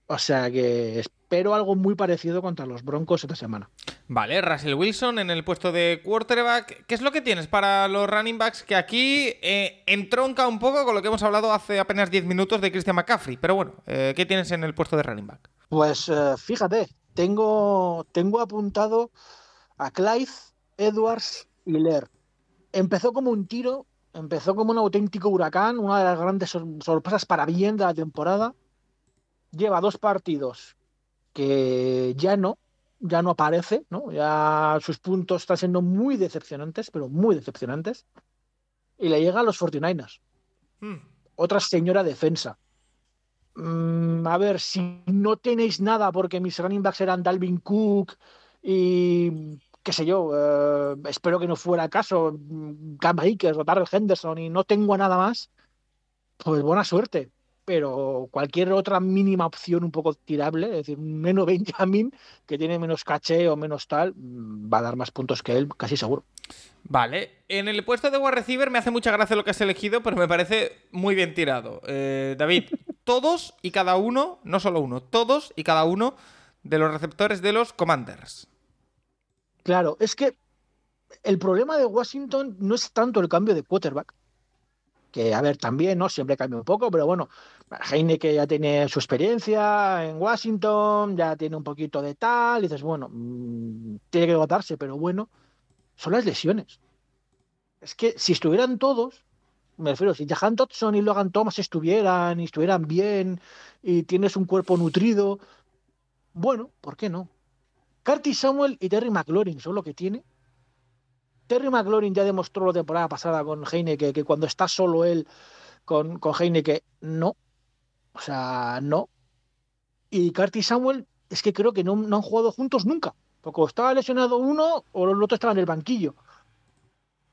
O 0.08 0.18
sea 0.20 0.52
que 0.52 1.04
espero 1.30 1.54
algo 1.54 1.76
muy 1.76 1.94
parecido 1.94 2.42
contra 2.42 2.66
los 2.66 2.84
Broncos 2.84 3.24
esta 3.24 3.36
semana. 3.36 3.70
Vale, 4.08 4.42
Russell 4.42 4.74
Wilson 4.74 5.20
en 5.20 5.30
el 5.30 5.44
puesto 5.44 5.72
de 5.72 6.02
quarterback. 6.04 6.88
¿Qué 6.88 6.96
es 6.96 7.02
lo 7.02 7.12
que 7.12 7.22
tienes 7.22 7.46
para 7.46 7.88
los 7.88 8.10
running 8.10 8.40
backs? 8.40 8.64
Que 8.64 8.76
aquí 8.76 9.28
eh, 9.44 9.84
entronca 9.86 10.48
un 10.48 10.58
poco 10.58 10.84
con 10.86 10.96
lo 10.96 11.04
que 11.04 11.08
hemos 11.08 11.22
hablado 11.22 11.54
hace 11.54 11.80
apenas 11.80 12.10
10 12.10 12.26
minutos 12.26 12.60
de 12.62 12.72
Christian 12.72 12.96
McCaffrey. 12.96 13.38
Pero 13.38 13.54
bueno, 13.54 13.74
eh, 13.86 14.14
¿qué 14.16 14.26
tienes 14.26 14.50
en 14.50 14.64
el 14.64 14.74
puesto 14.74 14.98
de 14.98 15.04
running 15.04 15.28
back? 15.28 15.52
Pues 15.70 16.10
eh, 16.10 16.34
fíjate, 16.36 16.90
tengo, 17.14 18.08
tengo 18.12 18.42
apuntado 18.42 19.12
a 19.78 19.92
Clive 19.92 20.32
Edwards 20.78 21.48
y 21.64 21.74
Lear. 21.74 22.10
Empezó 22.74 23.14
como 23.14 23.30
un 23.30 23.46
tiro, 23.46 23.86
empezó 24.16 24.56
como 24.56 24.72
un 24.72 24.80
auténtico 24.80 25.30
huracán, 25.30 25.78
una 25.78 26.00
de 26.00 26.06
las 26.06 26.20
grandes 26.20 26.50
sorpresas 26.50 27.28
para 27.28 27.46
bien 27.46 27.78
de 27.78 27.84
la 27.84 27.94
temporada. 27.94 28.56
Lleva 29.52 29.80
dos 29.80 30.00
partidos 30.00 30.79
que 31.40 32.14
ya 32.18 32.36
no, 32.36 32.58
ya 33.00 33.22
no 33.22 33.30
aparece, 33.30 33.86
¿no? 33.90 34.12
Ya 34.12 34.78
sus 34.82 35.00
puntos 35.00 35.44
están 35.44 35.56
siendo 35.56 35.82
muy 35.82 36.18
decepcionantes, 36.18 36.92
pero 36.92 37.08
muy 37.08 37.34
decepcionantes. 37.34 38.06
Y 38.98 39.08
le 39.08 39.22
llega 39.22 39.40
a 39.40 39.44
los 39.44 39.58
49ers. 39.58 40.20
Hmm. 40.82 40.98
Otra 41.36 41.62
señora 41.62 42.04
defensa. 42.04 42.60
Mm, 43.56 44.28
a 44.28 44.38
ver, 44.38 44.60
si 44.60 45.02
no 45.06 45.38
tenéis 45.38 45.80
nada 45.80 46.12
porque 46.12 46.42
mis 46.42 46.60
running 46.60 46.84
backs 46.84 47.00
eran 47.00 47.24
Dalvin 47.24 47.60
Cook 47.60 48.18
y 48.62 49.58
qué 49.82 49.94
sé 49.94 50.06
yo, 50.06 50.32
eh, 50.36 50.96
espero 51.06 51.40
que 51.40 51.48
no 51.48 51.56
fuera 51.56 51.88
caso, 51.88 52.34
mm, 52.38 52.98
Cam 52.98 53.20
Akers 53.20 53.58
o 53.58 53.64
Darrell 53.64 53.88
Henderson 53.90 54.40
y 54.40 54.50
no 54.50 54.66
tengo 54.66 54.98
nada 54.98 55.16
más, 55.16 55.50
pues 56.36 56.62
buena 56.62 56.84
suerte. 56.84 57.32
Pero 57.70 58.30
cualquier 58.32 58.72
otra 58.72 59.00
mínima 59.00 59.46
opción 59.46 59.84
un 59.84 59.92
poco 59.92 60.16
tirable, 60.16 60.66
es 60.66 60.74
decir, 60.78 60.98
menos 60.98 61.46
Benjamin, 61.46 62.12
que 62.48 62.58
tiene 62.58 62.80
menos 62.80 63.04
caché 63.04 63.48
o 63.48 63.56
menos 63.56 63.88
tal, 63.88 64.16
mm, 64.16 64.74
va 64.74 64.80
a 64.80 64.82
dar 64.82 64.96
más 64.96 65.12
puntos 65.12 65.44
que 65.44 65.56
él, 65.56 65.70
casi 65.78 65.96
seguro. 65.96 66.24
Vale, 66.86 67.44
en 67.48 67.68
el 67.68 67.86
puesto 67.86 68.10
de 68.10 68.18
wide 68.18 68.32
receiver 68.32 68.72
me 68.72 68.80
hace 68.80 68.90
mucha 68.90 69.12
gracia 69.12 69.36
lo 69.36 69.44
que 69.44 69.52
has 69.52 69.62
elegido, 69.62 70.02
pero 70.02 70.16
me 70.16 70.28
parece 70.28 70.88
muy 70.90 71.14
bien 71.14 71.36
tirado. 71.36 71.84
Eh, 71.86 72.36
David, 72.40 72.72
todos 73.04 73.54
y 73.62 73.70
cada 73.70 73.98
uno, 73.98 74.40
no 74.44 74.60
solo 74.60 74.80
uno, 74.80 75.04
todos 75.04 75.54
y 75.56 75.64
cada 75.64 75.84
uno 75.84 76.16
de 76.64 76.80
los 76.80 76.92
receptores 76.92 77.44
de 77.44 77.54
los 77.54 77.72
Commanders. 77.72 78.48
Claro, 79.62 79.96
es 80.00 80.16
que 80.16 80.36
el 81.22 81.38
problema 81.38 81.78
de 81.78 81.86
Washington 81.86 82.58
no 82.60 82.74
es 82.74 82.92
tanto 82.94 83.20
el 83.20 83.30
cambio 83.30 83.54
de 83.54 83.62
quarterback, 83.62 84.16
que 85.12 85.34
a 85.34 85.42
ver, 85.42 85.58
también, 85.58 85.98
¿no? 85.98 86.10
Siempre 86.10 86.38
cambia 86.38 86.60
un 86.60 86.66
poco, 86.66 86.92
pero 86.92 87.06
bueno, 87.06 87.30
Heineke 87.92 88.34
ya 88.34 88.48
tiene 88.48 88.88
su 88.90 89.00
experiencia 89.00 90.06
en 90.06 90.22
Washington, 90.22 91.18
ya 91.18 91.36
tiene 91.36 91.56
un 91.56 91.64
poquito 91.64 92.02
de 92.02 92.16
tal, 92.16 92.60
y 92.60 92.68
dices, 92.68 92.82
bueno, 92.82 93.10
mm, 93.12 93.98
tiene 94.10 94.28
que 94.28 94.36
votarse, 94.36 94.78
pero 94.78 94.98
bueno, 94.98 95.30
son 95.96 96.14
las 96.14 96.26
lesiones. 96.26 96.80
Es 97.82 97.96
que 97.96 98.14
si 98.18 98.34
estuvieran 98.34 98.78
todos, 98.78 99.24
me 99.78 99.92
refiero, 99.92 100.14
si 100.14 100.28
Jahan 100.28 100.56
Dodson 100.56 100.96
y 100.96 101.02
Logan 101.02 101.32
Thomas 101.32 101.60
estuvieran 101.60 102.40
y 102.40 102.46
estuvieran 102.46 102.88
bien 102.88 103.40
y 103.82 104.04
tienes 104.04 104.36
un 104.36 104.46
cuerpo 104.46 104.78
nutrido, 104.78 105.40
bueno, 106.34 106.72
¿por 106.82 106.98
qué 106.98 107.10
no? 107.10 107.30
Curtis 108.04 108.40
Samuel 108.40 108.78
y 108.80 108.90
Terry 108.90 109.10
McLaurin 109.10 109.60
son 109.60 109.76
lo 109.76 109.84
que 109.84 109.94
tiene. 109.94 110.24
Terry 111.50 111.70
McLaurin 111.72 112.14
ya 112.14 112.24
demostró 112.24 112.68
la 112.68 112.74
temporada 112.74 113.10
pasada 113.10 113.44
con 113.44 113.66
Heineke 113.66 114.14
que 114.14 114.24
cuando 114.24 114.46
está 114.46 114.68
solo 114.68 115.04
él 115.04 115.28
con, 115.84 116.20
con 116.20 116.34
Heineke, 116.40 116.84
no. 117.02 117.36
O 118.14 118.20
sea, 118.20 118.80
no. 118.84 119.10
Y 120.12 120.32
Curtis 120.32 120.68
Samuel 120.68 121.08
es 121.28 121.42
que 121.42 121.52
creo 121.52 121.74
que 121.74 121.84
no, 121.84 121.94
han 121.94 122.22
jugado 122.22 122.52
juntos 122.52 122.86
nunca. 122.86 123.16
Porque 123.42 123.64
estaba 123.64 123.96
lesionado 123.96 124.38
uno 124.38 124.84
o 124.92 125.10
el 125.10 125.24
otro 125.24 125.36
estaba 125.36 125.54
en 125.54 125.60
el 125.60 125.66
banquillo. 125.66 126.14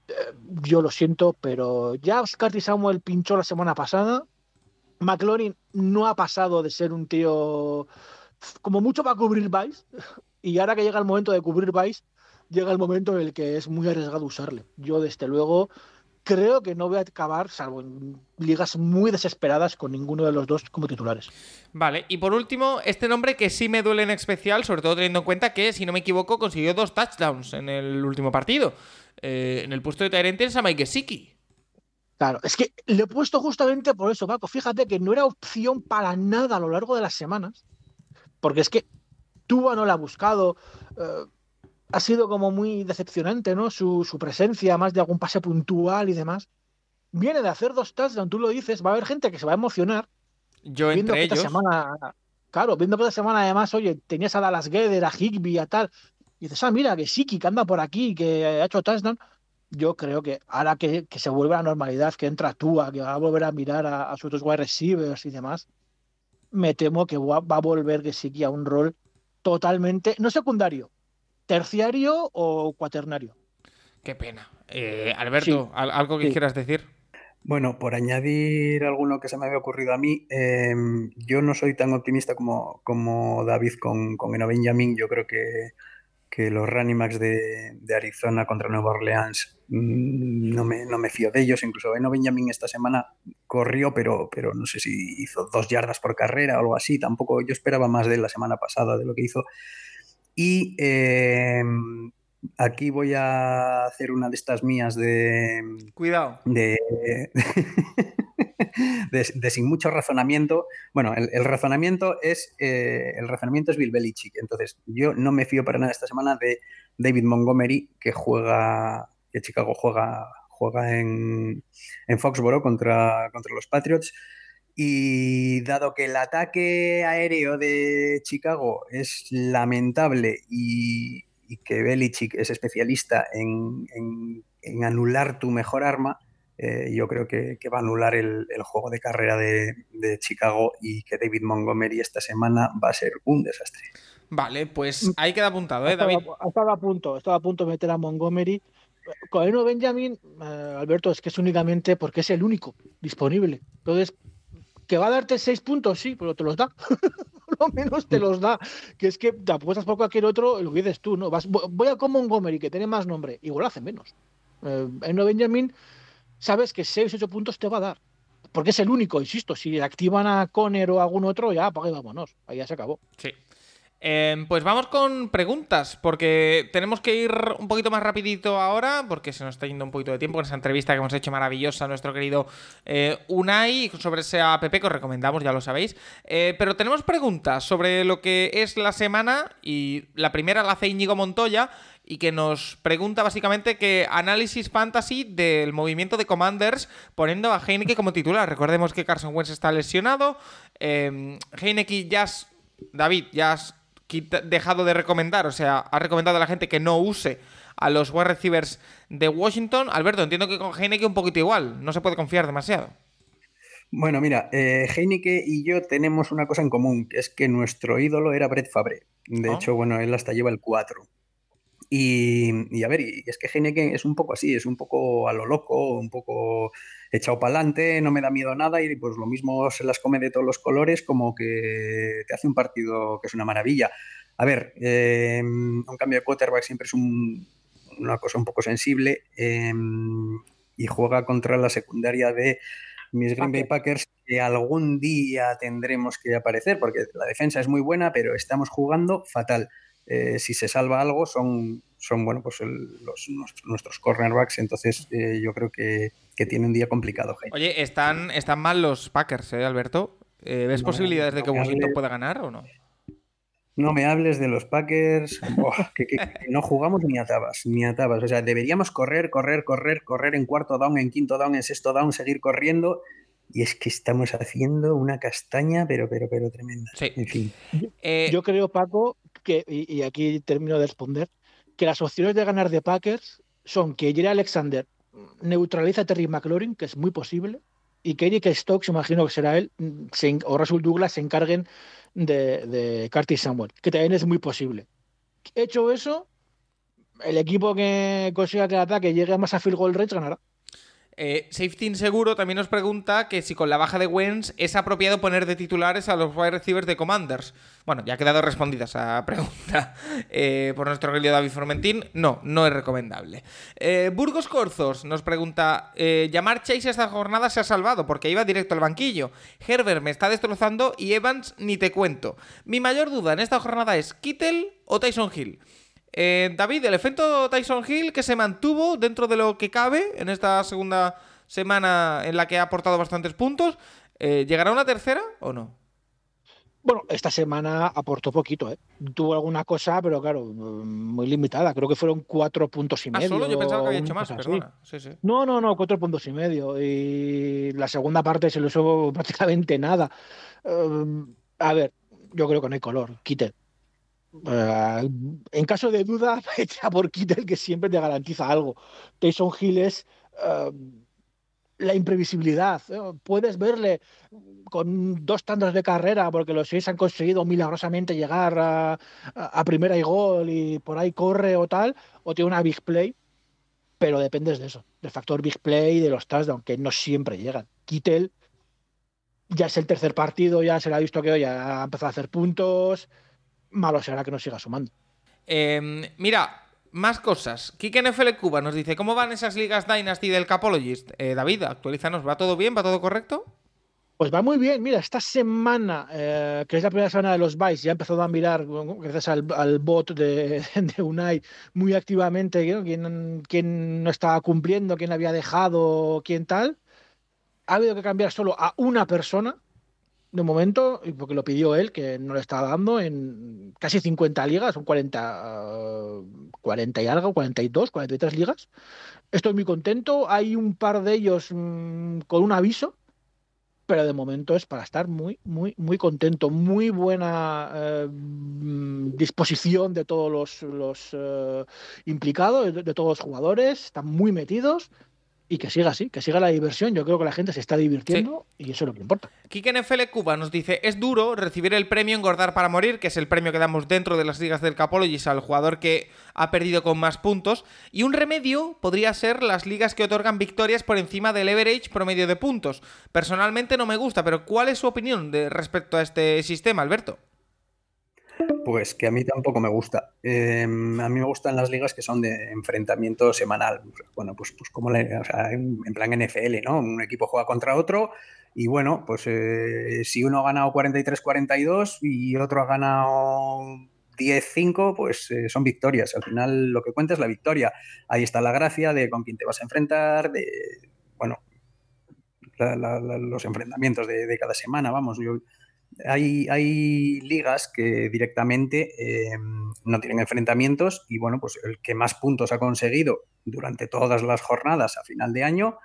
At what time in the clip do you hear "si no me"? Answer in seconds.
25.73-26.01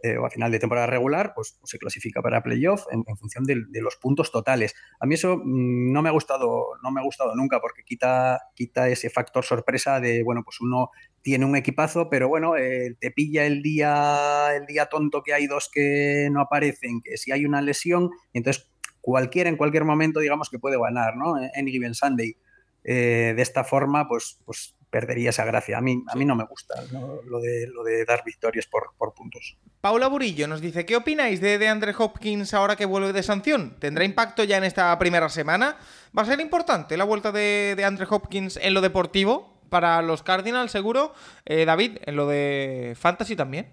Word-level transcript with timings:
eh, 0.00 0.16
o 0.16 0.24
a 0.24 0.30
final 0.30 0.52
de 0.52 0.60
temporada 0.60 0.86
regular, 0.86 1.32
pues, 1.34 1.58
se 1.64 1.76
clasifica 1.76 2.22
para 2.22 2.40
playoff 2.40 2.84
en, 2.92 3.04
función 3.16 3.42
de, 3.42 3.64
de 3.68 3.82
los 3.82 3.96
puntos 3.96 4.30
totales. 4.30 4.76
A 5.00 5.06
mí 5.06 5.16
eso 5.16 5.38
mm, 5.38 5.92
no 5.92 6.02
me 6.02 6.08
ha 6.08 6.12
gustado, 6.12 6.68
no 6.84 6.92
me 6.92 7.00
ha 7.00 7.04
gustado 7.04 7.34
nunca 7.34 7.60
porque 7.60 7.82
quita, 7.82 8.40
quita 8.54 8.88
ese 8.88 9.10
factor 9.10 9.44
sorpresa 9.44 9.98
de, 9.98 10.22
bueno, 10.22 10.42
pues 10.44 10.60
uno 10.60 10.90
tiene 11.20 11.46
un 11.46 11.56
equipazo, 11.56 12.08
pero 12.08 12.28
bueno, 12.28 12.56
eh, 12.56 12.96
te 13.00 13.10
pilla 13.10 13.44
el 13.44 13.60
día, 13.60 14.54
el 14.54 14.66
día 14.66 14.86
tonto 14.86 15.24
que 15.24 15.34
hay 15.34 15.48
dos 15.48 15.68
que 15.72 16.28
no 16.30 16.42
aparecen, 16.42 17.00
que 17.02 17.16
si 17.16 17.32
hay 17.32 17.44
una 17.44 17.60
lesión, 17.60 18.10
entonces 18.32 18.70
cualquiera 19.08 19.48
en 19.48 19.56
cualquier 19.56 19.84
momento, 19.84 20.20
digamos 20.20 20.50
que 20.50 20.58
puede 20.58 20.78
ganar, 20.78 21.16
¿no? 21.16 21.34
Any 21.56 21.70
given 21.70 21.94
Sunday. 21.94 22.36
Eh, 22.84 23.32
de 23.34 23.42
esta 23.42 23.64
forma, 23.64 24.06
pues, 24.06 24.38
pues 24.44 24.74
perdería 24.90 25.30
esa 25.30 25.46
gracia. 25.46 25.78
A 25.78 25.80
mí, 25.80 26.04
a 26.08 26.14
mí 26.14 26.26
no 26.26 26.36
me 26.36 26.44
gusta 26.44 26.74
¿no? 26.92 27.22
Lo, 27.24 27.40
de, 27.40 27.68
lo 27.72 27.84
de 27.84 28.04
dar 28.04 28.22
victorias 28.22 28.66
por, 28.66 28.90
por 28.98 29.14
puntos. 29.14 29.56
Paula 29.80 30.08
Burillo 30.08 30.46
nos 30.46 30.60
dice, 30.60 30.84
¿qué 30.84 30.94
opináis 30.94 31.40
de, 31.40 31.56
de 31.56 31.68
Andre 31.68 31.94
Hopkins 31.96 32.52
ahora 32.52 32.76
que 32.76 32.84
vuelve 32.84 33.14
de 33.14 33.22
sanción? 33.22 33.76
¿Tendrá 33.78 34.04
impacto 34.04 34.44
ya 34.44 34.58
en 34.58 34.64
esta 34.64 34.98
primera 34.98 35.30
semana? 35.30 35.78
¿Va 36.16 36.22
a 36.22 36.26
ser 36.26 36.40
importante 36.40 36.98
la 36.98 37.04
vuelta 37.04 37.32
de, 37.32 37.72
de 37.76 37.84
Andre 37.86 38.06
Hopkins 38.10 38.58
en 38.58 38.74
lo 38.74 38.82
deportivo 38.82 39.58
para 39.70 40.02
los 40.02 40.22
Cardinals, 40.22 40.70
seguro? 40.70 41.14
Eh, 41.46 41.64
David, 41.64 41.96
en 42.04 42.14
lo 42.14 42.26
de 42.26 42.94
Fantasy 42.94 43.36
también. 43.36 43.70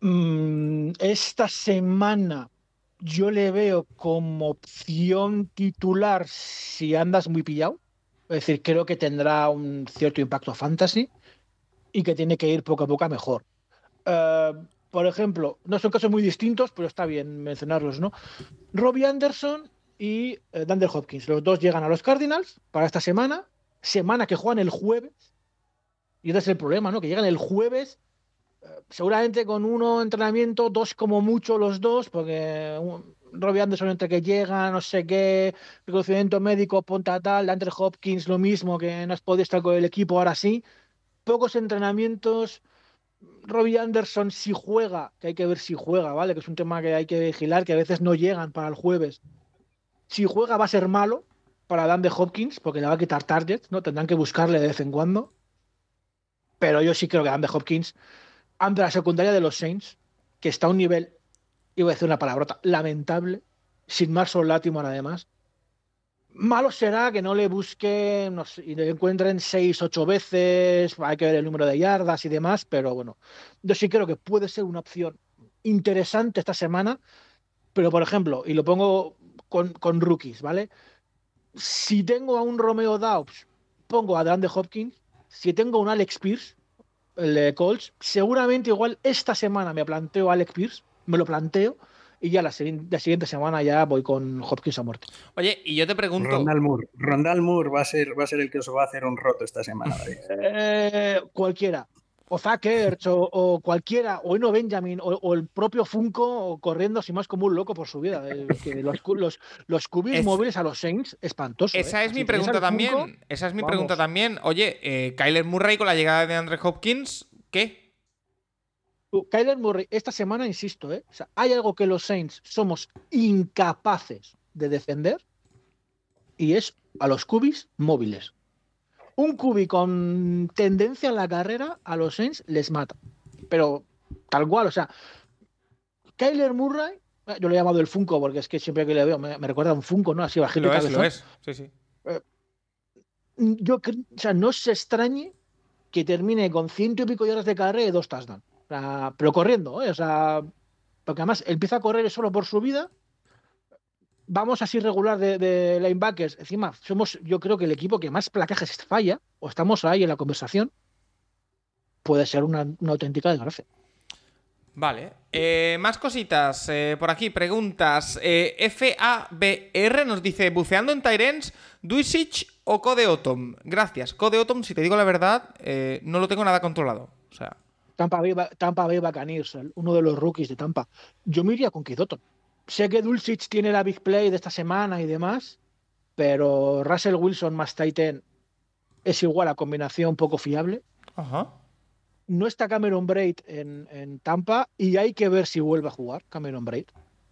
Mm, 0.00 0.92
esta 0.98 1.48
semana 1.48 2.50
yo 3.00 3.30
le 3.30 3.50
veo 3.50 3.84
como 3.96 4.50
opción 4.50 5.46
titular 5.54 6.26
si 6.28 6.94
andas 6.94 7.28
muy 7.28 7.42
pillado. 7.42 7.78
Es 8.24 8.40
decir, 8.40 8.62
creo 8.62 8.84
que 8.84 8.96
tendrá 8.96 9.48
un 9.48 9.86
cierto 9.88 10.20
impacto 10.20 10.54
fantasy 10.54 11.08
y 11.92 12.02
que 12.02 12.14
tiene 12.14 12.36
que 12.36 12.48
ir 12.48 12.62
poco 12.62 12.84
a 12.84 12.86
poco 12.86 13.08
mejor. 13.08 13.44
Eh, 14.04 14.52
por 14.90 15.06
ejemplo, 15.06 15.58
no 15.64 15.78
son 15.78 15.90
casos 15.90 16.10
muy 16.10 16.22
distintos, 16.22 16.70
pero 16.72 16.88
está 16.88 17.06
bien 17.06 17.42
mencionarlos, 17.42 18.00
¿no? 18.00 18.12
Robbie 18.72 19.06
Anderson 19.06 19.70
y 19.98 20.38
eh, 20.52 20.64
Dander 20.66 20.90
Hopkins. 20.92 21.28
Los 21.28 21.42
dos 21.42 21.58
llegan 21.58 21.84
a 21.84 21.88
los 21.88 22.02
Cardinals 22.02 22.60
para 22.70 22.86
esta 22.86 23.00
semana, 23.00 23.46
semana 23.80 24.26
que 24.26 24.36
juegan 24.36 24.58
el 24.58 24.70
jueves. 24.70 25.34
Y 26.22 26.30
ese 26.30 26.38
es 26.38 26.48
el 26.48 26.56
problema, 26.56 26.90
¿no? 26.90 27.00
Que 27.00 27.08
llegan 27.08 27.24
el 27.24 27.36
jueves 27.36 27.98
seguramente 28.90 29.44
con 29.44 29.64
uno 29.64 30.02
entrenamiento, 30.02 30.70
dos 30.70 30.94
como 30.94 31.20
mucho 31.20 31.58
los 31.58 31.80
dos, 31.80 32.10
porque 32.10 32.78
Robbie 33.32 33.60
Anderson 33.60 33.90
entre 33.90 34.08
que 34.08 34.22
llega, 34.22 34.70
no 34.70 34.80
sé 34.80 35.06
qué, 35.06 35.54
reconocimiento 35.86 36.40
médico, 36.40 36.82
ponta 36.82 37.20
tal, 37.20 37.50
Andre 37.50 37.70
Hopkins 37.76 38.28
lo 38.28 38.38
mismo, 38.38 38.78
que 38.78 39.06
no 39.06 39.14
has 39.14 39.20
podido 39.20 39.42
estar 39.42 39.62
con 39.62 39.74
el 39.74 39.84
equipo, 39.84 40.18
ahora 40.18 40.34
sí. 40.34 40.64
Pocos 41.24 41.56
entrenamientos. 41.56 42.62
Robbie 43.42 43.78
Anderson 43.78 44.30
si 44.30 44.52
juega, 44.52 45.12
que 45.18 45.28
hay 45.28 45.34
que 45.34 45.46
ver 45.46 45.58
si 45.58 45.74
juega, 45.74 46.12
¿vale? 46.12 46.34
Que 46.34 46.40
es 46.40 46.48
un 46.48 46.54
tema 46.54 46.80
que 46.80 46.94
hay 46.94 47.06
que 47.06 47.18
vigilar, 47.18 47.64
que 47.64 47.72
a 47.72 47.76
veces 47.76 48.00
no 48.00 48.14
llegan 48.14 48.52
para 48.52 48.68
el 48.68 48.74
jueves. 48.74 49.22
Si 50.06 50.24
juega 50.24 50.56
va 50.56 50.66
a 50.66 50.68
ser 50.68 50.88
malo 50.88 51.24
para 51.66 51.86
Dan 51.86 52.02
de 52.02 52.10
Hopkins, 52.14 52.60
porque 52.60 52.80
le 52.80 52.86
va 52.86 52.94
a 52.94 52.98
quitar 52.98 53.24
targets, 53.24 53.70
¿no? 53.70 53.82
Tendrán 53.82 54.06
que 54.06 54.14
buscarle 54.14 54.60
de 54.60 54.68
vez 54.68 54.80
en 54.80 54.90
cuando. 54.92 55.32
Pero 56.58 56.82
yo 56.82 56.94
sí 56.94 57.08
creo 57.08 57.22
que 57.22 57.30
Dan 57.30 57.40
de 57.40 57.48
Hopkins 57.52 57.94
ante 58.58 58.82
la 58.82 58.90
secundaria 58.90 59.32
de 59.32 59.40
los 59.40 59.56
Saints, 59.56 59.96
que 60.40 60.48
está 60.48 60.66
a 60.66 60.70
un 60.70 60.76
nivel, 60.76 61.12
iba 61.76 61.90
a 61.90 61.94
decir 61.94 62.06
una 62.06 62.18
palabrota, 62.18 62.60
lamentable, 62.62 63.42
sin 63.86 64.12
Marshall 64.12 64.48
Latimore 64.48 64.88
además. 64.88 65.28
Malo 66.30 66.70
será 66.70 67.10
que 67.10 67.22
no 67.22 67.34
le 67.34 67.48
busquen 67.48 68.34
no 68.34 68.44
sé, 68.44 68.64
y 68.64 68.74
le 68.74 68.88
encuentren 68.90 69.40
seis, 69.40 69.80
ocho 69.82 70.04
veces, 70.06 70.94
hay 70.98 71.16
que 71.16 71.24
ver 71.24 71.36
el 71.36 71.44
número 71.44 71.66
de 71.66 71.78
yardas 71.78 72.24
y 72.24 72.28
demás, 72.28 72.64
pero 72.64 72.94
bueno, 72.94 73.16
yo 73.62 73.74
sí 73.74 73.88
creo 73.88 74.06
que 74.06 74.16
puede 74.16 74.48
ser 74.48 74.64
una 74.64 74.80
opción 74.80 75.18
interesante 75.62 76.40
esta 76.40 76.54
semana, 76.54 77.00
pero 77.72 77.90
por 77.90 78.02
ejemplo, 78.02 78.42
y 78.46 78.54
lo 78.54 78.64
pongo 78.64 79.16
con, 79.48 79.72
con 79.72 80.00
rookies, 80.00 80.42
¿vale? 80.42 80.68
Si 81.54 82.04
tengo 82.04 82.36
a 82.36 82.42
un 82.42 82.58
Romeo 82.58 82.98
Dobbs, 82.98 83.46
pongo 83.86 84.16
a 84.16 84.24
Dan 84.24 84.40
de 84.40 84.50
Hopkins, 84.52 84.94
si 85.28 85.52
tengo 85.52 85.78
un 85.78 85.88
Alex 85.88 86.18
Pierce, 86.18 86.57
el 87.18 87.34
de 87.34 87.54
Colts, 87.54 87.92
seguramente 88.00 88.70
igual 88.70 88.98
esta 89.02 89.34
semana 89.34 89.72
me 89.74 89.84
planteo 89.84 90.30
Alex 90.30 90.52
Pierce, 90.52 90.82
me 91.06 91.18
lo 91.18 91.26
planteo, 91.26 91.76
y 92.20 92.30
ya 92.30 92.42
la, 92.42 92.48
la, 92.90 92.98
siguiente 92.98 93.26
semana 93.26 93.62
ya 93.62 93.84
voy 93.84 94.02
con 94.02 94.42
Hopkins 94.42 94.78
a 94.78 94.82
muerte. 94.82 95.06
Oye, 95.36 95.60
y 95.64 95.76
yo 95.76 95.86
te 95.86 95.94
pregunto. 95.94 96.30
Rondal 96.30 96.60
Moore, 96.60 96.88
Rondal 96.94 97.42
Moore 97.42 97.70
va, 97.70 97.82
a 97.82 97.84
ser, 97.84 98.18
va 98.18 98.24
a 98.24 98.26
ser 98.26 98.40
el 98.40 98.50
que 98.50 98.58
os 98.58 98.68
va 98.68 98.82
a 98.82 98.86
hacer 98.86 99.04
un 99.04 99.16
roto 99.16 99.44
esta 99.44 99.62
semana. 99.62 99.96
eh, 100.30 101.20
cualquiera. 101.32 101.86
O 102.30 102.38
Zackers, 102.38 103.06
o, 103.06 103.28
o, 103.32 103.60
cualquiera, 103.60 104.20
o 104.22 104.36
Eno 104.36 104.52
Benjamin, 104.52 105.00
o, 105.00 105.06
o, 105.06 105.34
el 105.34 105.46
propio 105.46 105.84
Funko 105.84 106.58
corriendo 106.60 107.00
así 107.00 107.12
más 107.12 107.26
como 107.26 107.46
un 107.46 107.54
loco 107.54 107.74
por 107.74 107.88
su 107.88 108.00
vida. 108.00 108.22
Que 108.62 108.82
los, 108.82 109.00
los, 109.06 109.40
los 109.66 109.88
cubis 109.88 110.18
es, 110.18 110.24
móviles 110.24 110.56
a 110.56 110.62
los 110.62 110.78
Saints, 110.78 111.16
espantoso. 111.20 111.76
Esa 111.76 112.02
¿eh? 112.02 112.06
es 112.06 112.14
mi 112.14 112.24
pregunta 112.24 112.60
también. 112.60 112.92
Funko, 112.92 113.18
esa 113.28 113.46
es 113.46 113.54
mi 113.54 113.62
vamos. 113.62 113.70
pregunta 113.70 113.96
también. 113.96 114.38
Oye, 114.42 114.78
eh, 114.82 115.14
Kyler 115.16 115.44
Murray 115.44 115.78
con 115.78 115.86
la 115.86 115.94
llegada 115.94 116.26
de 116.26 116.34
Andre 116.34 116.58
Hopkins, 116.62 117.28
¿qué? 117.50 117.88
Kyler 119.30 119.56
Murray, 119.56 119.86
esta 119.90 120.12
semana, 120.12 120.46
insisto, 120.46 120.92
¿eh? 120.92 121.04
o 121.08 121.12
sea, 121.12 121.28
hay 121.34 121.52
algo 121.52 121.74
que 121.74 121.86
los 121.86 122.04
Saints 122.04 122.40
somos 122.44 122.90
incapaces 123.10 124.36
de 124.52 124.68
defender 124.68 125.24
y 126.36 126.54
es 126.54 126.76
a 127.00 127.08
los 127.08 127.24
cubis 127.24 127.68
móviles. 127.76 128.34
Un 129.18 129.36
cubi 129.36 129.66
con 129.66 130.48
tendencia 130.54 131.08
en 131.08 131.16
la 131.16 131.26
carrera 131.26 131.80
a 131.82 131.96
los 131.96 132.14
Saints 132.14 132.44
les 132.46 132.70
mata. 132.70 132.94
Pero 133.48 133.82
tal 134.28 134.46
cual, 134.46 134.68
o 134.68 134.70
sea, 134.70 134.88
Kyler 136.14 136.54
Murray, 136.54 137.00
yo 137.40 137.48
le 137.48 137.56
he 137.56 137.58
llamado 137.58 137.80
el 137.80 137.88
Funko 137.88 138.20
porque 138.20 138.38
es 138.38 138.48
que 138.48 138.60
siempre 138.60 138.86
que 138.86 138.94
le 138.94 139.04
veo 139.04 139.18
me, 139.18 139.36
me 139.36 139.48
recuerda 139.48 139.72
a 139.72 139.74
un 139.74 139.82
Funko, 139.82 140.14
¿no? 140.14 140.22
Así 140.22 140.38
bajito. 140.38 140.68
Lo 140.68 140.72
es, 140.72 140.92
lo 140.92 141.02
es, 141.02 141.24
sí, 141.44 141.52
sí. 141.52 141.70
Eh, 142.04 142.20
yo, 143.36 143.78
o 143.78 144.18
sea, 144.20 144.32
no 144.34 144.52
se 144.52 144.70
extrañe 144.70 145.32
que 145.90 146.04
termine 146.04 146.48
con 146.48 146.68
ciento 146.68 147.02
y 147.02 147.06
pico 147.06 147.24
de 147.24 147.32
horas 147.32 147.44
de 147.44 147.56
carrera 147.56 147.88
y 147.88 147.90
dos 147.90 148.08
touchdowns. 148.08 148.44
O 148.44 148.68
sea, 148.68 149.14
pero 149.16 149.32
corriendo, 149.32 149.82
¿eh? 149.82 149.90
O 149.90 149.94
sea, 149.94 150.44
porque 151.04 151.22
además 151.22 151.42
empieza 151.44 151.76
a 151.76 151.80
correr 151.80 152.08
solo 152.08 152.30
por 152.30 152.44
su 152.44 152.60
vida. 152.60 152.88
Vamos 154.28 154.62
así 154.62 154.78
regular 154.78 155.18
de, 155.18 155.38
de, 155.38 155.80
linebackers. 155.80 156.38
Encima, 156.38 156.72
somos, 156.82 157.18
yo 157.22 157.40
creo 157.40 157.56
que 157.56 157.64
el 157.64 157.72
equipo 157.72 157.98
que 157.98 158.10
más 158.10 158.30
placajes 158.30 158.76
falla, 158.84 159.20
o 159.40 159.48
estamos 159.48 159.84
ahí 159.84 160.02
en 160.02 160.08
la 160.08 160.16
conversación, 160.16 160.70
puede 162.02 162.26
ser 162.26 162.44
una, 162.44 162.66
una 162.80 162.92
auténtica 162.92 163.30
desgracia. 163.30 163.64
Vale. 164.74 165.12
Eh, 165.32 165.76
más 165.80 165.98
cositas 165.98 166.68
eh, 166.68 166.96
por 167.00 167.10
aquí, 167.10 167.30
preguntas. 167.30 168.16
Eh, 168.22 168.70
FABR 168.70 170.06
nos 170.06 170.22
dice: 170.22 170.50
buceando 170.50 170.92
en 170.92 171.02
Tyrens, 171.02 171.52
Duisich 171.82 172.46
o 172.62 172.80
Code 172.80 173.08
Otom. 173.08 173.56
Gracias. 173.64 174.14
Code 174.14 174.38
Otom, 174.38 174.62
si 174.62 174.74
te 174.74 174.80
digo 174.80 174.94
la 174.94 175.02
verdad, 175.02 175.52
no 176.02 176.20
lo 176.20 176.28
tengo 176.28 176.44
nada 176.44 176.60
controlado. 176.60 177.10
O 177.28 177.34
sea. 177.34 177.56
Tampa 177.96 178.20
Bay, 178.20 178.32
Tampa 178.56 178.86
Bay 178.86 179.00
Buccaneers, 179.00 179.58
uno 179.74 179.94
de 179.94 180.02
los 180.02 180.16
rookies 180.16 180.48
de 180.48 180.54
Tampa. 180.54 180.86
Yo 181.24 181.42
me 181.42 181.54
iría 181.54 181.72
con 181.72 181.82
Kidoton. 181.82 182.20
Sé 182.68 182.90
que 182.90 183.00
Dulcich 183.00 183.48
tiene 183.48 183.72
la 183.72 183.82
big 183.82 184.02
play 184.02 184.28
de 184.28 184.36
esta 184.36 184.50
semana 184.50 185.00
y 185.00 185.06
demás, 185.06 185.58
pero 186.14 186.84
Russell 186.84 187.14
Wilson 187.14 187.54
más 187.54 187.74
Titan 187.74 188.22
es 189.04 189.22
igual 189.22 189.48
a 189.48 189.54
combinación 189.54 190.16
poco 190.16 190.36
fiable. 190.36 190.82
Ajá. 191.16 191.50
No 192.26 192.46
está 192.46 192.68
Cameron 192.68 193.06
Braid 193.06 193.36
en, 193.46 193.88
en, 193.90 194.18
Tampa 194.20 194.68
y 194.76 194.98
hay 194.98 195.14
que 195.14 195.30
ver 195.30 195.46
si 195.46 195.60
vuelve 195.60 195.88
a 195.88 195.92
jugar 195.92 196.24
Cameron 196.28 196.66
Braid. 196.66 196.84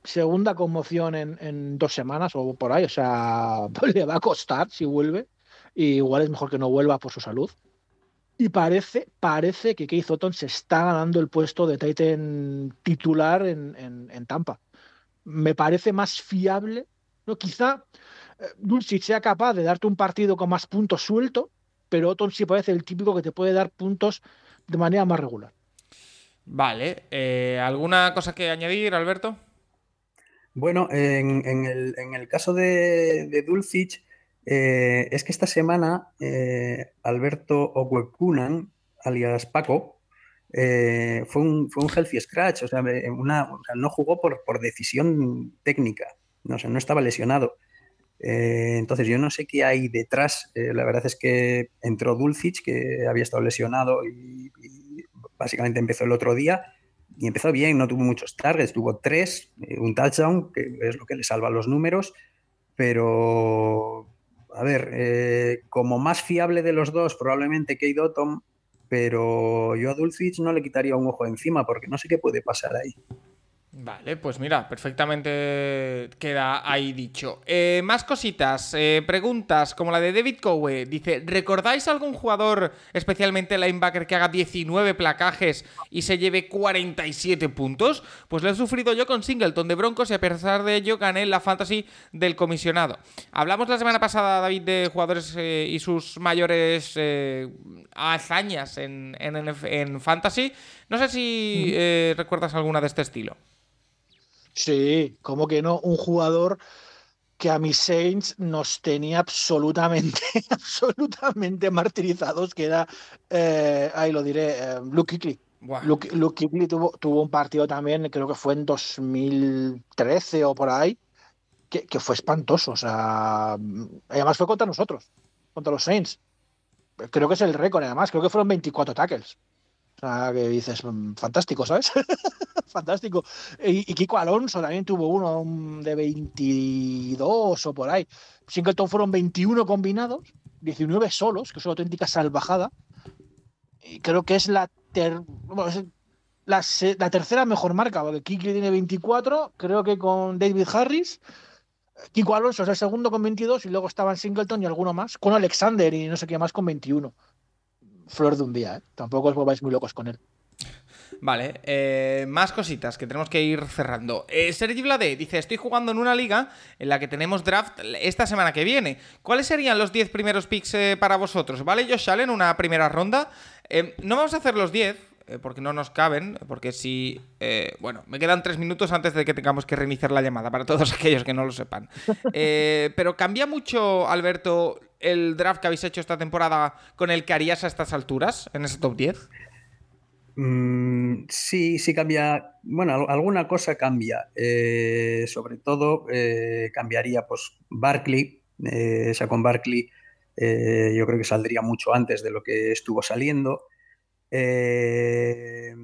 Segunda 0.05 0.55
conmoción 0.55 1.14
en, 1.14 1.37
en 1.43 1.76
dos 1.76 1.93
semanas 1.93 2.32
o 2.34 2.55
por 2.55 2.72
ahí, 2.72 2.84
o 2.84 2.89
sea, 2.89 3.68
le 3.95 4.07
va 4.07 4.16
a 4.16 4.20
costar 4.20 4.70
si 4.70 4.87
vuelve. 4.87 5.28
Y 5.74 5.97
igual 5.97 6.22
es 6.22 6.30
mejor 6.30 6.49
que 6.49 6.59
no 6.59 6.70
vuelva 6.70 6.99
por 6.99 7.12
su 7.12 7.20
salud. 7.20 7.51
Y 8.39 8.49
parece, 8.51 9.09
parece 9.20 9.74
que 9.74 9.87
Keith 9.87 10.11
Otton 10.11 10.32
se 10.32 10.47
está 10.47 10.84
ganando 10.84 11.20
el 11.20 11.28
puesto 11.28 11.66
de 11.66 11.76
Titan 11.76 12.74
titular 12.82 13.47
en, 13.47 13.74
en, 13.76 14.11
en 14.11 14.26
Tampa. 14.26 14.61
Me 15.26 15.54
parece 15.54 15.92
más 15.92 16.22
fiable. 16.22 16.86
¿no? 17.26 17.36
Quizá 17.36 17.84
eh, 18.40 18.44
Dulcich 18.56 19.02
sea 19.02 19.20
capaz 19.20 19.52
de 19.52 19.62
darte 19.62 19.86
un 19.86 19.96
partido 19.96 20.36
con 20.36 20.48
más 20.48 20.66
puntos 20.66 21.02
suelto, 21.02 21.50
pero 21.90 22.08
Otton 22.08 22.30
sí 22.30 22.46
parece 22.46 22.72
el 22.72 22.84
típico 22.84 23.14
que 23.14 23.22
te 23.22 23.32
puede 23.32 23.52
dar 23.52 23.70
puntos 23.70 24.22
de 24.66 24.78
manera 24.78 25.04
más 25.04 25.20
regular. 25.20 25.52
Vale. 26.46 27.02
Eh, 27.10 27.60
¿Alguna 27.62 28.14
cosa 28.14 28.34
que 28.34 28.50
añadir, 28.50 28.94
Alberto? 28.94 29.36
Bueno, 30.54 30.88
en, 30.90 31.46
en, 31.46 31.66
el, 31.66 31.94
en 31.98 32.14
el, 32.14 32.28
caso 32.28 32.54
de, 32.54 33.26
de 33.28 33.42
Dulcich, 33.42 34.02
eh, 34.46 35.08
es 35.10 35.24
que 35.24 35.32
esta 35.32 35.46
semana 35.46 36.08
eh, 36.20 36.92
Alberto 37.02 37.60
Oguekunan, 37.74 38.70
alias 39.04 39.44
Paco, 39.44 39.95
eh, 40.53 41.24
fue, 41.26 41.42
un, 41.42 41.70
fue 41.70 41.84
un 41.84 41.90
healthy 41.90 42.20
scratch, 42.20 42.62
o 42.62 42.68
sea, 42.68 42.80
una, 42.80 43.53
o 43.53 43.61
sea 43.64 43.74
no 43.74 43.90
jugó 43.90 44.20
por, 44.20 44.42
por, 44.44 44.61
decisión 44.61 45.53
técnica, 45.62 46.07
no, 46.44 46.57
o 46.57 46.59
sea, 46.59 46.70
no 46.70 46.78
estaba 46.78 47.01
lesionado. 47.01 47.59
Eh, 48.18 48.76
entonces 48.78 49.07
yo 49.07 49.18
no 49.18 49.30
sé 49.30 49.47
qué 49.47 49.64
hay 49.64 49.88
detrás. 49.88 50.51
la 50.55 50.84
verdad 50.84 51.05
es 51.05 51.16
que 51.16 51.70
entró 51.82 52.14
Dulcich, 52.16 52.62
que 52.62 53.07
había 53.09 53.22
estado 53.22 53.42
lesionado 53.42 54.05
y, 54.05 54.53
y, 54.62 55.05
básicamente 55.38 55.80
empezó 55.80 56.05
el 56.05 56.12
otro 56.12 56.34
día 56.34 56.62
y 57.18 57.26
empezó 57.26 57.51
bien, 57.53 57.78
no 57.78 57.88
tuvo 57.88 58.03
muchos 58.03 58.36
targets, 58.36 58.72
tuvo 58.72 58.99
tres, 58.99 59.51
eh, 59.62 59.78
un 59.78 59.94
touchdown, 59.94 60.53
que 60.53 60.78
es 60.82 60.97
lo 60.97 61.07
que 61.07 61.16
le 61.16 61.24
salva 61.24 61.51
los 61.51 61.66
números, 61.66 62.12
pero 62.74 64.07
a 64.55 64.62
ver, 64.62 64.90
eh, 64.92 65.62
como 65.68 65.99
más 65.99 66.22
fiable 66.22 66.62
de 66.62 66.72
los 66.72 66.92
dos, 66.92 67.14
probablemente 67.14 67.78
Kate 67.78 68.01
Ottom, 68.01 68.42
pero 68.89 69.76
yo 69.76 69.91
a 69.91 69.95
Dulcich 69.95 70.39
no 70.41 70.53
le 70.53 70.62
quitaría 70.62 70.97
un 70.97 71.07
ojo 71.07 71.26
encima 71.26 71.64
porque 71.64 71.89
no 71.89 71.99
sé 71.99 72.09
qué 72.09 72.18
puede 72.18 72.43
pasar 72.43 72.76
ahí. 72.76 72.95
Vale, 73.78 74.16
pues 74.16 74.40
mira, 74.40 74.66
perfectamente 74.70 76.08
queda 76.18 76.62
ahí 76.64 76.94
dicho. 76.94 77.42
Eh, 77.44 77.82
más 77.84 78.04
cositas, 78.04 78.72
eh, 78.72 79.04
preguntas 79.06 79.74
como 79.74 79.90
la 79.90 80.00
de 80.00 80.14
David 80.14 80.38
Cowe. 80.40 80.86
Dice, 80.86 81.22
¿recordáis 81.26 81.86
algún 81.86 82.14
jugador, 82.14 82.72
especialmente 82.94 83.58
linebacker, 83.58 84.06
que 84.06 84.14
haga 84.14 84.28
19 84.28 84.94
placajes 84.94 85.66
y 85.90 86.00
se 86.02 86.16
lleve 86.16 86.48
47 86.48 87.50
puntos? 87.50 88.02
Pues 88.28 88.42
lo 88.42 88.48
he 88.48 88.54
sufrido 88.54 88.94
yo 88.94 89.04
con 89.04 89.22
Singleton 89.22 89.68
de 89.68 89.74
Broncos 89.74 90.10
y 90.10 90.14
a 90.14 90.20
pesar 90.20 90.62
de 90.62 90.76
ello 90.76 90.96
gané 90.96 91.26
la 91.26 91.40
fantasy 91.40 91.84
del 92.12 92.34
comisionado. 92.34 92.98
Hablamos 93.30 93.68
la 93.68 93.76
semana 93.76 94.00
pasada, 94.00 94.40
David, 94.40 94.62
de 94.62 94.90
jugadores 94.90 95.34
eh, 95.36 95.68
y 95.70 95.78
sus 95.80 96.18
mayores 96.18 96.94
eh, 96.96 97.46
hazañas 97.94 98.78
en, 98.78 99.14
en, 99.20 99.36
en, 99.36 100.00
fantasy. 100.00 100.50
No 100.88 100.96
sé 100.96 101.10
si 101.10 101.72
eh, 101.74 102.14
recuerdas 102.16 102.54
alguna 102.54 102.80
de 102.80 102.86
este 102.86 103.02
estilo. 103.02 103.36
Sí, 104.57 105.18
como 105.20 105.46
que 105.46 105.61
no, 105.61 105.80
un 105.80 105.96
jugador 105.98 106.59
que 107.36 107.50
a 107.50 107.59
mis 107.59 107.76
Saints 107.76 108.34
nos 108.38 108.80
tenía 108.80 109.18
absolutamente, 109.18 110.20
absolutamente 110.50 111.70
martirizados, 111.70 112.54
que 112.54 112.64
era, 112.64 112.88
eh, 113.28 113.92
ahí 113.94 114.12
lo 114.12 114.22
diré, 114.22 114.59
eh, 114.59 114.80
Luke. 114.90 115.38
Wow. 115.61 115.80
Luke, 115.84 116.09
Luke 116.12 116.48
Kuechly 116.48 116.66
tuvo, 116.68 116.90
tuvo, 116.98 117.22
un 117.22 117.30
partido 117.30 117.66
también, 117.66 118.09
creo 118.09 118.26
que 118.26 118.34
fue 118.34 118.54
en 118.54 118.64
2013 118.64 120.44
o 120.44 120.54
por 120.54 120.70
ahí, 120.70 120.98
que, 121.68 121.84
que, 121.86 122.00
fue 122.00 122.14
espantoso. 122.14 122.72
O 122.72 122.76
sea, 122.76 123.59
además 124.09 124.36
fue 124.38 124.46
contra 124.46 124.66
nosotros, 124.66 125.11
contra 125.52 125.72
los 125.72 125.84
Saints. 125.84 126.18
Creo 127.11 127.28
que 127.28 127.34
es 127.34 127.40
el 127.42 127.52
récord, 127.52 127.84
además, 127.84 128.11
creo 128.11 128.22
que 128.22 128.30
fueron 128.30 128.48
24 128.48 128.94
tackles. 128.94 129.36
Sea, 129.99 130.30
que 130.32 130.49
dices, 130.49 130.82
fantástico, 131.16 131.64
¿sabes? 131.64 131.90
fantástico. 132.66 133.24
Y, 133.64 133.94
Kiko 133.94 134.18
Alonso 134.18 134.61
también 134.61 134.84
tuvo 134.84 135.09
uno 135.09 135.82
de 135.82 135.94
22 135.94 137.66
o 137.66 137.74
por 137.74 137.88
ahí. 137.88 138.07
Singleton 138.47 138.88
fueron 138.88 139.11
21 139.11 139.64
combinados, 139.64 140.34
19 140.61 141.11
solos, 141.11 141.51
que 141.51 141.61
es 141.61 141.64
una 141.64 141.72
auténtica 141.72 142.07
salvajada. 142.07 142.70
Y 143.82 144.01
creo 144.01 144.22
que 144.24 144.34
es 144.34 144.49
la, 144.49 144.68
ter 144.92 145.22
la, 146.44 147.11
tercera 147.11 147.47
mejor 147.47 147.72
marca, 147.72 148.03
porque 148.03 148.22
Kiki 148.22 148.53
tiene 148.53 148.70
24, 148.70 149.55
creo 149.57 149.82
que 149.82 149.97
con 149.97 150.38
David 150.38 150.68
Harris. 150.74 151.20
Kiko 152.12 152.34
Alonso 152.34 152.64
es 152.64 152.68
el 152.68 152.76
segundo 152.76 153.11
con 153.11 153.22
22 153.22 153.64
y 153.64 153.70
luego 153.70 153.88
estaban 153.88 154.18
Singleton 154.18 154.62
y 154.62 154.66
alguno 154.66 154.92
más, 154.92 155.16
con 155.16 155.32
Alexander 155.32 155.94
y 155.94 156.09
no 156.09 156.18
sé 156.18 156.26
qué 156.26 156.38
más 156.38 156.53
con 156.53 156.66
21 156.66 157.14
flor 158.07 158.36
de 158.36 158.42
un 158.42 158.52
día, 158.52 158.76
¿eh? 158.76 158.82
Tampoco 158.94 159.28
os 159.28 159.34
volváis 159.34 159.62
muy 159.62 159.72
locos 159.72 159.94
con 159.94 160.07
él. 160.09 160.18
Vale, 161.20 161.61
eh, 161.62 162.26
más 162.28 162.52
cositas 162.52 162.98
que 162.98 163.07
tenemos 163.07 163.30
que 163.30 163.42
ir 163.42 163.64
cerrando. 163.66 164.26
Eh, 164.28 164.52
Sergi 164.52 164.82
Vlade 164.82 165.16
dice, 165.16 165.38
estoy 165.38 165.57
jugando 165.57 165.92
en 165.92 165.98
una 165.98 166.14
liga 166.14 166.50
en 166.78 166.88
la 166.88 166.98
que 166.98 167.09
tenemos 167.09 167.44
draft 167.44 167.80
esta 168.00 168.26
semana 168.26 168.52
que 168.52 168.64
viene. 168.64 168.98
¿Cuáles 169.22 169.46
serían 169.46 169.78
los 169.78 169.92
10 169.92 170.11
primeros 170.11 170.46
picks 170.46 170.74
eh, 170.74 170.96
para 170.98 171.16
vosotros? 171.16 171.64
¿Vale, 171.64 171.86
Josh 171.88 172.11
Allen, 172.11 172.30
una 172.30 172.57
primera 172.57 172.88
ronda? 172.88 173.30
Eh, 173.68 173.94
no 174.02 174.16
vamos 174.16 174.34
a 174.34 174.38
hacer 174.38 174.54
los 174.54 174.72
10, 174.72 174.96
eh, 175.26 175.38
porque 175.38 175.61
no 175.61 175.72
nos 175.72 175.90
caben, 175.90 176.38
porque 176.46 176.72
si... 176.72 177.20
bueno, 177.80 178.02
me 178.07 178.18
quedan 178.18 178.42
3 178.42 178.59
minutos 178.59 178.92
antes 178.92 179.14
de 179.14 179.24
que 179.24 179.34
tengamos 179.34 179.66
que 179.66 179.76
reiniciar 179.76 180.12
la 180.12 180.22
llamada, 180.22 180.50
para 180.50 180.66
todos 180.66 180.92
aquellos 180.94 181.24
que 181.24 181.34
no 181.34 181.44
lo 181.44 181.52
sepan. 181.52 181.88
Pero 182.32 183.16
cambia 183.16 183.46
mucho, 183.46 184.09
Alberto, 184.09 184.80
el 185.01 185.36
draft 185.36 185.61
que 185.61 185.66
habéis 185.68 185.84
hecho 185.84 186.01
esta 186.01 186.18
temporada 186.18 186.74
con 186.97 187.11
el 187.11 187.24
que 187.24 187.32
harías 187.32 187.64
a 187.64 187.66
estas 187.66 187.92
alturas, 187.92 188.51
en 188.53 188.64
ese 188.64 188.78
top 188.78 188.97
10. 188.97 189.28
Mm, 190.36 191.24
sí, 191.28 191.78
sí 191.78 191.94
cambia. 191.94 192.53
Bueno, 192.62 192.94
al- 192.94 193.07
alguna 193.11 193.49
cosa 193.49 193.76
cambia. 193.76 194.28
Eh, 194.34 195.24
sobre 195.28 195.57
todo 195.57 196.07
eh, 196.12 196.70
cambiaría, 196.72 197.26
pues, 197.26 197.53
Barkley. 197.70 198.42
Eh, 198.64 199.12
con 199.28 199.42
Barkley 199.42 199.90
eh, 200.36 200.94
yo 200.97 201.07
creo 201.07 201.18
que 201.18 201.24
saldría 201.24 201.62
mucho 201.62 201.94
antes 201.94 202.22
de 202.22 202.30
lo 202.30 202.42
que 202.42 202.72
estuvo 202.72 203.03
saliendo. 203.03 203.62
Eh, 204.30 205.74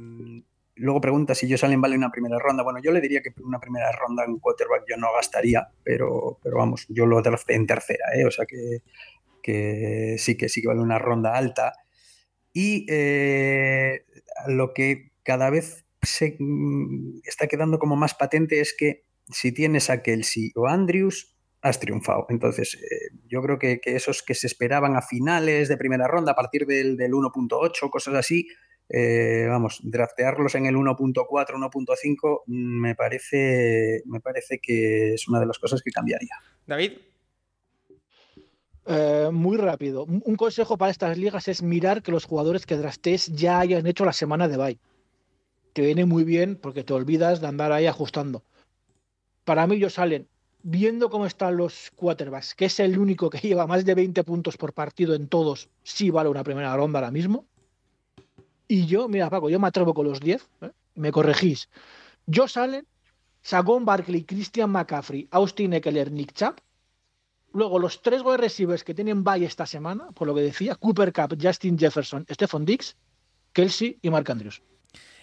luego 0.82 1.00
pregunta 1.00 1.34
si 1.34 1.48
yo 1.48 1.56
salen 1.56 1.80
vale 1.80 1.96
una 1.96 2.10
primera 2.10 2.38
ronda. 2.38 2.62
Bueno, 2.62 2.80
yo 2.82 2.92
le 2.92 3.00
diría 3.00 3.22
que 3.22 3.32
una 3.42 3.60
primera 3.60 3.90
ronda 3.92 4.24
en 4.24 4.38
quarterback 4.38 4.84
yo 4.88 4.96
no 4.96 5.12
gastaría, 5.14 5.68
pero, 5.82 6.38
pero 6.42 6.58
vamos, 6.58 6.86
yo 6.88 7.06
lo 7.06 7.22
drafté 7.22 7.54
en 7.54 7.66
tercera, 7.66 8.06
¿eh? 8.14 8.26
O 8.26 8.30
sea 8.30 8.44
que, 8.46 8.82
que 9.42 10.16
sí 10.18 10.36
que 10.36 10.48
sí 10.48 10.60
que 10.60 10.68
vale 10.68 10.80
una 10.80 10.98
ronda 10.98 11.36
alta. 11.36 11.72
Y 12.52 12.86
eh, 12.90 14.04
lo 14.48 14.74
que 14.74 15.12
cada 15.22 15.50
vez 15.50 15.84
se 16.02 16.36
mm, 16.38 17.20
está 17.24 17.46
quedando 17.46 17.78
como 17.78 17.96
más 17.96 18.14
patente 18.14 18.60
es 18.60 18.74
que 18.76 19.04
si 19.30 19.52
tienes 19.52 19.88
a 19.88 20.02
Kelsey 20.02 20.50
o 20.56 20.66
Andrews, 20.66 21.36
has 21.62 21.78
triunfado. 21.78 22.26
Entonces, 22.28 22.74
eh, 22.74 23.16
yo 23.28 23.40
creo 23.40 23.58
que, 23.58 23.80
que 23.80 23.94
esos 23.94 24.22
que 24.22 24.34
se 24.34 24.48
esperaban 24.48 24.96
a 24.96 25.02
finales 25.02 25.68
de 25.68 25.76
primera 25.76 26.08
ronda, 26.08 26.32
a 26.32 26.34
partir 26.34 26.66
del, 26.66 26.96
del 26.96 27.12
1.8, 27.12 27.88
cosas 27.88 28.14
así, 28.14 28.48
eh, 28.94 29.46
vamos, 29.48 29.80
draftearlos 29.82 30.54
en 30.54 30.66
el 30.66 30.76
1.4, 30.76 31.26
1.5, 31.26 32.42
mm, 32.46 32.80
me 32.80 32.94
parece, 32.94 34.02
me 34.04 34.20
parece 34.20 34.58
que 34.58 35.14
es 35.14 35.26
una 35.28 35.40
de 35.40 35.46
las 35.46 35.58
cosas 35.58 35.80
que 35.82 35.90
cambiaría. 35.90 36.36
David. 36.66 36.92
Eh, 38.84 39.30
muy 39.32 39.56
rápido. 39.56 40.04
Un 40.04 40.36
consejo 40.36 40.76
para 40.76 40.90
estas 40.90 41.16
ligas 41.16 41.48
es 41.48 41.62
mirar 41.62 42.02
que 42.02 42.12
los 42.12 42.26
jugadores 42.26 42.66
que 42.66 42.76
draftes 42.76 43.28
ya 43.28 43.60
hayan 43.60 43.86
hecho 43.86 44.04
la 44.04 44.12
semana 44.12 44.46
de 44.46 44.56
bye. 44.58 44.78
Te 45.72 45.82
viene 45.82 46.04
muy 46.04 46.24
bien 46.24 46.56
porque 46.56 46.84
te 46.84 46.92
olvidas 46.92 47.40
de 47.40 47.46
andar 47.46 47.72
ahí 47.72 47.86
ajustando. 47.86 48.42
Para 49.44 49.66
mí, 49.66 49.76
ellos 49.76 49.94
salen 49.94 50.28
viendo 50.62 51.08
cómo 51.08 51.26
están 51.26 51.56
los 51.56 51.90
quarterbacks, 51.96 52.54
que 52.54 52.66
es 52.66 52.78
el 52.80 52.98
único 52.98 53.30
que 53.30 53.38
lleva 53.48 53.66
más 53.66 53.84
de 53.86 53.94
20 53.94 54.22
puntos 54.24 54.56
por 54.56 54.74
partido 54.74 55.14
en 55.14 55.28
todos, 55.28 55.70
sí 55.82 56.10
vale 56.10 56.28
una 56.28 56.44
primera 56.44 56.76
ronda 56.76 56.98
ahora 56.98 57.10
mismo. 57.10 57.46
Y 58.68 58.86
yo, 58.86 59.08
mira, 59.08 59.28
Paco, 59.30 59.50
yo 59.50 59.60
me 59.60 59.68
atrevo 59.68 59.94
con 59.94 60.06
los 60.06 60.20
10, 60.20 60.48
¿eh? 60.62 60.70
me 60.94 61.12
corregís. 61.12 61.68
Yo 62.26 62.48
salen, 62.48 62.86
Sagón 63.42 63.84
Barkley, 63.84 64.24
Christian 64.24 64.70
McCaffrey, 64.70 65.28
Austin 65.30 65.72
Eckler, 65.74 66.10
Nick 66.10 66.32
Chubb, 66.32 66.56
Luego, 67.54 67.78
los 67.78 68.00
tres 68.00 68.22
wide 68.22 68.38
receivers 68.38 68.82
que 68.82 68.94
tienen 68.94 69.24
bye 69.24 69.44
esta 69.44 69.66
semana, 69.66 70.08
por 70.14 70.26
lo 70.26 70.34
que 70.34 70.40
decía, 70.40 70.74
Cooper 70.74 71.12
Cup, 71.12 71.36
Justin 71.40 71.78
Jefferson, 71.78 72.24
Stephon 72.30 72.64
Diggs, 72.64 72.96
Kelsey 73.52 73.98
y 74.00 74.10
Mark 74.10 74.30
Andrews. 74.30 74.62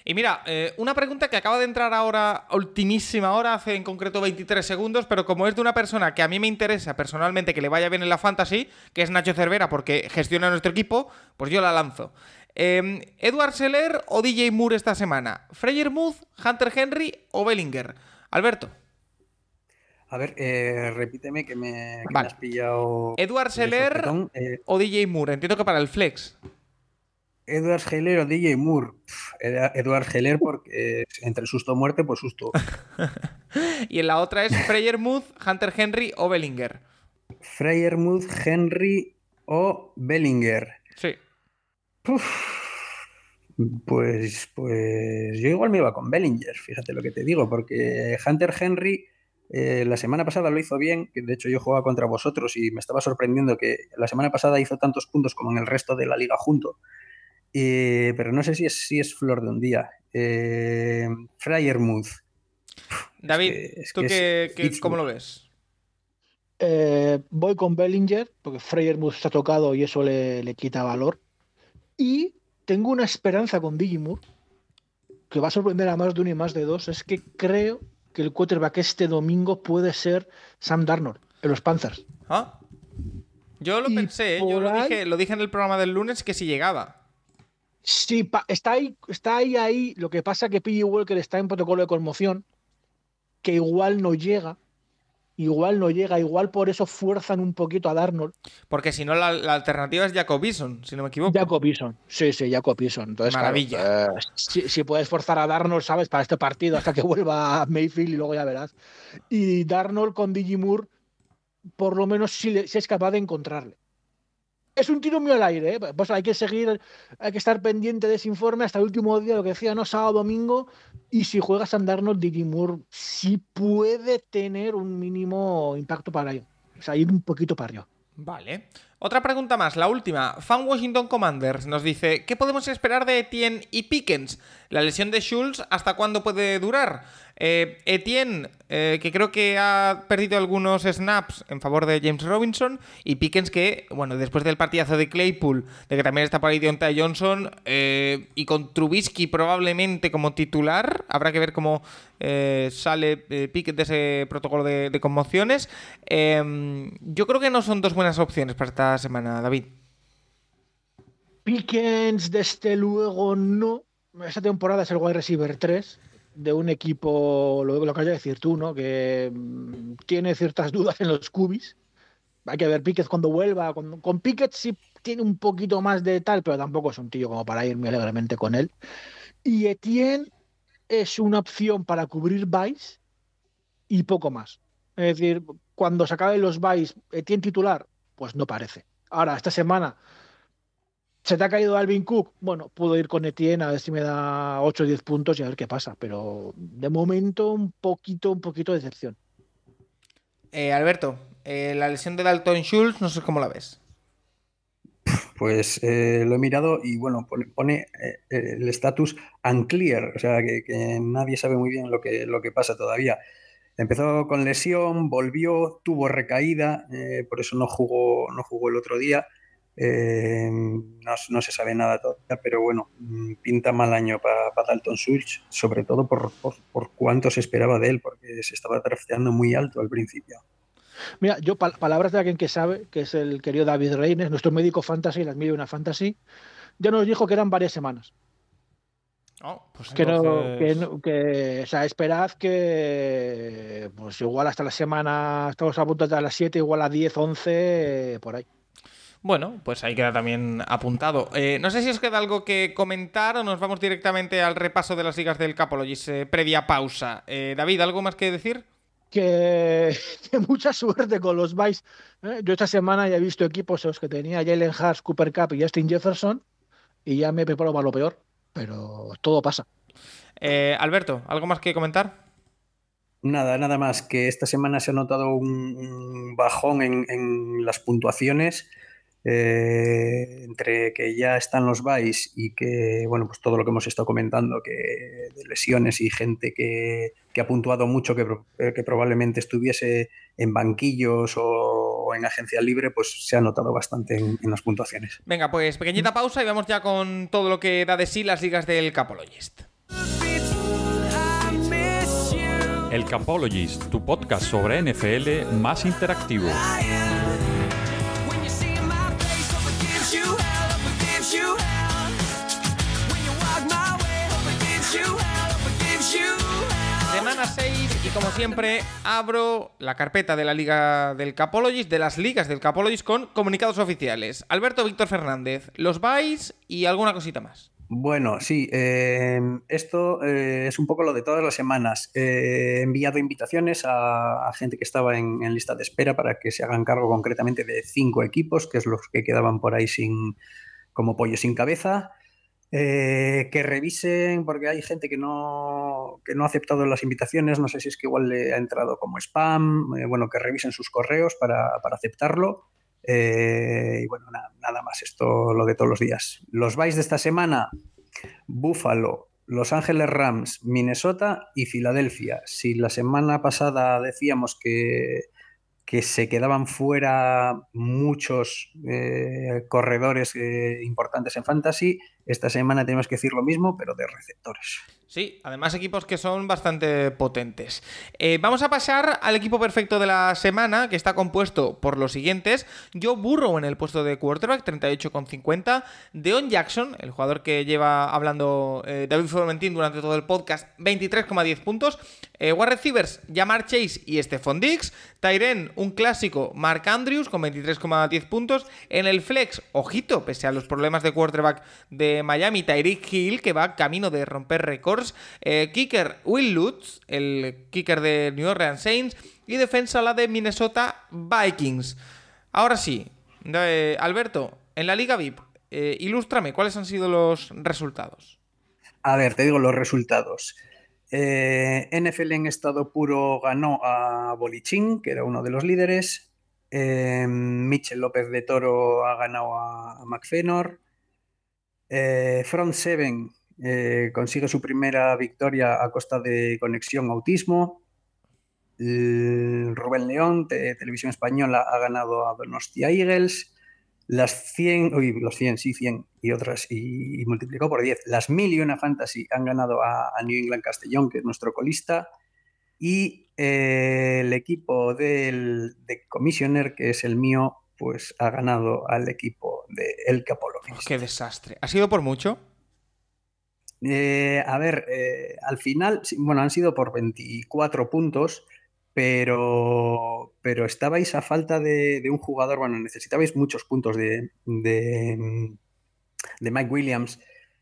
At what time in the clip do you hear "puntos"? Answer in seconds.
55.08-55.36, 195.04-195.40, 391.64-391.98, 398.30-398.68, 467.90-468.46, 473.64-473.96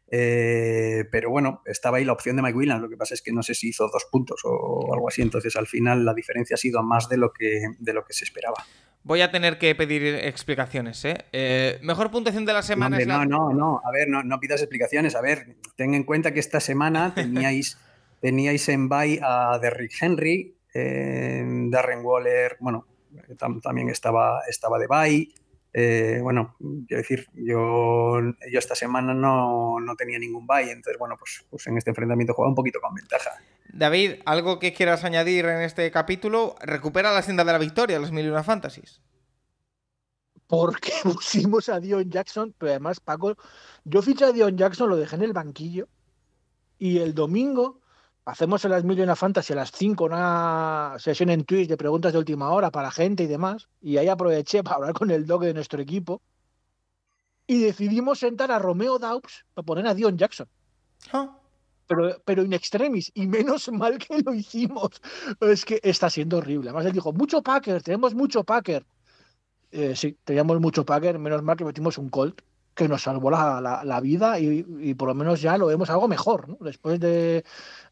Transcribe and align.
Eh, 0.10 1.04
pero 1.12 1.30
bueno, 1.30 1.62
estaba 1.66 1.98
ahí 1.98 2.06
la 2.06 2.14
opción 2.14 2.38
de 2.38 2.42
Mike 2.42 2.58
Williams, 2.58 2.82
lo 2.82 2.90
que 2.90 2.96
pasa 2.96 3.14
es 3.14 3.22
que 3.22 3.34
no 3.34 3.44
sé 3.44 3.54
si 3.54 3.70
hizo 3.70 3.90
dos 3.90 4.08
puntos 4.10 4.40
o 4.46 4.94
algo 4.94 5.10
así, 5.10 5.22
entonces 5.22 5.58
al 5.58 5.68
final 5.68 6.06
la 6.06 6.14
diferencia 6.14 6.54
ha 6.54 6.58
sido 6.58 6.82
más 6.82 7.10
de 7.10 7.18
lo 7.18 7.34
que, 7.34 7.62
de 7.78 7.94
lo 7.94 8.06
que 8.06 8.14
se 8.14 8.24
esperaba. 8.24 8.66
Voy 9.08 9.22
a 9.22 9.32
tener 9.32 9.58
que 9.58 9.74
pedir 9.74 10.04
explicaciones, 10.16 11.06
¿eh? 11.06 11.16
eh 11.32 11.80
mejor 11.82 12.12
puntuación 12.12 12.44
de 12.44 12.52
la 12.52 12.62
semana 12.62 12.98
no, 12.98 13.02
es 13.02 13.08
la... 13.08 13.26
No, 13.26 13.26
no, 13.26 13.54
no, 13.54 13.82
a 13.82 13.90
ver, 13.90 14.10
no, 14.10 14.22
no, 14.22 14.38
pidas 14.38 14.62
explicaciones, 14.62 15.16
a 15.16 15.22
ver, 15.22 15.56
ten 15.78 15.94
en 15.94 16.04
cuenta 16.04 16.34
que 16.34 16.42
esta 16.42 16.60
semana 16.60 17.16
teníais, 17.16 17.78
teníais 18.22 18.68
en 18.68 18.90
bye 18.90 19.18
a 19.24 19.60
Derrick 19.62 19.94
Henry, 20.02 20.58
eh, 20.74 21.42
Darren 21.70 22.04
Waller, 22.04 22.58
bueno, 22.60 22.86
también 23.64 23.88
estaba, 23.88 24.42
estaba 24.46 24.78
de 24.78 24.88
bye, 24.88 25.30
eh, 25.72 26.20
bueno, 26.22 26.58
quiero 26.60 27.02
decir, 27.02 27.28
yo, 27.34 28.20
yo 28.52 28.60
esta 28.60 28.76
semana 28.76 29.14
no, 29.14 29.78
tenía 29.98 30.20
ningún 30.20 30.46
bye, 30.46 30.70
entonces, 30.70 31.00
bueno, 31.00 31.16
pues, 31.18 31.46
pues 31.50 31.66
en 31.68 31.78
este 31.78 31.92
enfrentamiento 31.92 32.34
jugaba 32.34 32.50
un 32.50 32.56
poquito 32.56 32.82
con 32.82 32.94
ventaja. 32.94 33.32
David, 33.74 34.22
¿algo 34.26 34.60
que 34.60 34.74
quieras 34.74 35.04
añadir 35.04 35.46
en 35.46 35.62
este 35.62 35.90
capítulo? 35.92 36.56
Recupera 36.62 37.14
la 37.14 37.22
senda 37.22 37.44
de 37.44 37.52
la 37.52 37.58
victoria, 37.58 38.00
los 38.00 38.12
mil 38.12 38.26
y 38.26 38.30
una 38.30 38.44
fantasies. 38.44 39.02
Porque 40.48 40.92
pusimos 41.04 41.70
a 41.70 41.80
Dion 41.80 42.10
Jackson, 42.10 42.56
pero 42.58 42.72
además, 42.72 43.00
Paco, 43.00 43.36
yo 43.84 44.02
fiché 44.02 44.26
a 44.26 44.32
Dion 44.32 44.58
Jackson, 44.58 44.90
lo 44.90 44.96
dejé 44.96 45.16
en 45.16 45.24
el 45.24 45.34
banquillo, 45.34 45.88
y 46.80 47.00
el 47.00 47.14
domingo 47.14 47.82
hacemos 48.26 48.64
en 48.66 48.72
las 48.72 48.84
Million 48.84 49.16
Fantasy 49.16 49.54
a 49.54 49.56
las 49.56 49.72
5 49.72 50.04
una 50.04 50.96
sesión 51.00 51.30
en 51.30 51.46
Twitch 51.46 51.70
de 51.70 51.78
preguntas 51.78 52.12
de 52.12 52.20
última 52.20 52.52
hora 52.52 52.72
para 52.72 52.92
gente 52.92 53.24
y 53.24 53.28
demás. 53.28 53.70
Y 53.82 53.98
ahí 53.98 54.10
aproveché 54.10 54.64
para 54.64 54.76
hablar 54.78 54.94
con 54.94 55.12
el 55.12 55.26
dog 55.26 55.44
de 55.44 55.54
nuestro 55.54 55.82
equipo. 55.82 56.22
Y 57.48 57.62
decidimos 57.62 58.20
sentar 58.20 58.52
a 58.52 58.60
Romeo 58.60 59.00
Daubs 59.00 59.46
para 59.54 59.66
poner 59.66 59.88
a 59.88 59.94
Dion 59.94 60.18
Jackson. 60.18 60.50
Ah. 61.14 61.40
Pero, 61.88 62.22
pero 62.26 62.44
in 62.44 62.54
extremis. 62.54 63.12
Y 63.14 63.28
menos 63.28 63.70
mal 63.72 63.98
que 63.98 64.22
lo 64.22 64.34
hicimos. 64.34 65.02
Es 65.42 65.66
que 65.66 65.80
está 65.84 66.10
siendo 66.10 66.38
horrible. 66.38 66.70
Además, 66.70 66.86
él 66.86 66.94
dijo: 66.94 67.14
mucho 67.14 67.42
Packer, 67.42 67.82
tenemos 67.84 68.14
mucho 68.14 68.44
Packer. 68.44 68.86
Eh, 69.72 69.96
sí, 69.96 70.18
teníamos 70.24 70.60
mucho 70.60 70.86
Packer. 70.86 71.20
Menos 71.20 71.44
mal 71.44 71.58
que 71.58 71.66
metimos 71.66 71.98
un 71.98 72.10
Colt 72.10 72.42
que 72.78 72.88
nos 72.88 73.02
salvó 73.02 73.32
la, 73.32 74.00
vida 74.02 74.40
y, 74.40 74.64
y, 74.80 74.94
por 74.94 75.08
lo 75.08 75.16
menos 75.16 75.42
ya 75.42 75.58
lo 75.58 75.66
vemos 75.66 75.90
algo 75.90 76.08
mejor, 76.08 76.48
¿no? 76.48 76.58
Después 76.62 77.00
de, 77.00 77.44